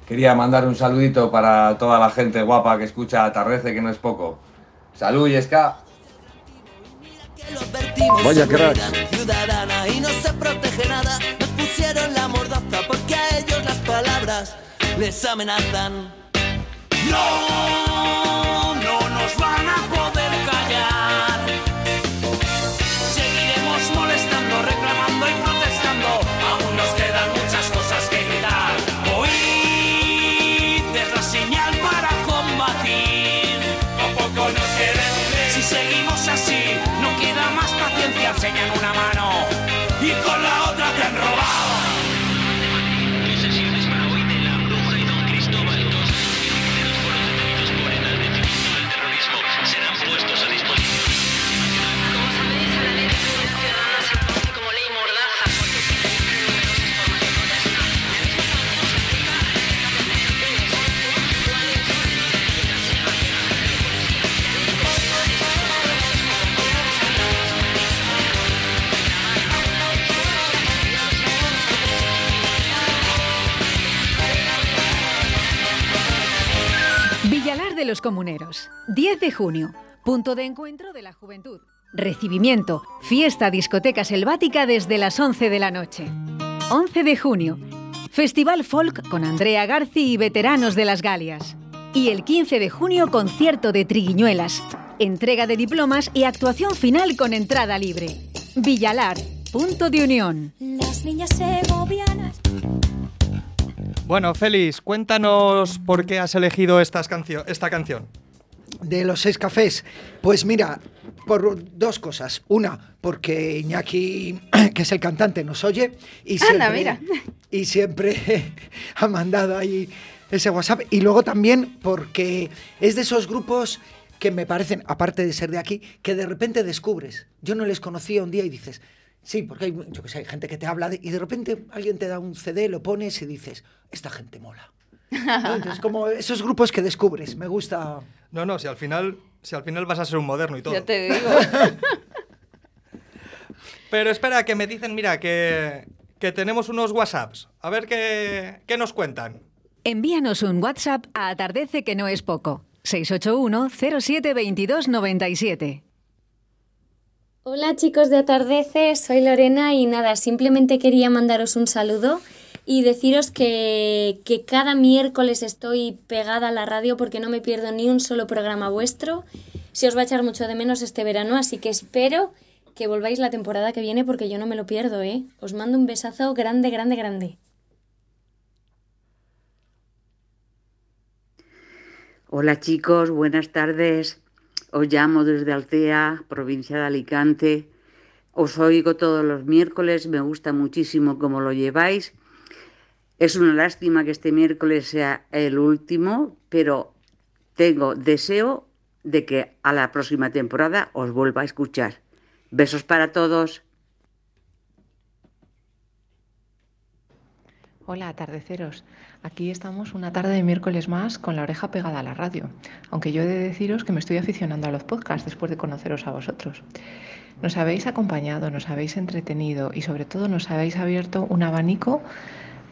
Quería 0.06 0.34
mandar 0.34 0.66
un 0.66 0.76
saludito 0.76 1.30
para 1.30 1.78
toda 1.78 1.98
la 1.98 2.10
gente 2.10 2.42
guapa 2.42 2.76
que 2.76 2.84
escucha 2.84 3.24
Atardece, 3.24 3.72
que 3.72 3.80
no 3.80 3.88
es 3.88 3.96
poco. 3.96 4.38
Salud, 4.94 5.26
Yesca. 5.26 5.78
Vaya 8.22 8.46
ciudadana 8.46 9.88
y 9.88 10.00
no 10.00 10.10
se 10.10 10.34
protege 10.34 10.86
nada. 10.86 11.18
Nos 11.40 11.48
pusieron 11.48 12.12
la 12.12 12.28
mordaza 12.28 12.86
porque 12.86 13.14
a 13.14 13.38
ellos 13.38 13.64
las 13.64 13.78
palabras 13.78 14.54
les 14.98 15.24
amenazan. 15.24 16.12
No, 17.10 18.19
Si 35.60 35.66
seguimos 35.66 36.26
así, 36.26 36.56
no 37.02 37.14
queda 37.20 37.50
más 37.50 37.70
paciencia. 37.72 38.30
Enseñan 38.30 38.70
una 38.78 38.94
mano 38.94 39.46
y 40.00 40.10
con 40.24 40.42
la 40.42 40.70
otra 40.70 40.90
te 40.92 41.02
han 41.02 41.14
robado. 41.14 41.89
De 77.80 77.86
los 77.86 78.02
Comuneros, 78.02 78.68
10 78.88 79.20
de 79.20 79.32
junio, 79.32 79.72
punto 80.04 80.34
de 80.34 80.44
encuentro 80.44 80.92
de 80.92 81.00
la 81.00 81.14
juventud. 81.14 81.60
Recibimiento, 81.94 82.82
fiesta 83.00 83.50
discoteca 83.50 84.04
selvática 84.04 84.66
desde 84.66 84.98
las 84.98 85.18
11 85.18 85.48
de 85.48 85.58
la 85.58 85.70
noche. 85.70 86.06
11 86.70 87.02
de 87.04 87.16
junio, 87.16 87.58
Festival 88.10 88.64
Folk 88.64 89.08
con 89.08 89.24
Andrea 89.24 89.64
Garci 89.64 90.12
y 90.12 90.16
veteranos 90.18 90.74
de 90.74 90.84
las 90.84 91.00
Galias. 91.00 91.56
Y 91.94 92.10
el 92.10 92.22
15 92.22 92.58
de 92.58 92.68
junio, 92.68 93.10
concierto 93.10 93.72
de 93.72 93.86
Triguiñuelas, 93.86 94.62
entrega 94.98 95.46
de 95.46 95.56
diplomas 95.56 96.10
y 96.12 96.24
actuación 96.24 96.74
final 96.74 97.16
con 97.16 97.32
entrada 97.32 97.78
libre. 97.78 98.14
Villalar, 98.56 99.16
punto 99.52 99.88
de 99.88 100.04
unión. 100.04 100.52
Las 100.58 101.02
niñas 101.06 101.30
segovianas. 101.30 102.40
Bueno, 104.10 104.34
Félix, 104.34 104.80
cuéntanos 104.80 105.78
por 105.78 106.04
qué 106.04 106.18
has 106.18 106.34
elegido 106.34 106.80
estas 106.80 107.08
cancio- 107.08 107.44
esta 107.46 107.70
canción. 107.70 108.08
de 108.82 109.04
los 109.04 109.20
seis 109.20 109.38
cafés? 109.38 109.84
Pues 110.20 110.44
mira, 110.44 110.80
por 111.28 111.62
dos 111.78 112.00
cosas. 112.00 112.42
Una, 112.48 112.96
porque 113.00 113.58
Iñaki, 113.58 114.40
que 114.74 114.82
es 114.82 114.90
el 114.90 114.98
cantante, 114.98 115.44
nos 115.44 115.62
oye 115.62 115.96
y 116.24 116.38
siempre, 116.38 116.64
Anda, 116.64 116.76
mira. 116.76 117.00
y 117.52 117.64
siempre 117.66 118.52
ha 118.96 119.06
mandado 119.06 119.56
ahí 119.56 119.88
ese 120.32 120.50
WhatsApp. 120.50 120.80
Y 120.90 121.02
luego 121.02 121.22
también 121.22 121.78
porque 121.80 122.50
es 122.80 122.96
de 122.96 123.02
esos 123.02 123.28
grupos 123.28 123.78
que 124.18 124.32
me 124.32 124.44
parecen, 124.44 124.82
aparte 124.88 125.24
de 125.24 125.32
ser 125.32 125.52
de 125.52 125.58
aquí, 125.58 125.82
que 126.02 126.16
de 126.16 126.26
repente 126.26 126.64
descubres. 126.64 127.28
Yo 127.42 127.54
no 127.54 127.64
les 127.64 127.78
conocía 127.78 128.24
un 128.24 128.32
día 128.32 128.44
y 128.44 128.48
dices, 128.48 128.82
sí, 129.22 129.42
porque 129.42 129.66
hay, 129.66 129.76
yo 129.88 130.02
que 130.02 130.08
sé, 130.08 130.18
hay 130.18 130.24
gente 130.24 130.48
que 130.48 130.58
te 130.58 130.66
habla 130.66 130.88
de- 130.88 131.00
y 131.02 131.10
de 131.10 131.18
repente 131.18 131.64
alguien 131.70 131.98
te 131.98 132.08
da 132.08 132.18
un 132.18 132.34
CD, 132.34 132.68
lo 132.68 132.82
pones 132.82 133.20
y 133.22 133.26
dices, 133.26 133.64
esta 133.90 134.10
gente 134.10 134.38
mola. 134.40 134.72
¿No? 135.10 135.56
Entonces, 135.56 135.80
como 135.80 136.06
esos 136.08 136.42
grupos 136.42 136.70
que 136.70 136.82
descubres, 136.82 137.34
me 137.36 137.48
gusta. 137.48 138.00
No, 138.30 138.46
no, 138.46 138.58
si 138.60 138.68
al 138.68 138.76
final, 138.76 139.18
si 139.42 139.56
al 139.56 139.64
final 139.64 139.84
vas 139.86 139.98
a 139.98 140.04
ser 140.04 140.18
un 140.18 140.26
moderno 140.26 140.56
y 140.56 140.62
todo. 140.62 140.72
Ya 140.74 140.84
te 140.84 141.02
digo. 141.12 141.16
Pero 143.90 144.10
espera, 144.10 144.44
que 144.44 144.54
me 144.54 144.66
dicen, 144.66 144.94
mira, 144.94 145.18
que, 145.18 145.84
que 146.20 146.30
tenemos 146.32 146.68
unos 146.68 146.92
WhatsApps. 146.92 147.48
A 147.60 147.70
ver 147.70 147.86
qué, 147.86 148.60
qué 148.66 148.76
nos 148.78 148.92
cuentan. 148.92 149.42
Envíanos 149.82 150.42
un 150.42 150.62
WhatsApp 150.62 151.06
a 151.14 151.28
Atardece 151.30 151.82
que 151.82 151.96
no 151.96 152.06
es 152.06 152.22
poco. 152.22 152.64
681 152.84 153.68
07 154.00 154.32
22 154.34 154.88
97. 154.88 155.82
Hola 157.42 157.74
chicos 157.74 158.10
de 158.10 158.18
Atardece, 158.18 158.94
soy 158.96 159.22
Lorena 159.22 159.72
y 159.72 159.86
nada, 159.86 160.14
simplemente 160.16 160.78
quería 160.78 161.08
mandaros 161.08 161.56
un 161.56 161.66
saludo 161.66 162.20
y 162.66 162.82
deciros 162.82 163.30
que, 163.30 164.20
que 164.26 164.44
cada 164.44 164.74
miércoles 164.74 165.42
estoy 165.42 165.98
pegada 166.06 166.48
a 166.48 166.52
la 166.52 166.66
radio 166.66 166.98
porque 166.98 167.18
no 167.18 167.30
me 167.30 167.40
pierdo 167.40 167.72
ni 167.72 167.88
un 167.88 167.98
solo 167.98 168.26
programa 168.26 168.68
vuestro. 168.68 169.24
Se 169.72 169.88
os 169.88 169.96
va 169.96 170.02
a 170.02 170.04
echar 170.04 170.22
mucho 170.22 170.46
de 170.46 170.54
menos 170.54 170.82
este 170.82 171.02
verano, 171.02 171.34
así 171.34 171.56
que 171.56 171.70
espero 171.70 172.30
que 172.74 172.88
volváis 172.88 173.18
la 173.18 173.30
temporada 173.30 173.72
que 173.72 173.80
viene 173.80 174.04
porque 174.04 174.28
yo 174.28 174.36
no 174.36 174.46
me 174.46 174.54
lo 174.54 174.66
pierdo, 174.66 175.00
¿eh? 175.00 175.22
Os 175.40 175.54
mando 175.54 175.78
un 175.78 175.86
besazo 175.86 176.34
grande, 176.34 176.68
grande, 176.68 176.96
grande. 176.96 177.38
Hola 182.28 182.60
chicos, 182.60 183.08
buenas 183.08 183.48
tardes. 183.48 184.20
Os 184.72 184.86
llamo 184.86 185.24
desde 185.24 185.52
Altea, 185.52 186.24
provincia 186.28 186.78
de 186.78 186.86
Alicante. 186.86 187.68
Os 188.32 188.56
oigo 188.58 188.94
todos 188.94 189.24
los 189.24 189.44
miércoles, 189.44 190.06
me 190.06 190.20
gusta 190.20 190.52
muchísimo 190.52 191.18
cómo 191.18 191.40
lo 191.40 191.52
lleváis. 191.52 192.14
Es 193.18 193.34
una 193.36 193.52
lástima 193.52 194.04
que 194.04 194.12
este 194.12 194.30
miércoles 194.30 194.86
sea 194.86 195.26
el 195.32 195.58
último, 195.58 196.36
pero 196.48 196.94
tengo 197.54 197.96
deseo 197.96 198.68
de 199.02 199.24
que 199.24 199.56
a 199.62 199.72
la 199.72 199.90
próxima 199.90 200.30
temporada 200.30 200.90
os 200.92 201.10
vuelva 201.10 201.42
a 201.42 201.44
escuchar. 201.44 201.98
Besos 202.50 202.84
para 202.84 203.12
todos. 203.12 203.62
Hola, 207.86 208.08
atardeceros. 208.08 208.84
Aquí 209.22 209.50
estamos 209.50 209.92
una 209.92 210.14
tarde 210.14 210.32
de 210.32 210.42
miércoles 210.42 210.88
más 210.88 211.18
con 211.18 211.36
la 211.36 211.42
oreja 211.42 211.70
pegada 211.70 212.00
a 212.00 212.02
la 212.02 212.14
radio, 212.14 212.48
aunque 212.90 213.12
yo 213.12 213.20
he 213.20 213.26
de 213.26 213.38
deciros 213.38 213.84
que 213.84 213.92
me 213.92 213.98
estoy 213.98 214.16
aficionando 214.16 214.66
a 214.66 214.70
los 214.70 214.82
podcasts 214.82 215.26
después 215.26 215.50
de 215.50 215.58
conoceros 215.58 216.06
a 216.06 216.12
vosotros. 216.12 216.62
Nos 217.42 217.58
habéis 217.58 217.86
acompañado, 217.86 218.50
nos 218.50 218.70
habéis 218.70 218.96
entretenido 218.96 219.72
y 219.74 219.82
sobre 219.82 220.06
todo 220.06 220.26
nos 220.26 220.50
habéis 220.50 220.78
abierto 220.78 221.26
un 221.28 221.42
abanico 221.42 222.02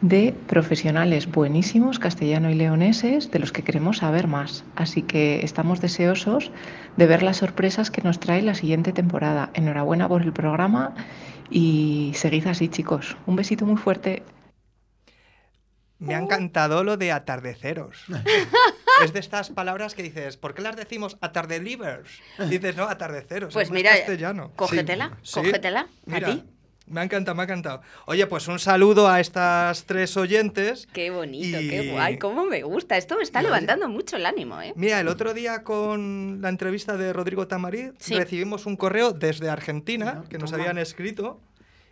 de 0.01 0.33
profesionales 0.47 1.29
buenísimos, 1.29 1.99
castellano 1.99 2.49
y 2.49 2.55
leoneses, 2.55 3.29
de 3.29 3.37
los 3.37 3.51
que 3.51 3.63
queremos 3.63 3.97
saber 3.97 4.27
más. 4.27 4.63
Así 4.75 5.03
que 5.03 5.43
estamos 5.43 5.81
deseosos 5.81 6.51
de 6.97 7.05
ver 7.05 7.21
las 7.21 7.37
sorpresas 7.37 7.91
que 7.91 8.01
nos 8.01 8.19
trae 8.19 8.41
la 8.41 8.55
siguiente 8.55 8.91
temporada. 8.91 9.51
Enhorabuena 9.53 10.07
por 10.07 10.23
el 10.23 10.33
programa 10.33 10.95
y 11.51 12.11
seguid 12.15 12.47
así, 12.47 12.69
chicos. 12.69 13.17
Un 13.27 13.35
besito 13.35 13.67
muy 13.67 13.77
fuerte. 13.77 14.23
Me 15.99 16.15
ha 16.15 16.19
encantado 16.19 16.83
lo 16.83 16.95
de 16.97 17.11
atardeceros. 17.11 18.05
es 19.03 19.13
de 19.13 19.19
estas 19.19 19.49
palabras 19.49 19.93
que 19.95 20.03
dices, 20.03 20.37
¿por 20.37 20.53
qué 20.53 20.61
las 20.61 20.75
decimos 20.75 21.17
atardelivers? 21.21 22.09
Dices, 22.49 22.75
no, 22.77 22.83
atardeceros. 22.83 23.53
Pues 23.53 23.69
mira, 23.71 23.91
castellano. 23.91 24.51
cógetela, 24.55 25.17
Sí. 25.23 25.35
cógetela, 25.41 25.81
a 25.81 25.87
Mira, 26.05 26.27
ti. 26.31 26.43
Me 26.87 27.01
ha 27.01 27.03
encantado, 27.03 27.35
me 27.35 27.41
ha 27.41 27.45
encantado. 27.45 27.81
Oye, 28.07 28.25
pues 28.25 28.47
un 28.47 28.57
saludo 28.57 29.07
a 29.09 29.19
estas 29.19 29.83
tres 29.85 30.17
oyentes. 30.17 30.87
Qué 30.91 31.11
bonito, 31.11 31.59
Y- 31.61 31.69
qué 31.69 31.91
guay, 31.91 32.17
cómo 32.17 32.45
me 32.45 32.63
gusta. 32.63 32.97
Esto 32.97 33.15
me 33.17 33.21
está 33.23 33.39
Y 33.39 33.43
oye- 33.43 33.49
levantando 33.51 33.87
mucho 33.89 34.15
el 34.15 34.25
ánimo, 34.25 34.59
¿eh? 34.61 34.73
Mira, 34.75 34.99
el 34.99 35.07
otro 35.07 35.35
día 35.35 35.63
con 35.63 36.41
la 36.41 36.49
entrevista 36.49 36.97
de 36.97 37.13
Rodrigo 37.13 37.47
Tamarí 37.47 37.91
Sí. 37.99 38.15
recibimos 38.17 38.65
un 38.65 38.75
correo 38.75 39.11
desde 39.11 39.49
Argentina 39.49 40.23
que 40.29 40.39
nos 40.39 40.49
toma. 40.49 40.63
habían 40.63 40.79
escrito 40.79 41.39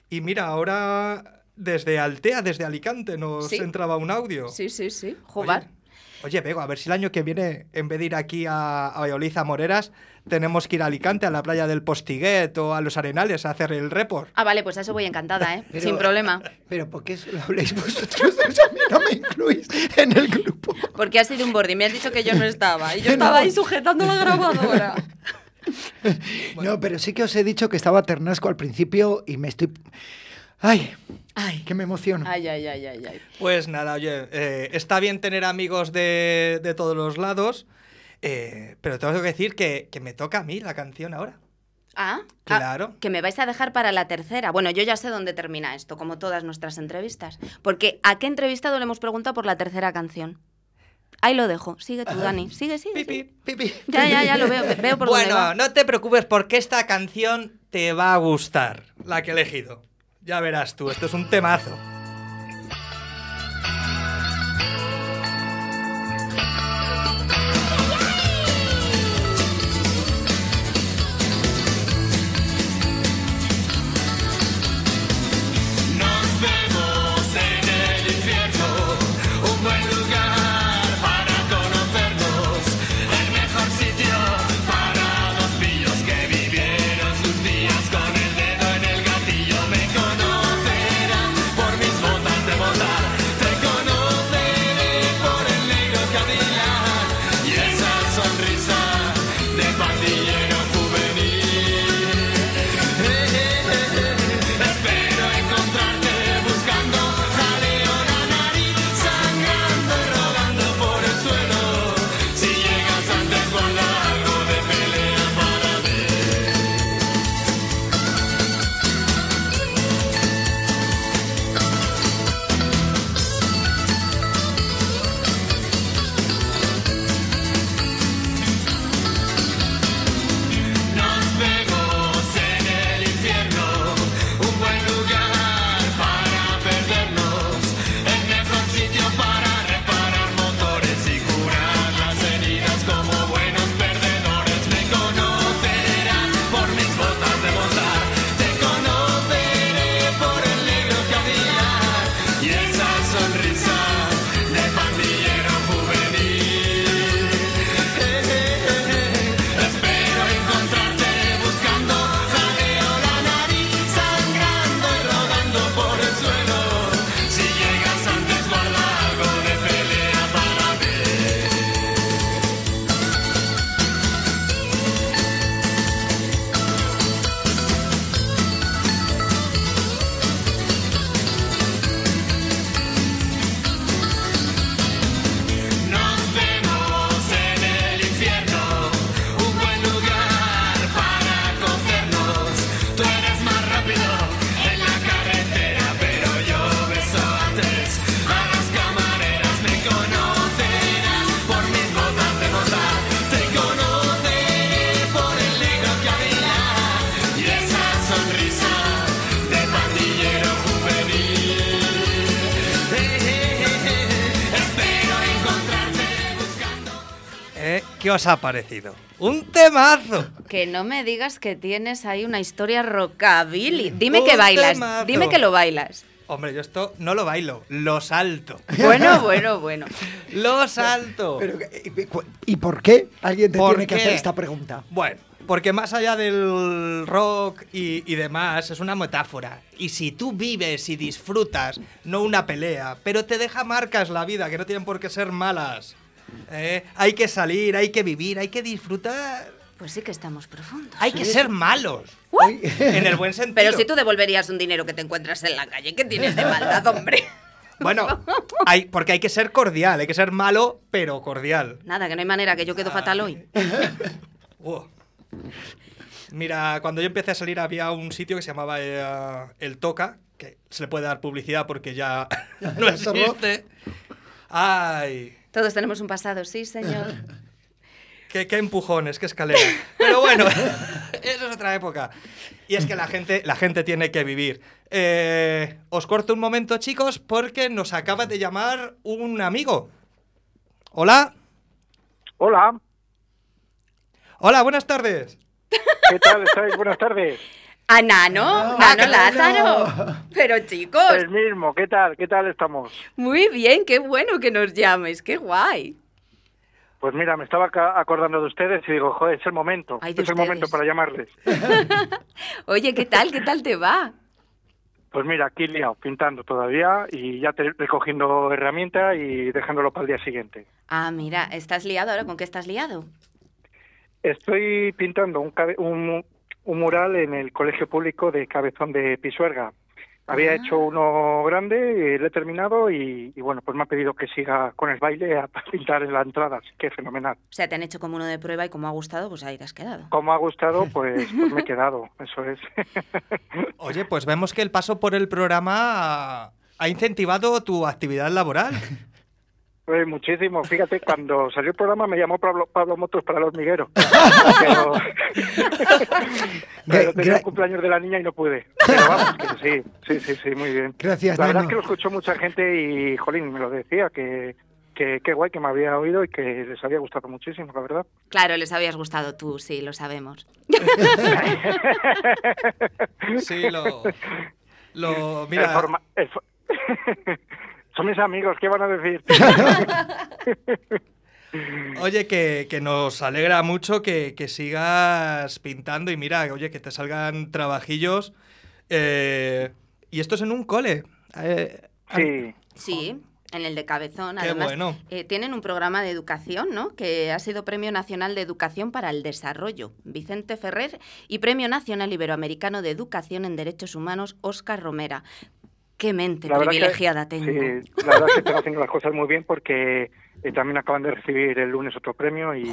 y 0.09 0.21
mira, 0.21 0.47
ahora 0.47 1.36
desde 1.57 1.99
Altea, 1.99 2.41
desde 2.41 2.63
Alicante 2.63 3.17
nos 3.17 3.49
Sí. 3.49 3.57
entraba 3.57 3.97
un 3.97 4.11
audio. 4.11 4.47
Sí, 4.49 4.69
sí, 4.69 4.89
sí. 4.89 5.17
Jugar. 5.25 5.67
Oye, 6.23 6.41
Bego, 6.41 6.61
a 6.61 6.65
ver 6.65 6.79
si 6.79 6.89
el 6.89 6.93
año 6.93 7.11
que 7.11 7.21
viene, 7.21 7.67
en 7.73 7.87
vez 7.87 7.99
de 7.99 8.05
ir 8.05 8.15
aquí 8.15 8.47
a, 8.47 8.87
a 8.87 8.99
Valladolid, 9.01 9.37
a 9.37 9.43
Moreras, 9.43 9.91
tenemos 10.27 10.67
que 10.67 10.77
ir 10.77 10.81
a 10.81 10.87
Alicante, 10.87 11.27
a 11.27 11.29
la 11.29 11.43
playa 11.43 11.67
del 11.67 11.83
Postiguet 11.83 12.57
o 12.57 12.73
a 12.73 12.81
los 12.81 12.97
Arenales 12.97 13.45
a 13.45 13.51
hacer 13.51 13.71
el 13.71 13.91
report. 13.91 14.31
Ah, 14.33 14.43
vale, 14.43 14.63
pues 14.63 14.77
a 14.79 14.81
eso 14.81 14.93
voy 14.93 15.05
encantada, 15.05 15.53
¿eh? 15.55 15.63
Pero- 15.71 15.83
Sin 15.83 15.97
problema. 15.97 16.41
Pero 16.67 16.89
¿por 16.89 17.03
qué 17.03 17.13
eso 17.13 17.27
lo 17.31 17.41
habléis 17.43 17.73
vosotros? 17.75 18.33
A 18.39 18.73
mí 18.73 18.79
no 18.89 18.99
me 18.99 19.11
incluís 19.11 19.67
en 19.95 20.17
el 20.17 20.27
grupo. 20.27 20.75
Porque 20.95 21.19
ha 21.19 21.23
sido 21.23 21.45
un 21.45 21.53
borde. 21.53 21.75
Me 21.75 21.85
has 21.85 21.93
dicho 21.93 22.11
que 22.11 22.23
yo 22.23 22.33
no 22.33 22.45
estaba. 22.45 22.95
Y 22.97 23.01
yo 23.01 23.05
No. 23.09 23.13
estaba 23.13 23.37
ahí 23.37 23.51
sujetando 23.51 24.05
la 24.07 24.15
grabadora. 24.15 24.95
No, 26.61 26.79
pero 26.79 26.97
sí 26.97 27.13
que 27.13 27.23
os 27.23 27.35
he 27.35 27.43
dicho 27.43 27.67
que 27.69 27.75
estaba 27.77 28.01
ternasco 28.03 28.47
al 28.47 28.55
principio 28.55 29.23
y 29.27 29.35
me 29.37 29.49
estoy... 29.49 29.69
¡Ay! 30.59 30.93
¡Ay! 31.39 31.59
¡Que 31.65 31.75
me 31.75 31.83
emociono! 31.83 32.25
Ay, 32.27 32.47
ay, 32.47 32.65
ay, 32.65 32.85
ay, 32.87 33.05
ay. 33.05 33.21
Pues 33.37 33.67
nada, 33.67 33.93
oye, 33.93 34.27
eh, 34.31 34.69
está 34.73 34.99
bien 34.99 35.21
tener 35.21 35.45
amigos 35.45 35.91
de, 35.91 36.59
de 36.63 36.73
todos 36.73 36.95
los 36.95 37.17
lados, 37.19 37.67
eh, 38.23 38.75
pero 38.81 38.97
tengo 38.97 39.13
que 39.13 39.21
decir 39.21 39.53
que, 39.53 39.87
que 39.91 39.99
me 39.99 40.13
toca 40.13 40.39
a 40.39 40.43
mí 40.43 40.59
la 40.59 40.73
canción 40.73 41.13
ahora. 41.13 41.37
Ah, 41.95 42.21
ah, 42.21 42.27
Claro. 42.43 42.95
que 42.99 43.09
me 43.11 43.21
vais 43.21 43.37
a 43.37 43.45
dejar 43.45 43.71
para 43.71 43.91
la 43.91 44.07
tercera. 44.07 44.51
Bueno, 44.51 44.71
yo 44.71 44.81
ya 44.83 44.97
sé 44.97 45.09
dónde 45.09 45.33
termina 45.33 45.75
esto, 45.75 45.95
como 45.95 46.17
todas 46.17 46.43
nuestras 46.43 46.77
entrevistas. 46.79 47.39
Porque 47.61 47.99
¿a 48.03 48.17
qué 48.19 48.25
entrevistado 48.27 48.77
le 48.79 48.83
hemos 48.83 48.99
preguntado 48.99 49.33
por 49.33 49.45
la 49.45 49.57
tercera 49.57 49.93
canción? 49.93 50.39
Ahí 51.21 51.33
lo 51.33 51.47
dejo. 51.47 51.75
Sigue 51.79 52.05
tú, 52.05 52.15
Dani. 52.17 52.49
Sigue, 52.51 52.77
sigue. 52.77 53.03
sigue. 53.45 53.73
Ya, 53.87 54.07
ya, 54.07 54.23
ya 54.23 54.37
lo 54.37 54.47
veo. 54.47 54.63
Veo 54.79 54.97
por 54.97 55.07
dónde 55.09 55.23
bueno, 55.25 55.35
va. 55.35 55.55
no 55.55 55.71
te 55.73 55.85
preocupes 55.85 56.25
porque 56.25 56.57
esta 56.57 56.85
canción 56.85 57.59
te 57.71 57.93
va 57.93 58.13
a 58.13 58.17
gustar, 58.17 58.83
la 59.03 59.21
que 59.23 59.31
he 59.31 59.33
elegido. 59.33 59.81
Ya 60.27 60.41
verás 60.41 60.75
tú, 60.75 60.91
esto 60.91 61.05
es 61.05 61.13
un 61.13 61.29
temazo. 61.29 61.71
Os 218.17 218.27
ha 218.27 218.37
parecido? 218.37 218.95
¡Un 219.19 219.45
temazo! 219.51 220.27
Que 220.49 220.65
no 220.65 220.83
me 220.83 221.03
digas 221.03 221.37
que 221.39 221.55
tienes 221.55 222.03
ahí 222.05 222.25
una 222.25 222.39
historia 222.39 222.81
rockabilly. 222.81 223.91
Dime 223.91 224.23
que 224.23 224.35
bailas, 224.35 224.73
temazo. 224.73 225.05
dime 225.05 225.29
que 225.29 225.37
lo 225.37 225.51
bailas. 225.51 226.03
Hombre, 226.25 226.53
yo 226.53 226.59
esto 226.59 226.93
no 226.97 227.13
lo 227.13 227.25
bailo, 227.25 227.63
lo 227.69 228.01
salto. 228.01 228.59
Bueno, 228.79 229.21
bueno, 229.21 229.59
bueno. 229.59 229.85
Lo 230.33 230.67
salto. 230.67 231.37
Pero, 231.39 231.57
¿y, 231.85 232.51
¿Y 232.51 232.55
por 232.57 232.81
qué 232.81 233.07
alguien 233.21 233.49
te 233.49 233.57
¿Por 233.57 233.75
tiene 233.75 233.87
que 233.87 233.95
hacer 233.95 234.11
esta 234.11 234.35
pregunta? 234.35 234.83
Bueno, 234.89 235.21
porque 235.47 235.71
más 235.71 235.93
allá 235.93 236.17
del 236.17 237.07
rock 237.07 237.63
y, 237.71 238.03
y 238.11 238.15
demás, 238.15 238.69
es 238.71 238.81
una 238.81 238.93
metáfora. 238.95 239.61
Y 239.77 239.87
si 239.89 240.11
tú 240.11 240.33
vives 240.33 240.89
y 240.89 240.97
disfrutas, 240.97 241.79
no 242.03 242.23
una 242.23 242.45
pelea, 242.45 242.97
pero 243.03 243.23
te 243.23 243.37
deja 243.37 243.63
marcas 243.63 244.09
la 244.09 244.25
vida, 244.25 244.49
que 244.49 244.57
no 244.57 244.65
tienen 244.65 244.83
por 244.83 244.99
qué 244.99 245.09
ser 245.09 245.31
malas. 245.31 245.95
¿Eh? 246.51 246.85
Hay 246.95 247.13
que 247.13 247.27
salir, 247.27 247.75
hay 247.75 247.89
que 247.89 248.03
vivir, 248.03 248.39
hay 248.39 248.47
que 248.47 248.61
disfrutar. 248.61 249.51
Pues 249.77 249.91
sí 249.91 250.01
que 250.01 250.11
estamos 250.11 250.47
profundos. 250.47 250.95
Hay 250.99 251.11
que 251.11 251.25
ser 251.25 251.49
malos. 251.49 252.09
En 252.79 253.07
el 253.07 253.15
buen 253.15 253.33
sentido. 253.33 253.55
Pero 253.55 253.75
si 253.75 253.85
tú 253.85 253.95
devolverías 253.95 254.49
un 254.49 254.57
dinero 254.57 254.85
que 254.85 254.93
te 254.93 255.01
encuentras 255.01 255.43
en 255.43 255.55
la 255.55 255.65
calle, 255.65 255.95
¿qué 255.95 256.05
tienes 256.05 256.35
de 256.35 256.43
maldad, 256.43 256.85
hombre? 256.87 257.23
Bueno, 257.79 258.07
hay, 258.65 258.85
porque 258.85 259.11
hay 259.11 259.19
que 259.19 259.29
ser 259.29 259.51
cordial, 259.51 259.99
hay 259.99 260.07
que 260.07 260.13
ser 260.15 260.31
malo, 260.31 260.81
pero 260.89 261.21
cordial. 261.21 261.77
Nada, 261.85 262.07
que 262.07 262.15
no 262.15 262.21
hay 262.21 262.25
manera, 262.25 262.55
que 262.55 262.65
yo 262.65 262.75
quedo 262.75 262.91
fatal 262.91 263.21
hoy. 263.21 263.47
Uh. 264.59 264.81
Mira, 266.31 266.79
cuando 266.81 266.99
yo 267.01 267.05
empecé 267.05 267.31
a 267.31 267.35
salir 267.35 267.59
había 267.59 267.91
un 267.91 268.11
sitio 268.11 268.35
que 268.35 268.41
se 268.41 268.47
llamaba 268.47 268.77
eh, 268.81 269.45
El 269.59 269.77
Toca, 269.77 270.17
que 270.37 270.57
se 270.71 270.83
le 270.83 270.87
puede 270.87 271.05
dar 271.05 271.21
publicidad 271.21 271.67
porque 271.67 271.93
ya 271.93 272.27
no 272.77 272.87
existe. 272.89 273.65
Ay, 274.49 275.37
Todos 275.57 275.73
tenemos 275.73 275.99
un 276.01 276.05
pasado, 276.05 276.45
sí, 276.45 276.65
señor. 276.65 277.15
qué, 278.29 278.45
qué 278.45 278.57
empujones, 278.59 279.17
qué 279.17 279.25
escalera. 279.25 279.59
Pero 279.97 280.21
bueno, 280.21 280.45
eso 281.23 281.47
es 281.47 281.55
otra 281.55 281.73
época. 281.73 282.11
Y 282.67 282.75
es 282.75 282.85
que 282.85 282.95
la 282.95 283.07
gente, 283.07 283.41
la 283.43 283.55
gente 283.55 283.83
tiene 283.83 284.11
que 284.11 284.23
vivir. 284.23 284.61
Eh, 284.91 285.79
os 285.89 286.05
corto 286.05 286.33
un 286.33 286.39
momento, 286.39 286.77
chicos, 286.77 287.17
porque 287.17 287.71
nos 287.71 287.93
acaba 287.93 288.27
de 288.27 288.37
llamar 288.37 288.97
un 289.01 289.41
amigo. 289.41 289.89
Hola. 290.91 291.33
Hola. 292.37 292.79
Hola, 294.37 294.61
buenas 294.61 294.85
tardes. 294.85 295.39
¿Qué 295.71 296.19
tal 296.19 296.43
estáis? 296.43 296.75
Buenas 296.75 296.99
tardes. 296.99 297.39
A 297.89 298.01
Nano, 298.01 298.43
Ah, 298.43 298.95
Nano 298.97 299.07
Lázaro. 299.11 300.15
Pero 300.33 300.59
chicos, 300.65 301.01
El 301.13 301.29
mismo, 301.29 301.73
¿qué 301.73 301.87
tal? 301.87 302.17
¿Qué 302.17 302.27
tal 302.27 302.47
estamos? 302.47 302.91
muy 303.15 303.47
bien, 303.49 303.85
qué 303.85 303.99
bueno 303.99 304.39
que 304.41 304.51
nos 304.51 304.73
llames, 304.73 305.21
qué 305.21 305.37
guay. 305.37 305.95
Pues 306.99 307.13
mira, 307.13 307.37
me 307.37 307.45
estaba 307.45 307.69
acordando 307.95 308.41
de 308.41 308.47
ustedes 308.47 308.83
y 308.89 308.91
digo, 308.91 309.11
joder, 309.13 309.39
es 309.39 309.45
el 309.45 309.53
momento. 309.53 309.99
Ay, 310.01 310.13
es 310.17 310.27
el 310.27 310.35
momento 310.35 310.67
para 310.67 310.83
llamarles. 310.83 311.29
Oye, 312.65 312.93
¿qué 312.93 313.05
tal? 313.05 313.31
¿Qué 313.31 313.39
tal 313.39 313.63
te 313.63 313.77
va? 313.77 314.11
Pues 315.11 315.25
mira, 315.25 315.45
aquí 315.45 315.67
liado, 315.67 315.95
pintando 315.95 316.43
todavía 316.43 317.05
y 317.09 317.39
ya 317.39 317.53
te- 317.53 317.71
recogiendo 317.77 318.51
herramienta 318.51 319.15
y 319.15 319.51
dejándolo 319.53 319.91
para 319.91 320.01
el 320.01 320.07
día 320.07 320.23
siguiente. 320.25 320.65
Ah, 320.89 321.11
mira, 321.11 321.45
¿estás 321.45 321.85
liado 321.85 322.11
ahora? 322.11 322.25
¿Con 322.25 322.35
qué 322.35 322.43
estás 322.43 322.67
liado? 322.67 323.05
Estoy 324.23 324.91
pintando 324.93 325.39
un, 325.39 325.53
un, 325.77 326.25
un 326.67 326.79
mural 326.79 327.15
en 327.15 327.33
el 327.33 327.51
Colegio 327.51 327.87
Público 327.87 328.31
de 328.31 328.45
Cabezón 328.47 328.91
de 328.91 329.17
Pisuerga. 329.17 329.71
Había 330.29 330.51
Ah. 330.51 330.55
hecho 330.55 330.77
uno 330.77 331.41
grande, 331.45 332.15
eh, 332.15 332.19
lo 332.19 332.27
he 332.27 332.29
terminado 332.29 332.91
y, 332.91 333.31
y 333.33 333.39
bueno, 333.41 333.61
pues 333.61 333.77
me 333.77 333.83
ha 333.83 333.85
pedido 333.85 334.13
que 334.13 334.27
siga 334.27 334.73
con 334.75 334.89
el 334.89 334.99
baile 334.99 335.37
a 335.37 335.47
pintar 335.71 336.03
en 336.03 336.11
la 336.11 336.21
entrada, 336.21 336.57
así 336.57 336.67
que 336.77 336.89
fenomenal. 336.91 337.37
O 337.37 337.53
sea, 337.53 337.69
te 337.69 337.75
han 337.75 337.83
hecho 337.83 337.97
como 337.99 338.17
uno 338.17 338.25
de 338.25 338.37
prueba 338.37 338.65
y 338.65 338.69
como 338.69 338.87
ha 338.87 338.91
gustado, 338.91 339.29
pues 339.29 339.43
ahí 339.43 339.57
te 339.57 339.63
has 339.63 339.73
quedado. 339.73 340.05
Como 340.09 340.33
ha 340.33 340.37
gustado, 340.37 340.85
pues, 340.91 341.29
pues 341.39 341.51
me 341.53 341.61
he 341.61 341.63
quedado, 341.63 342.09
eso 342.19 342.43
es. 342.43 342.59
Oye, 343.77 344.03
pues 344.03 344.25
vemos 344.25 344.53
que 344.53 344.61
el 344.61 344.69
paso 344.71 344.99
por 344.99 345.15
el 345.15 345.29
programa 345.29 345.73
ha- 345.77 346.51
ha 346.77 346.89
incentivado 346.89 347.63
tu 347.63 347.87
actividad 347.87 348.29
laboral. 348.29 348.73
Pues 349.87 350.05
muchísimo. 350.05 350.65
Fíjate, 350.65 350.99
cuando 351.05 351.49
salió 351.49 351.71
el 351.71 351.75
programa 351.77 352.07
me 352.07 352.17
llamó 352.17 352.37
Pablo, 352.37 352.67
Pablo 352.69 352.97
Motos 352.97 353.23
para 353.23 353.39
el 353.39 353.45
hormiguero. 353.45 353.89
Pero, 354.59 354.91
pero 356.87 357.13
tenía 357.13 357.37
el 357.37 357.41
cumpleaños 357.41 357.81
de 357.81 357.87
la 357.89 357.99
niña 357.99 358.19
y 358.19 358.23
no 358.23 358.33
pude. 358.33 358.65
Pero 358.85 359.01
vamos, 359.07 359.35
que 359.37 359.47
sí, 359.81 359.89
sí, 360.07 360.19
sí, 360.19 360.35
sí, 360.43 360.49
muy 360.55 360.73
bien. 360.73 360.93
Gracias, 360.99 361.37
La 361.37 361.47
verdad 361.47 361.63
es 361.63 361.69
que 361.69 361.75
lo 361.75 361.81
escuchó 361.81 362.09
mucha 362.09 362.35
gente 362.35 362.81
y, 362.81 363.15
jolín, 363.17 363.51
me 363.53 363.59
lo 363.59 363.69
decía, 363.69 364.09
que, 364.09 364.55
que 364.95 365.19
qué 365.23 365.33
guay 365.33 365.51
que 365.51 365.59
me 365.61 365.67
había 365.69 365.97
oído 365.97 366.23
y 366.23 366.27
que 366.29 366.41
les 366.41 366.83
había 366.83 366.99
gustado 366.99 367.27
muchísimo, 367.29 367.71
la 367.73 367.81
verdad. 367.81 368.05
Claro, 368.29 368.57
les 368.57 368.71
habías 368.73 368.95
gustado 368.97 369.35
tú, 369.35 369.57
sí, 369.59 369.81
lo 369.81 369.93
sabemos. 369.93 370.47
Sí, 373.39 373.69
lo. 373.69 374.03
Lo. 374.93 375.43
El 375.43 375.49
Mira. 375.49 375.69
forma- 375.69 376.01
el 376.15 376.29
fo- 376.29 376.43
Son 377.97 378.05
mis 378.05 378.17
amigos, 378.19 378.55
¿qué 378.61 378.69
van 378.69 378.83
a 378.83 378.87
decir? 378.87 379.21
Oye, 382.01 382.27
que, 382.27 382.67
que 382.69 382.81
nos 382.81 383.21
alegra 383.21 383.63
mucho 383.63 384.01
que, 384.01 384.35
que 384.35 384.47
sigas 384.47 385.59
pintando 385.59 386.11
y 386.11 386.17
mira, 386.17 386.47
oye, 386.53 386.69
que 386.69 386.79
te 386.79 386.91
salgan 386.91 387.51
trabajillos. 387.51 388.33
eh, 388.89 389.71
y 390.11 390.19
esto 390.19 390.35
es 390.35 390.41
en 390.41 390.51
un 390.51 390.63
cole. 390.63 391.03
Eh, 391.41 391.81
Sí. 392.15 392.53
Sí, 392.75 393.19
en 393.51 393.65
el 393.65 393.75
de 393.75 393.83
Cabezón. 393.85 394.37
Qué 394.37 394.43
Además, 394.45 394.67
bueno. 394.67 394.97
eh, 395.09 395.23
tienen 395.25 395.53
un 395.53 395.59
programa 395.61 396.01
de 396.03 396.09
educación, 396.11 396.69
¿no? 396.71 396.95
Que 396.95 397.31
ha 397.33 397.39
sido 397.39 397.65
Premio 397.65 397.91
Nacional 397.91 398.33
de 398.35 398.41
Educación 398.41 398.91
para 398.93 399.09
el 399.09 399.23
Desarrollo, 399.23 399.91
Vicente 400.05 400.55
Ferrer, 400.55 400.99
y 401.27 401.39
Premio 401.39 401.67
Nacional 401.67 402.13
Iberoamericano 402.13 402.81
de 402.81 402.91
Educación 402.91 403.43
en 403.43 403.55
Derechos 403.57 403.95
Humanos, 403.95 404.37
Óscar 404.41 404.81
Romera. 404.81 405.23
Qué 405.97 406.13
mente 406.13 406.47
La 406.47 406.57
verdad 406.59 406.71
que- 406.71 406.77
privilegiada 406.77 407.27
tengo. 407.27 407.45
Sí, 407.45 407.91
la 408.05 408.13
verdad 408.13 408.27
es 408.29 408.33
que 408.33 408.39
están 408.39 408.55
haciendo 408.57 408.79
las 408.79 408.89
cosas 408.89 409.13
muy 409.13 409.27
bien 409.27 409.43
porque 409.43 410.11
eh, 410.43 410.51
también 410.51 410.77
acaban 410.77 411.01
de 411.01 411.11
recibir 411.11 411.57
el 411.57 411.69
lunes 411.71 411.95
otro 411.95 412.13
premio 412.13 412.53
y, 412.55 412.65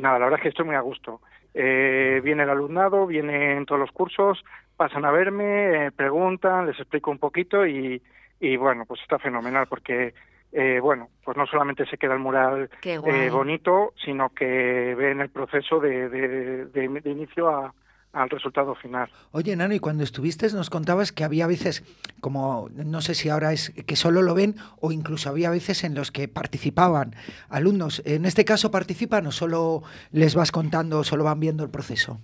nada, 0.00 0.18
la 0.18 0.26
verdad 0.26 0.38
es 0.40 0.42
que 0.42 0.48
estoy 0.50 0.66
muy 0.66 0.74
a 0.74 0.80
gusto. 0.80 1.20
Eh, 1.54 2.20
viene 2.22 2.42
el 2.42 2.50
alumnado, 2.50 3.06
vienen 3.06 3.64
todos 3.64 3.80
los 3.80 3.90
cursos, 3.92 4.44
pasan 4.76 5.04
a 5.06 5.10
verme, 5.10 5.86
eh, 5.86 5.90
preguntan, 5.92 6.66
les 6.66 6.78
explico 6.78 7.10
un 7.10 7.18
poquito 7.18 7.66
y, 7.66 8.02
y 8.38 8.56
bueno, 8.56 8.84
pues 8.86 9.00
está 9.00 9.18
fenomenal 9.18 9.66
porque, 9.66 10.12
eh, 10.52 10.78
bueno, 10.82 11.08
pues 11.24 11.36
no 11.38 11.46
solamente 11.46 11.86
se 11.86 11.96
queda 11.96 12.12
el 12.14 12.20
mural 12.20 12.68
eh, 13.08 13.30
bonito, 13.30 13.94
sino 14.04 14.28
que 14.28 14.94
ven 14.94 15.20
el 15.22 15.30
proceso 15.30 15.80
de, 15.80 16.08
de- 16.10 16.66
de- 16.66 17.00
de 17.00 17.10
inicio 17.10 17.48
a- 17.48 17.72
al 18.12 18.30
resultado 18.30 18.74
final. 18.74 19.08
Oye, 19.32 19.54
Nano, 19.54 19.74
y 19.74 19.80
cuando 19.80 20.02
estuviste 20.02 20.46
nos 20.52 20.70
contabas 20.70 21.12
que 21.12 21.24
había 21.24 21.46
veces, 21.46 21.82
como 22.20 22.68
no 22.74 23.00
sé 23.00 23.14
si 23.14 23.28
ahora 23.28 23.52
es 23.52 23.70
que 23.70 23.96
solo 23.96 24.22
lo 24.22 24.34
ven, 24.34 24.56
o 24.80 24.92
incluso 24.92 25.28
había 25.28 25.50
veces 25.50 25.84
en 25.84 25.94
los 25.94 26.10
que 26.10 26.28
participaban 26.28 27.14
alumnos. 27.48 28.02
¿En 28.06 28.24
este 28.24 28.44
caso 28.44 28.70
participan 28.70 29.26
o 29.26 29.32
solo 29.32 29.82
les 30.10 30.34
vas 30.34 30.52
contando 30.52 31.00
o 31.00 31.04
solo 31.04 31.24
van 31.24 31.40
viendo 31.40 31.64
el 31.64 31.70
proceso? 31.70 32.18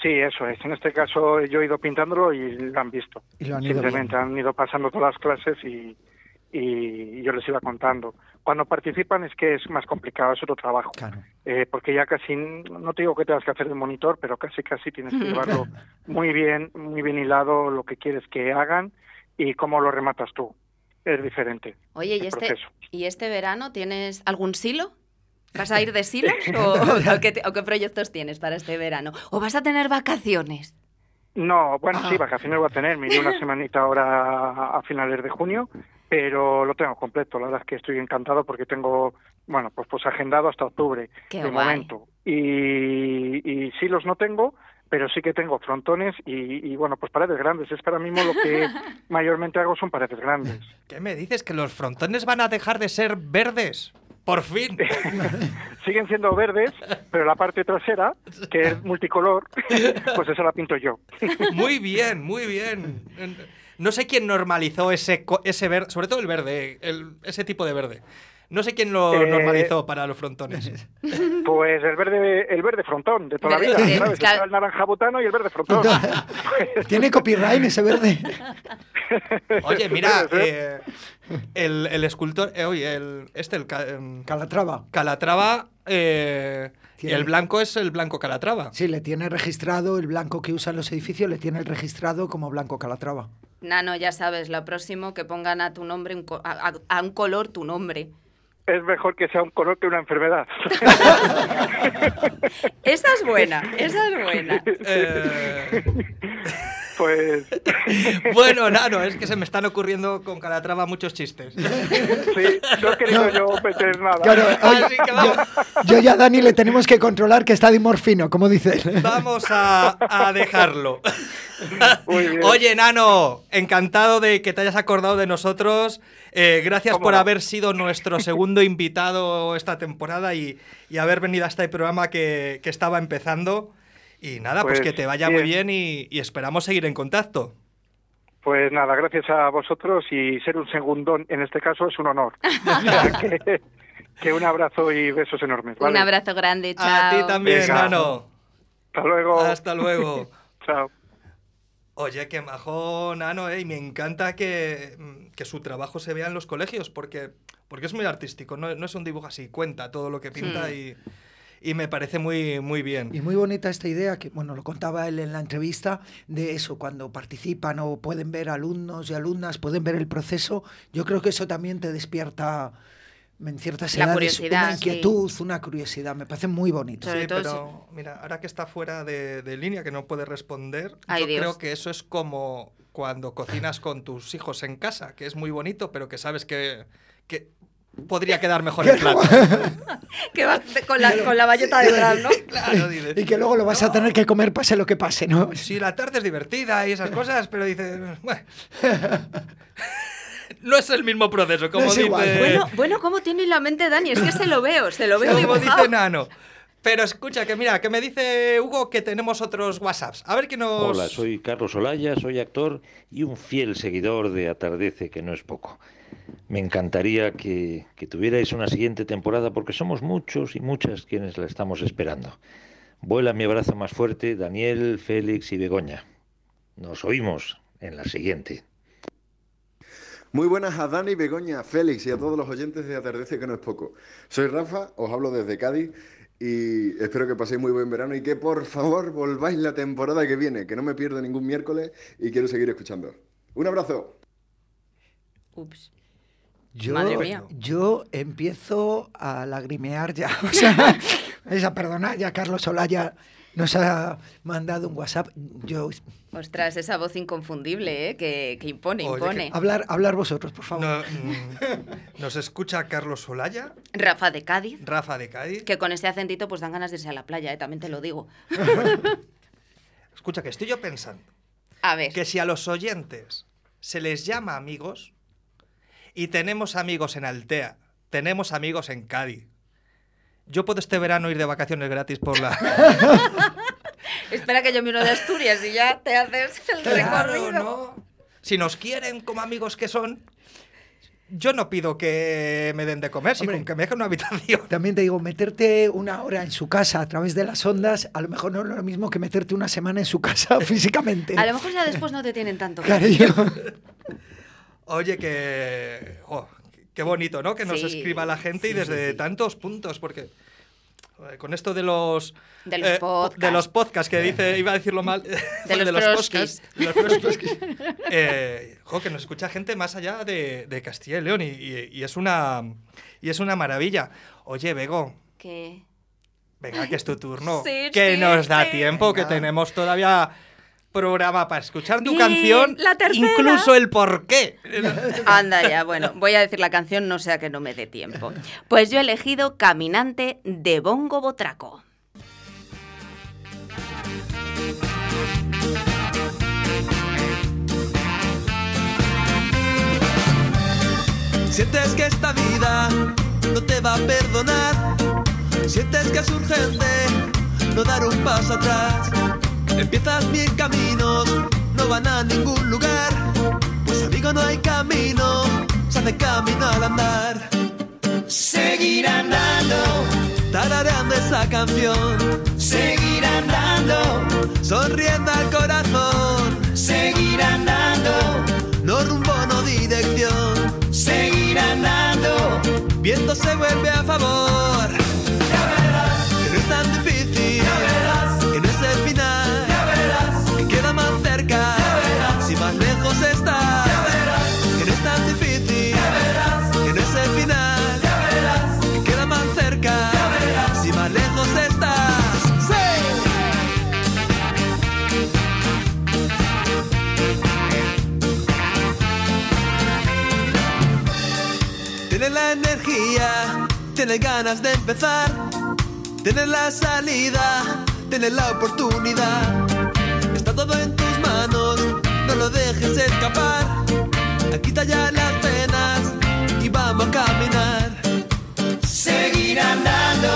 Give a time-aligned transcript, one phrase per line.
[0.00, 0.58] Sí, eso es.
[0.64, 3.22] En este caso yo he ido pintándolo y lo han visto.
[3.38, 5.96] Y lo han ido Simplemente han ido pasando todas las clases y,
[6.52, 8.14] y yo les iba contando.
[8.42, 10.90] Cuando participan es que es más complicado, es otro trabajo.
[11.44, 14.62] Eh, porque ya casi, no te digo que tengas que hacer de monitor, pero casi
[14.62, 15.66] casi tienes que llevarlo
[16.06, 18.92] muy bien, muy bien hilado lo que quieres que hagan
[19.38, 20.54] y cómo lo rematas tú.
[21.04, 21.74] Es diferente.
[21.94, 22.54] Oye, ¿y este.
[22.90, 24.92] ¿y este verano tienes algún silo?
[25.54, 29.12] ¿Vas a ir de silos o, o qué, o qué proyectos tienes para este verano?
[29.30, 30.74] ¿O vas a tener vacaciones?
[31.34, 32.18] No, bueno, sí, Ah.
[32.18, 32.98] vacaciones voy a tener.
[32.98, 35.68] Me iré una semanita ahora a finales de junio,
[36.12, 37.38] pero lo tengo completo.
[37.38, 39.14] La verdad es que estoy encantado porque tengo,
[39.46, 41.64] bueno, pues, pues agendado hasta octubre Qué de guay.
[41.64, 42.06] momento.
[42.26, 44.54] Y, y sí los no tengo,
[44.90, 47.72] pero sí que tengo frontones y, y, bueno, pues paredes grandes.
[47.72, 48.68] Es que ahora mismo lo que
[49.08, 50.60] mayormente hago son paredes grandes.
[50.86, 51.42] ¿Qué me dices?
[51.42, 53.94] ¿Que los frontones van a dejar de ser verdes?
[54.26, 54.76] ¡Por fin!
[55.86, 56.72] Siguen siendo verdes,
[57.10, 58.12] pero la parte trasera,
[58.50, 59.48] que es multicolor,
[60.14, 60.98] pues esa la pinto yo.
[61.54, 63.00] Muy bien, muy bien.
[63.82, 67.66] No sé quién normalizó ese, co- ese verde, sobre todo el verde, el- ese tipo
[67.66, 68.00] de verde.
[68.48, 70.70] No sé quién lo Eh, normalizó para los frontones.
[71.44, 74.18] Pues el verde, el verde frontón de toda la vida, ¿sabes?
[74.20, 74.44] claro.
[74.44, 75.82] El naranja botano y el verde frontón.
[76.88, 78.18] Tiene copyright ese verde.
[79.64, 80.78] Oye, mira, eh,
[81.54, 84.84] el, el escultor, eh, oye, el, este, el em, Calatrava.
[84.90, 86.70] Calatrava, eh,
[87.08, 88.72] Tiene- el blanco es el blanco Calatrava.
[88.72, 92.78] Sí, le tiene registrado el blanco que usan los edificios, le tiene registrado como blanco
[92.78, 93.28] Calatrava.
[93.60, 97.02] Nano, ya sabes, lo próximo que pongan a tu nombre, un co- a, a- a
[97.02, 98.08] un color tu nombre.
[98.66, 100.46] Es mejor que sea un color que una enfermedad.
[102.84, 104.62] Esa es buena, esa es buena.
[104.66, 105.82] Eh,
[107.02, 107.44] Pues
[108.34, 111.54] bueno, Nano, es que se me están ocurriendo con Calatrava muchos chistes.
[111.54, 114.18] sí, no he querido yo meter nada.
[114.22, 115.36] Claro, oye, Así que vamos,
[115.84, 119.00] Yo y a Dani le tenemos que controlar que está de morfino, como dice él.
[119.02, 121.00] vamos a, a dejarlo.
[122.06, 122.44] Muy bien.
[122.44, 126.00] Oye, Nano, encantado de que te hayas acordado de nosotros.
[126.32, 127.18] Eh, gracias ¿Cómo por no?
[127.20, 130.58] haber sido nuestro segundo invitado esta temporada y,
[130.90, 133.70] y haber venido a este programa que, que estaba empezando.
[134.22, 135.68] Y nada, pues, Pues, que te vaya muy bien.
[135.68, 137.54] y, y esperamos seguir en contacto.
[138.42, 142.34] Pues nada, gracias a vosotros y ser un segundón en este caso es un honor.
[143.20, 143.60] Que,
[144.20, 145.76] que un abrazo y besos enormes.
[145.78, 145.90] ¿vale?
[145.92, 146.86] Un abrazo grande, chao.
[146.86, 147.74] A ti también, Venga.
[147.74, 148.26] Nano.
[148.94, 149.40] Hasta luego.
[149.40, 150.30] Hasta luego.
[150.66, 150.90] Chao.
[151.94, 156.26] Oye, qué majo, Nano, eh, y me encanta que, mm, que su trabajo se vea
[156.28, 157.30] en los colegios, porque,
[157.68, 160.68] porque es muy artístico, no, no es un dibujo así, cuenta todo lo que pinta
[160.68, 160.72] Hmm.
[160.72, 160.94] y,
[161.62, 163.10] y me parece muy, muy bien.
[163.14, 166.78] Y muy bonita esta idea, que bueno, lo contaba él en la entrevista, de eso,
[166.78, 171.30] cuando participan o pueden ver alumnos y alumnas, pueden ver el proceso, yo creo que
[171.30, 172.72] eso también te despierta
[173.44, 174.88] en ciertas La edades curiosidad, una sí.
[174.88, 177.08] inquietud, una curiosidad, me parece muy bonito.
[177.08, 180.24] Sobre Sí, todo pero mira, ahora que está fuera de, de línea, que no puede
[180.24, 181.40] responder, Ay, yo Dios.
[181.40, 185.50] creo que eso es como cuando cocinas con tus hijos en casa, que es muy
[185.50, 186.84] bonito, pero que sabes que,
[187.26, 187.50] que
[188.08, 189.20] podría quedar mejor el plato.
[190.32, 192.30] Que vas con la, con la bayeta detrás, ¿no?
[192.48, 195.26] Claro, dices, Y que luego lo vas a tener que comer pase lo que pase,
[195.26, 195.50] ¿no?
[195.54, 198.40] Sí, la tarde es divertida y esas cosas, pero dices, bueno,
[200.62, 202.08] no es el mismo proceso, como No dice.
[202.08, 204.12] Bueno, bueno, ¿cómo tiene la mente Dani?
[204.12, 205.76] Es que se lo veo, se lo veo como dibujado.
[205.82, 206.28] dice Nano.
[206.82, 210.24] Pero escucha, que mira, que me dice Hugo que tenemos otros WhatsApps.
[210.26, 210.82] A ver qué nos...
[210.96, 215.44] Hola, soy Carlos Olaya, soy actor y un fiel seguidor de Atardece, que no es
[215.44, 215.78] poco.
[216.48, 221.46] Me encantaría que, que tuvierais una siguiente temporada porque somos muchos y muchas quienes la
[221.46, 222.38] estamos esperando.
[223.00, 226.04] Vuela mi abrazo más fuerte, Daniel, Félix y Begoña.
[226.76, 228.64] Nos oímos en la siguiente.
[230.32, 233.54] Muy buenas a Dani, Begoña, Félix y a todos los oyentes de Atardece, que no
[233.54, 233.92] es poco.
[234.28, 235.90] Soy Rafa, os hablo desde Cádiz
[236.38, 240.36] y espero que paséis muy buen verano y que por favor volváis la temporada que
[240.36, 243.14] viene, que no me pierdo ningún miércoles y quiero seguir escuchando.
[243.54, 244.18] Un abrazo.
[245.54, 245.92] Ups.
[246.74, 247.44] Yo, Madre mía.
[247.50, 250.30] yo empiezo a lagrimear ya.
[250.42, 250.98] O sea,
[251.50, 253.14] esa perdona, ya Carlos Olaya
[253.54, 255.28] nos ha mandado un WhatsApp.
[255.64, 255.90] Yo
[256.32, 258.16] Ostras, esa voz inconfundible, ¿eh?
[258.16, 259.50] Que, que impone, Oye, impone.
[259.52, 260.84] hablar, hablar vosotros, por favor.
[260.86, 261.00] No,
[262.16, 265.64] mm, nos escucha Carlos Solaya, Rafa de Cádiz, Rafa de Cádiz.
[265.64, 267.58] que con ese acentito pues dan ganas de irse a la playa, ¿eh?
[267.58, 268.28] También te lo digo.
[270.14, 271.22] Escucha, que estoy yo pensando
[271.82, 273.46] A ver, que si a los oyentes
[273.80, 275.12] se les llama amigos
[276.14, 277.76] y tenemos amigos en Altea,
[278.10, 279.46] tenemos amigos en Cádiz.
[280.46, 282.50] Yo puedo este verano ir de vacaciones gratis por la...
[284.30, 287.52] espera que yo miro de Asturias y ya te haces el Claro, recorrido.
[287.52, 288.04] ¿no?
[288.42, 290.20] Si nos quieren como amigos que son,
[291.28, 293.64] yo no pido que me den de comer, sino Hombre.
[293.64, 294.62] que me dejen una habitación.
[294.68, 298.20] También te digo, meterte una hora en su casa a través de las ondas, a
[298.20, 301.34] lo mejor no es lo mismo que meterte una semana en su casa físicamente.
[301.38, 302.82] A lo mejor ya después no te tienen tanto.
[302.82, 303.28] Cariño.
[304.86, 306.18] Oye, que...
[306.94, 307.54] qué bonito, ¿no?
[307.54, 309.16] Que nos Sí, escriba la gente y desde sí, sí.
[309.16, 310.28] tantos puntos, porque
[311.38, 312.34] con esto de los...
[312.64, 313.40] De los eh, podcasts.
[313.40, 315.22] De los podcasts, que dice, iba a decirlo mal.
[315.66, 316.62] De los podcasts.
[316.74, 317.56] De los proskis.
[318.10, 321.88] eh, jo, que nos escucha gente más allá de, de Castilla y León y, y-
[321.92, 322.62] y es una,
[323.20, 324.10] y es una maravilla.
[324.44, 325.82] Oye, Bego, Que
[326.58, 327.62] venga, que es tu turno.
[327.64, 328.72] Sí, que sí, nos da sí.
[328.72, 330.30] tiempo, que tenemos todavía
[330.92, 333.26] programa para escuchar tu Bien, canción, la tercera.
[333.32, 334.58] incluso el porqué.
[335.26, 338.32] Anda ya, bueno, voy a decir la canción, no sea que no me dé tiempo.
[338.68, 341.82] Pues yo he elegido Caminante de Bongo Botraco.
[351.50, 352.88] Sientes que esta vida
[353.52, 354.96] no te va a perdonar.
[355.66, 356.86] Sientes que es urgente
[357.74, 359.10] no dar un paso atrás.
[359.78, 361.24] Empiezas mil caminos,
[361.74, 363.12] no van a ningún lugar.
[363.84, 365.44] Pues amigo, no hay camino,
[365.88, 367.50] se hace camino al andar.
[368.28, 369.76] seguir andando,
[370.50, 372.18] tarareando esa canción,
[372.56, 374.26] seguir andando,
[374.62, 378.12] sonriendo al corazón, seguir andando,
[378.84, 380.54] no rumbo, no dirección,
[380.90, 382.60] seguir andando,
[383.00, 384.71] viento se vuelve a favor.
[413.94, 415.30] Tienes ganas de empezar,
[416.22, 417.62] tienes la salida,
[418.10, 419.66] tienes la oportunidad.
[420.34, 421.80] Está todo en tus manos,
[422.26, 423.82] no lo dejes escapar.
[424.62, 426.00] Quita ya las penas
[426.62, 427.90] y vamos a caminar.
[428.86, 430.28] Seguir andando,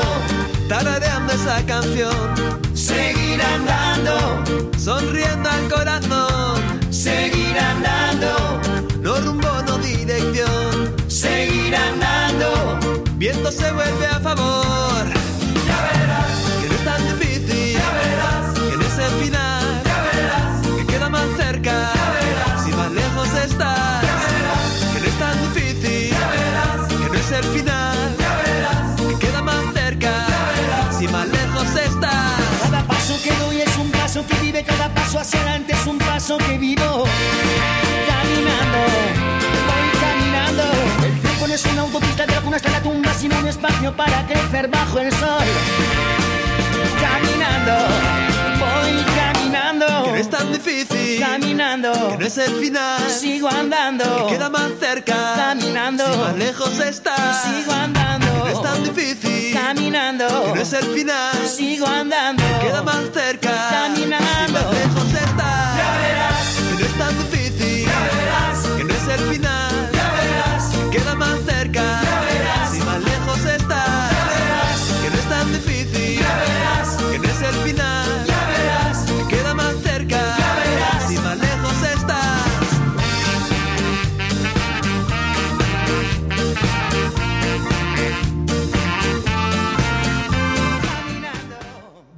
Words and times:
tarareando 0.69 1.33
esa 1.33 1.65
canción. 1.65 2.35
Seguir 2.75 3.41
andando, 3.41 4.45
sonriendo 4.79 5.49
al 5.49 5.69
corazón. 5.69 6.61
Seguir 6.91 7.59
andando, 7.59 8.61
viento 13.17 13.51
se 13.51 13.71
vuelve 13.73 14.07
a 14.07 14.21
favor. 14.21 15.05
Ya 15.67 15.79
verás, 15.83 16.31
que 16.61 16.69
no 16.69 16.75
es 16.75 16.85
tan 16.85 17.19
difícil. 17.19 17.73
Ya 17.73 17.91
verás, 17.91 18.59
que 18.59 18.77
no 18.77 18.83
es 18.83 18.99
el 18.99 19.25
final. 19.25 19.83
Ya 19.85 20.03
verás, 20.03 20.67
que 20.77 20.87
queda 20.87 21.09
más 21.09 21.29
cerca. 21.37 21.93
Ya 21.95 22.11
verás, 22.21 22.65
si 22.65 22.73
más 22.73 22.93
lejos 22.93 23.29
estás. 23.29 24.03
Ya 24.03 24.17
verás, 24.33 24.93
que 24.93 25.01
no 25.01 25.07
es 25.07 25.19
tan 25.19 25.55
difícil. 25.55 26.11
Ya 26.11 26.31
verás, 26.31 26.89
que 26.89 27.09
no 27.09 27.15
es 27.15 27.33
el 27.33 27.45
final. 27.45 28.17
Ya 28.19 28.37
verás, 28.37 29.01
que 29.01 29.27
queda 29.27 29.43
más 29.43 29.75
cerca. 29.75 30.13
Ya 30.29 30.53
verás, 30.61 30.99
si 30.99 31.09
más 31.09 31.29
lejos 31.29 31.69
estás. 31.77 32.41
Cada 32.63 32.87
paso 32.87 33.19
que 33.23 33.33
doy 33.37 33.61
es 33.61 33.77
un 33.79 33.91
paso 33.91 34.27
que 34.27 34.35
vive, 34.41 34.63
cada 34.63 34.93
paso 34.95 35.19
hacia 35.19 35.41
adelante 35.41 35.73
es 35.73 35.87
un 35.87 35.99
paso 35.99 36.39
que 36.39 36.59
vivo. 36.59 37.05
Espacio 43.57 43.97
para 43.97 44.27
crecer 44.27 44.69
bajo 44.69 44.99
el 44.99 45.11
sol. 45.13 45.47
Caminando, 47.01 47.73
voy 48.61 49.05
caminando. 49.17 49.87
Que 50.05 50.11
no 50.11 50.17
es 50.17 50.31
tan 50.31 50.53
difícil. 50.53 51.21
Caminando, 51.21 51.93
Que 52.11 52.19
no 52.19 52.27
es 52.27 52.37
el 52.39 52.55
final. 52.57 53.01
sigo 53.11 53.49
andando. 53.49 54.27
Que 54.27 54.35
queda 54.35 54.51
más 54.51 54.71
cerca. 54.79 55.17
Caminando, 55.37 56.05
Si 56.13 56.19
más 56.19 56.37
lejos 56.37 56.79
estás. 56.81 57.43
sigo 57.45 57.73
andando. 57.73 58.27
Que 58.45 58.51
no 58.53 58.57
es 58.57 58.63
tan 58.63 58.85
difícil. 58.85 59.55
Caminando, 59.55 60.27
Que 60.45 60.53
no 60.55 60.61
es 60.61 60.73
el 60.75 60.85
final. 60.95 61.49
sigo 61.49 61.87
andando. 61.87 62.43
Que 62.61 62.67
queda 62.67 62.83
más 62.83 63.05
cerca. 63.15 63.51
Caminando. 63.71 64.59
Si 64.59 64.65
más 64.67 64.75
lejos 64.75 65.13
estás. 65.15 65.77
Ya 65.81 65.91
verás. 66.03 66.47
Que 66.69 66.75
no 66.83 66.87
es 66.91 66.99
tan 66.99 67.19
difícil. 67.19 67.87
Ya 67.87 68.01
verás. 68.01 68.59
Que 68.77 68.85
no 68.85 68.95
es 68.95 69.09
el 69.21 69.33
final. 69.35 69.56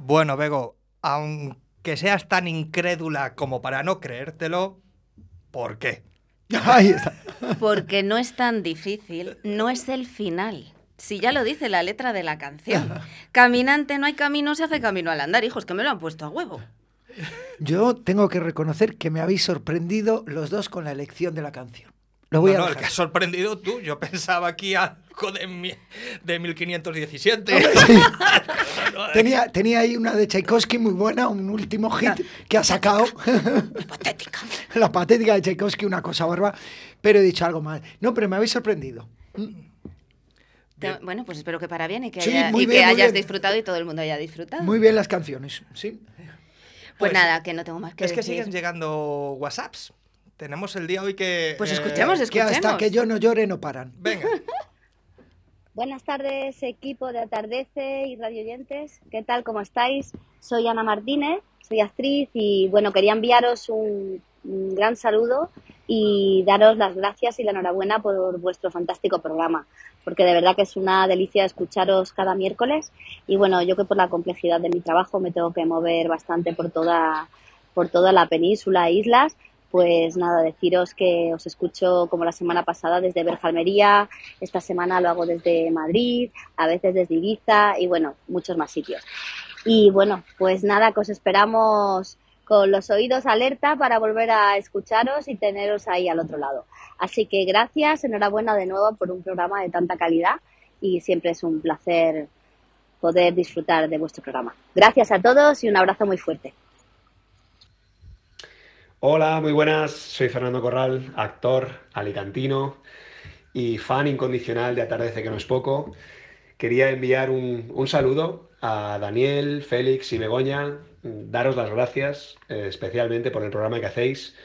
Bueno, 0.09 0.37
Bego, 0.37 0.75
aunque 1.03 1.95
seas 1.95 2.27
tan 2.27 2.47
incrédula 2.47 3.35
como 3.35 3.61
para 3.61 3.83
no 3.83 3.99
creértelo, 3.99 4.81
¿por 5.51 5.77
qué? 5.77 6.01
Ahí 6.65 6.87
está. 6.87 7.13
Porque 7.59 8.01
no 8.01 8.17
es 8.17 8.35
tan 8.35 8.63
difícil, 8.63 9.37
no 9.43 9.69
es 9.69 9.87
el 9.87 10.07
final. 10.07 10.73
Si 10.97 11.19
ya 11.19 11.31
lo 11.31 11.43
dice 11.43 11.69
la 11.69 11.83
letra 11.83 12.11
de 12.11 12.23
la 12.23 12.39
canción. 12.39 12.91
Caminante 13.31 13.99
no 13.99 14.07
hay 14.07 14.15
camino, 14.15 14.55
se 14.55 14.63
hace 14.63 14.81
camino 14.81 15.11
al 15.11 15.21
andar, 15.21 15.43
hijos, 15.43 15.67
que 15.67 15.75
me 15.75 15.83
lo 15.83 15.91
han 15.91 15.99
puesto 15.99 16.25
a 16.25 16.29
huevo. 16.29 16.59
Yo 17.59 17.93
tengo 17.93 18.29
que 18.29 18.39
reconocer 18.39 18.97
que 18.97 19.11
me 19.11 19.21
habéis 19.21 19.43
sorprendido 19.43 20.23
los 20.25 20.49
dos 20.49 20.69
con 20.69 20.85
la 20.85 20.91
elección 20.91 21.35
de 21.35 21.43
la 21.43 21.51
canción. 21.51 21.93
Lo 22.31 22.41
voy 22.41 22.51
no, 22.51 22.57
a 22.57 22.61
no, 22.61 22.67
el 22.69 22.75
que 22.75 22.85
has 22.85 22.93
sorprendido 22.93 23.57
tú. 23.57 23.79
Yo 23.81 23.99
pensaba 23.99 24.47
aquí 24.47 24.75
algo 24.75 25.31
de, 25.33 25.47
mi- 25.47 25.73
de 26.23 26.39
1517. 26.39 27.53
Tenía, 29.13 29.47
tenía 29.47 29.79
ahí 29.79 29.95
una 29.97 30.13
de 30.13 30.27
Tchaikovsky 30.27 30.77
muy 30.77 30.91
buena, 30.93 31.27
un 31.27 31.49
último 31.49 31.89
hit 31.91 32.11
que 32.47 32.57
ha 32.57 32.63
sacado. 32.63 33.05
patética. 33.87 34.39
La 34.75 34.91
patética 34.91 35.33
de 35.35 35.41
Tchaikovsky, 35.41 35.85
una 35.85 36.01
cosa 36.01 36.25
barba. 36.25 36.53
Pero 37.01 37.19
he 37.19 37.21
dicho 37.21 37.45
algo 37.45 37.61
mal. 37.61 37.81
No, 38.01 38.13
pero 38.13 38.27
me 38.29 38.35
habéis 38.35 38.51
sorprendido. 38.51 39.07
Te- 40.79 40.97
Bueno, 41.01 41.25
pues 41.25 41.37
espero 41.37 41.59
que 41.59 41.67
para 41.67 41.87
bien 41.87 42.03
y 42.05 42.11
que, 42.11 42.21
Sí, 42.21 42.29
haya- 42.31 42.51
muy 42.51 42.63
y 42.63 42.65
que 42.67 42.71
bien, 42.73 42.85
muy 42.85 42.93
hayas 42.95 43.11
bien. 43.11 43.21
disfrutado 43.23 43.55
y 43.57 43.63
todo 43.63 43.75
el 43.77 43.85
mundo 43.85 44.01
haya 44.01 44.17
disfrutado. 44.17 44.63
Muy 44.63 44.79
bien 44.79 44.95
las 44.95 45.07
canciones, 45.07 45.63
sí. 45.73 45.99
Pues, 46.97 47.13
nada, 47.13 47.41
que 47.43 47.53
no 47.53 47.63
tengo 47.63 47.79
más 47.79 47.95
que 47.95 48.03
es 48.03 48.11
que 48.11 48.17
decir. 48.17 48.35
siguen 48.35 48.51
llegando 48.51 49.31
WhatsApps. 49.39 49.93
Tenemos 50.39 50.73
el 50.77 50.87
día 50.87 51.03
hoy 51.03 51.15
que... 51.15 51.55
Pues 51.57 51.69
eh, 51.69 51.73
escuchemos, 51.73 52.17
Que 52.29 52.41
hasta 52.41 52.77
que 52.77 52.91
yo 52.91 53.05
no 53.05 53.17
llore 53.17 53.45
no 53.45 53.59
paran. 53.59 53.91
Venga. 53.97 54.25
Buenas 55.73 56.01
tardes, 56.03 56.63
equipo 56.63 57.11
de 57.11 57.19
Atardece 57.19 58.07
y 58.07 58.15
radioyentes. 58.15 59.01
¿Qué 59.11 59.21
tal? 59.21 59.43
¿Cómo 59.43 59.59
estáis? 59.59 60.13
Soy 60.39 60.65
Ana 60.65 60.81
Martínez, 60.81 61.41
soy 61.67 61.81
actriz 61.81 62.29
y 62.31 62.69
bueno, 62.69 62.93
quería 62.93 63.11
enviaros 63.11 63.67
un, 63.67 64.23
un 64.45 64.75
gran 64.75 64.95
saludo 64.95 65.49
y 65.87 66.45
daros 66.47 66.77
las 66.77 66.95
gracias 66.95 67.37
y 67.41 67.43
la 67.43 67.51
enhorabuena 67.51 67.99
por 67.99 68.39
vuestro 68.39 68.71
fantástico 68.71 69.19
programa, 69.19 69.67
porque 70.05 70.23
de 70.23 70.35
verdad 70.35 70.55
que 70.55 70.61
es 70.61 70.77
una 70.77 71.05
delicia 71.07 71.43
escucharos 71.43 72.13
cada 72.13 72.33
miércoles 72.33 72.93
y 73.27 73.35
bueno, 73.35 73.61
yo 73.61 73.75
que 73.75 73.83
por 73.83 73.97
la 73.97 74.07
complejidad 74.07 74.61
de 74.61 74.69
mi 74.69 74.79
trabajo 74.79 75.19
me 75.19 75.33
tengo 75.33 75.51
que 75.51 75.65
mover 75.65 76.07
bastante 76.07 76.53
por 76.53 76.71
toda, 76.71 77.27
por 77.73 77.89
toda 77.89 78.13
la 78.13 78.27
península 78.27 78.87
e 78.87 78.93
islas, 78.93 79.35
pues 79.71 80.17
nada, 80.17 80.41
deciros 80.41 80.93
que 80.93 81.31
os 81.33 81.45
escucho 81.45 82.07
como 82.09 82.25
la 82.25 82.31
semana 82.31 82.63
pasada 82.63 83.01
desde 83.01 83.23
Berjalmería, 83.23 84.09
esta 84.41 84.61
semana 84.61 85.01
lo 85.01 85.09
hago 85.09 85.25
desde 85.25 85.69
Madrid, 85.71 86.31
a 86.57 86.67
veces 86.67 86.93
desde 86.93 87.15
Ibiza 87.15 87.79
y 87.79 87.87
bueno, 87.87 88.15
muchos 88.27 88.57
más 88.57 88.71
sitios. 88.71 89.03
Y 89.65 89.91
bueno, 89.91 90.23
pues 90.37 90.63
nada, 90.63 90.91
que 90.91 91.01
os 91.01 91.09
esperamos 91.09 92.17
con 92.45 92.71
los 92.71 92.89
oídos 92.89 93.27
alerta 93.27 93.75
para 93.75 93.99
volver 93.99 94.31
a 94.31 94.57
escucharos 94.57 95.27
y 95.27 95.35
teneros 95.35 95.87
ahí 95.87 96.09
al 96.09 96.19
otro 96.19 96.37
lado. 96.37 96.65
Así 96.97 97.27
que 97.27 97.45
gracias, 97.45 98.03
enhorabuena 98.03 98.55
de 98.55 98.65
nuevo 98.65 98.95
por 98.95 99.11
un 99.11 99.21
programa 99.21 99.61
de 99.61 99.69
tanta 99.69 99.97
calidad 99.97 100.37
y 100.81 101.01
siempre 101.01 101.31
es 101.31 101.43
un 101.43 101.61
placer 101.61 102.27
poder 102.99 103.35
disfrutar 103.35 103.87
de 103.87 103.97
vuestro 103.97 104.23
programa. 104.23 104.55
Gracias 104.73 105.11
a 105.11 105.21
todos 105.21 105.63
y 105.63 105.69
un 105.69 105.77
abrazo 105.77 106.05
muy 106.05 106.17
fuerte. 106.17 106.53
Hola, 109.01 109.39
muy 109.39 109.53
buenas. 109.53 109.91
Soy 109.91 110.27
Fernando 110.27 110.61
Corral, 110.61 111.13
actor 111.15 111.69
alicantino 111.93 112.75
y 113.53 113.77
fan 113.77 114.07
incondicional 114.07 114.75
de 114.75 114.81
Atardece 114.81 115.23
que 115.23 115.29
no 115.29 115.37
es 115.37 115.45
poco. 115.45 115.93
Quería 116.57 116.89
enviar 116.89 117.29
un, 117.29 117.87
saludo 117.87 118.49
a 118.59 118.97
Daniel, 118.99 119.63
Félix 119.63 120.11
y 120.11 120.17
Begoña, 120.17 120.79
daros 121.01 121.55
las 121.55 121.69
gracias 121.69 122.35
eh, 122.49 122.65
especialmente 122.67 123.31
por 123.31 123.41
el 123.43 123.51
programa 123.51 123.79
que 123.79 123.85
hacéis 123.85 124.35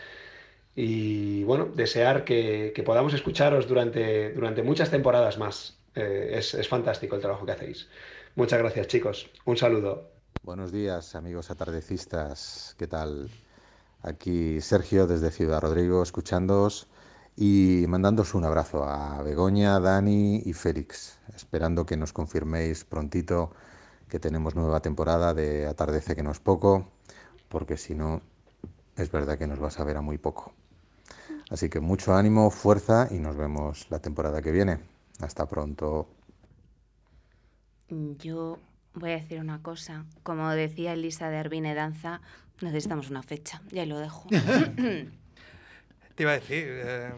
y 0.77 1.43
bueno, 1.43 1.67
desear 1.75 2.25
que, 2.25 2.73
que 2.77 2.85
podamos 2.85 3.13
escucharos 3.13 3.67
durante, 3.67 4.33
durante 4.35 4.63
muchas 4.63 4.89
temporadas 4.89 5.37
más. 5.37 5.79
Eh, 5.97 6.31
es, 6.39 6.55
es 6.55 6.69
fantástico 6.69 7.17
el 7.17 7.23
trabajo 7.23 7.45
que 7.45 7.53
hacéis. 7.53 7.89
Muchas 8.37 8.61
gracias 8.61 8.87
chicos. 8.87 9.29
Un 9.47 9.57
saludo. 9.57 10.13
Buenos 10.45 10.71
días, 10.71 11.17
amigos 11.17 11.51
atardecistas. 11.51 12.77
¿Qué 12.79 12.87
tal? 12.87 13.31
Aquí 14.05 14.61
Sergio 14.61 15.07
desde 15.07 15.31
Ciudad 15.31 15.63
Rodrigo, 15.63 16.03
escuchándoos 16.03 16.89
y 17.37 17.87
mandándoos 17.89 18.35
un 18.35 18.45
abrazo 18.45 18.85
a 18.85 19.23
Begoña, 19.23 19.81
Dani 19.81 20.43
y 20.45 20.53
Félix, 20.53 21.19
esperando 21.35 21.87
que 21.87 21.97
nos 21.97 22.13
confirméis 22.13 22.85
prontito 22.85 23.53
que 24.11 24.21
tenemos 24.21 24.55
nueva 24.55 24.81
temporada 24.81 25.33
de 25.33 25.67
Atardece 25.67 26.15
que 26.15 26.23
no 26.23 26.33
es 26.33 26.39
poco, 26.39 26.87
porque 27.49 27.79
si 27.79 27.95
no, 27.95 28.21
es 28.99 29.11
verdad 29.11 29.39
que 29.39 29.47
nos 29.47 29.59
vas 29.59 29.81
a 29.81 29.85
ver 29.85 29.97
a 29.97 30.03
muy 30.03 30.19
poco. 30.19 30.53
Así 31.49 31.71
que 31.71 31.81
mucho 31.81 32.15
ánimo, 32.15 32.51
fuerza 32.51 33.09
y 33.11 33.21
nos 33.21 33.37
vemos 33.37 33.87
la 33.91 34.01
temporada 34.01 34.43
que 34.43 34.53
viene. 34.53 34.81
Hasta 35.21 35.47
pronto. 35.47 36.09
Yo 37.89 38.59
voy 38.95 39.13
a 39.13 39.15
decir 39.15 39.41
una 39.41 39.63
cosa. 39.63 40.05
Como 40.23 40.49
decía 40.51 40.93
Elisa 40.93 41.31
de 41.31 41.39
Arvine 41.39 41.75
Danza, 41.75 42.21
necesitamos 42.61 43.11
una 43.11 43.23
fecha. 43.23 43.61
Y 43.71 43.79
ahí 43.79 43.87
lo 43.87 43.99
dejo. 43.99 44.29
Te 46.15 46.23
iba 46.23 46.31
a 46.33 46.35
decir, 46.35 46.65
eh, 46.69 47.13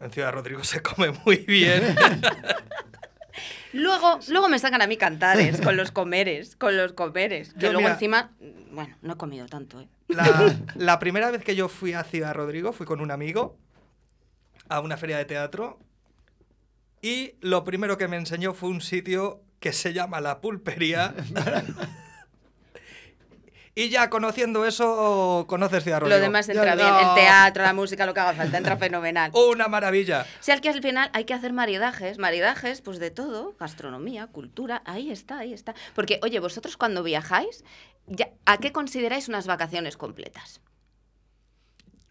en 0.00 0.10
Ciudad 0.10 0.32
Rodrigo 0.32 0.62
se 0.64 0.82
come 0.82 1.10
muy 1.24 1.38
bien. 1.38 1.96
luego, 3.72 4.18
luego 4.28 4.48
me 4.48 4.58
sacan 4.58 4.82
a 4.82 4.86
mí 4.86 4.96
cantares 4.96 5.60
con 5.60 5.76
los 5.76 5.90
comeres, 5.92 6.56
con 6.56 6.76
los 6.76 6.92
comeres. 6.92 7.54
Que 7.54 7.60
Yo, 7.60 7.72
luego 7.72 7.80
mira- 7.80 7.92
encima, 7.94 8.30
bueno, 8.72 8.96
no 9.02 9.14
he 9.14 9.16
comido 9.16 9.46
tanto, 9.46 9.80
¿eh? 9.80 9.88
La, 10.08 10.54
la 10.76 10.98
primera 10.98 11.30
vez 11.30 11.42
que 11.44 11.54
yo 11.56 11.68
fui 11.68 11.92
a 11.92 12.04
Ciudad 12.04 12.34
Rodrigo 12.34 12.72
fui 12.72 12.84
con 12.86 13.00
un 13.00 13.10
amigo 13.10 13.56
a 14.68 14.80
una 14.80 14.96
feria 14.96 15.16
de 15.18 15.24
teatro 15.24 15.78
y 17.02 17.34
lo 17.40 17.64
primero 17.64 17.96
que 17.96 18.08
me 18.08 18.16
enseñó 18.16 18.52
fue 18.52 18.68
un 18.68 18.80
sitio 18.82 19.42
que 19.60 19.72
se 19.72 19.92
llama 19.92 20.20
La 20.20 20.40
Pulpería. 20.40 21.14
y 23.74 23.88
ya 23.88 24.10
conociendo 24.10 24.66
eso, 24.66 25.44
conoces 25.48 25.82
Ciudad 25.84 26.00
Rodrigo. 26.00 26.18
Lo 26.18 26.22
demás 26.22 26.48
entra 26.48 26.74
bien. 26.74 26.88
El 26.88 27.14
teatro, 27.14 27.62
la 27.62 27.72
música, 27.72 28.04
lo 28.06 28.12
que 28.14 28.20
haga 28.20 28.34
falta, 28.34 28.58
entra 28.58 28.76
fenomenal. 28.76 29.30
Una 29.34 29.68
maravilla. 29.68 30.26
Si 30.40 30.50
al 30.50 30.60
que 30.60 30.68
al 30.68 30.82
final 30.82 31.08
hay 31.12 31.24
que 31.24 31.34
hacer 31.34 31.52
maridajes, 31.52 32.18
maridajes, 32.18 32.82
pues 32.82 32.98
de 32.98 33.10
todo, 33.10 33.54
gastronomía, 33.58 34.26
cultura, 34.26 34.82
ahí 34.84 35.10
está, 35.10 35.38
ahí 35.38 35.52
está. 35.52 35.74
Porque, 35.94 36.18
oye, 36.22 36.40
vosotros 36.40 36.76
cuando 36.76 37.02
viajáis, 37.02 37.64
ya, 38.06 38.28
¿a 38.44 38.58
qué 38.58 38.72
consideráis 38.72 39.28
unas 39.28 39.46
vacaciones 39.46 39.96
completas? 39.96 40.60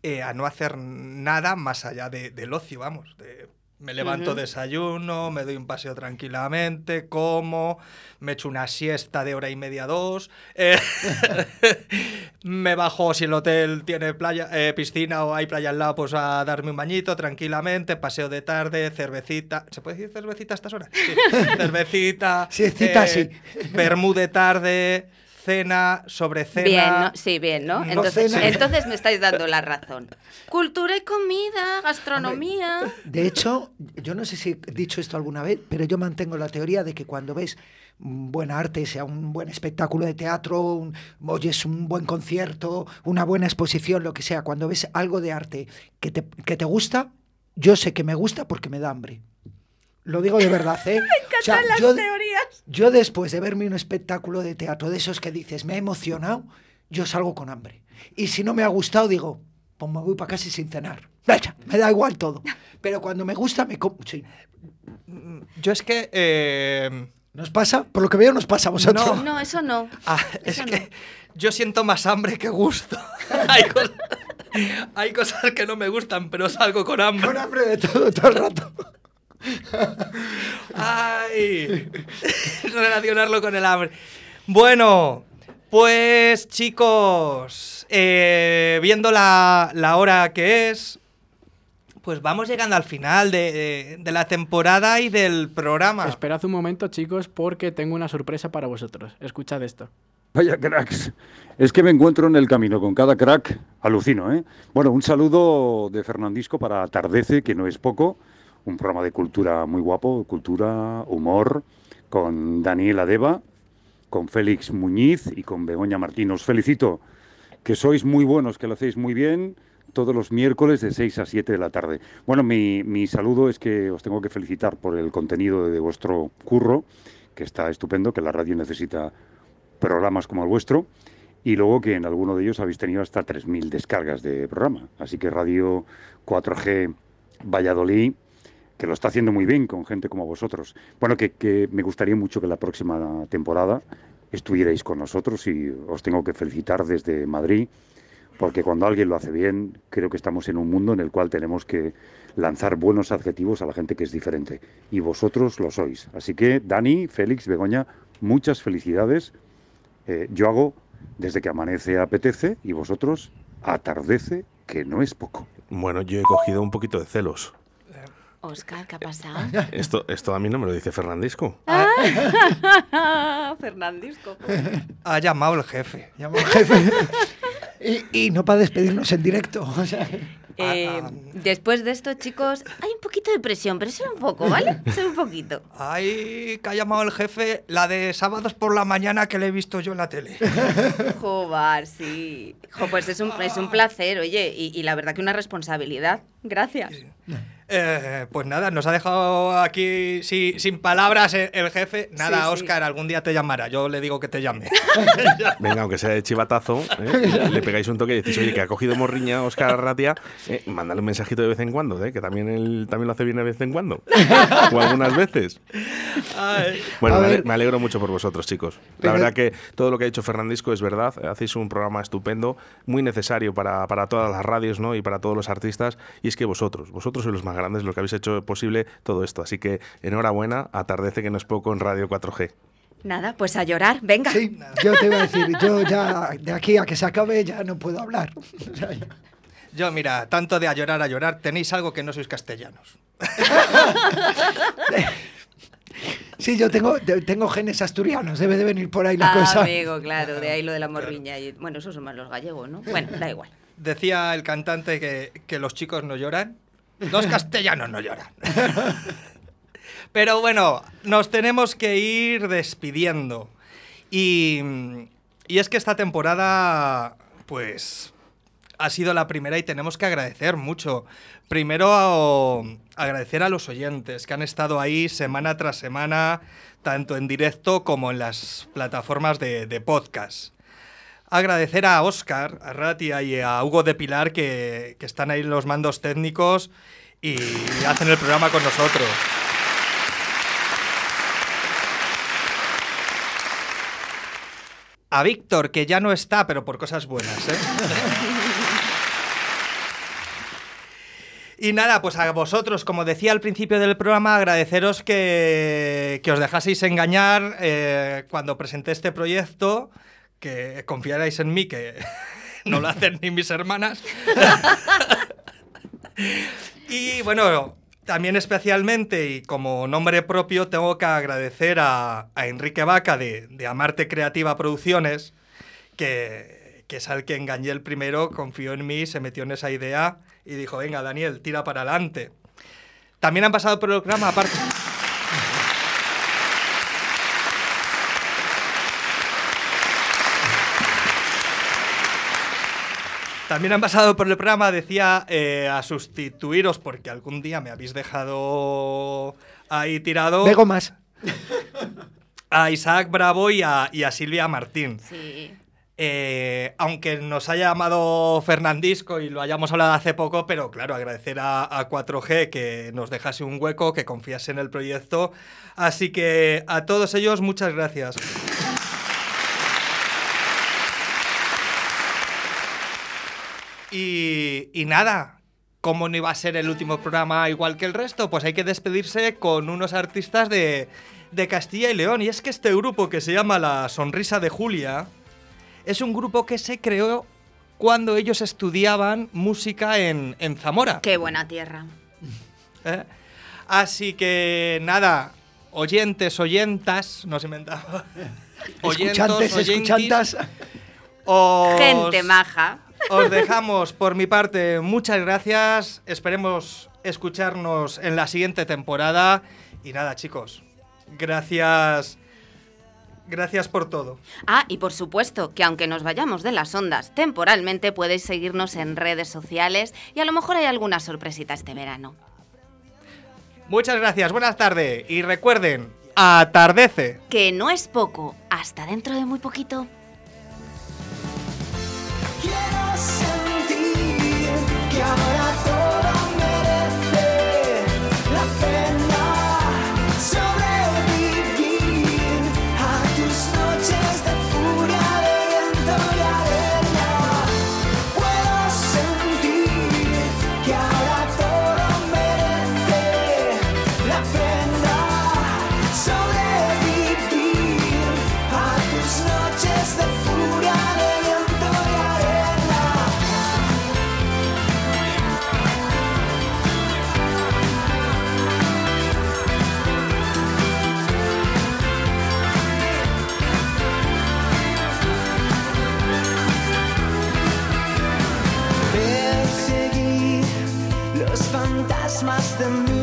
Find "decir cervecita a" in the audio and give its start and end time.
19.97-20.55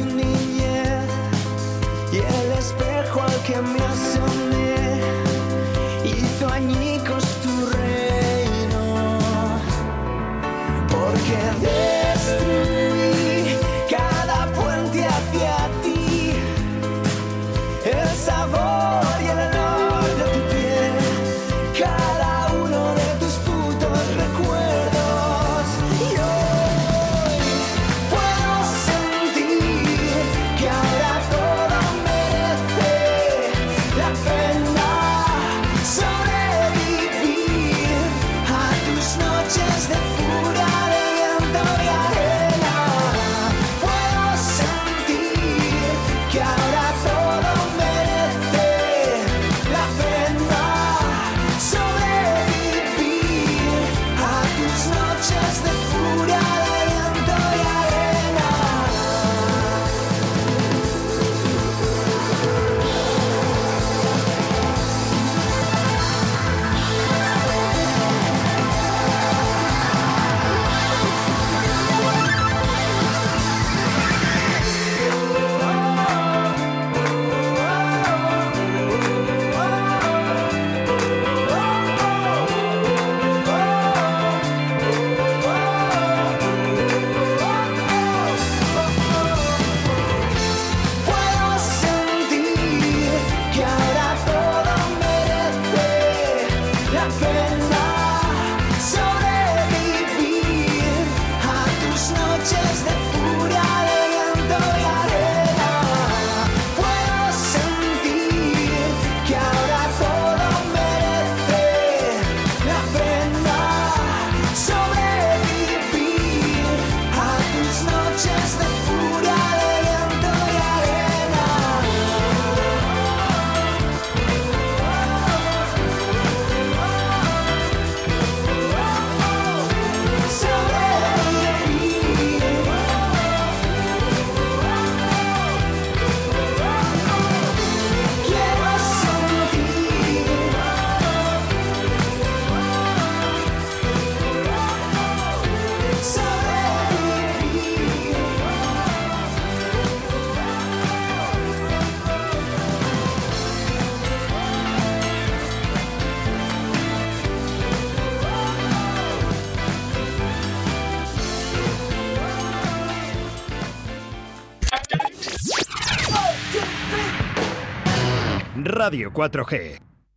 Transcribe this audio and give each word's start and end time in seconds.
Radio 168.86 169.10
4G. 169.10 169.85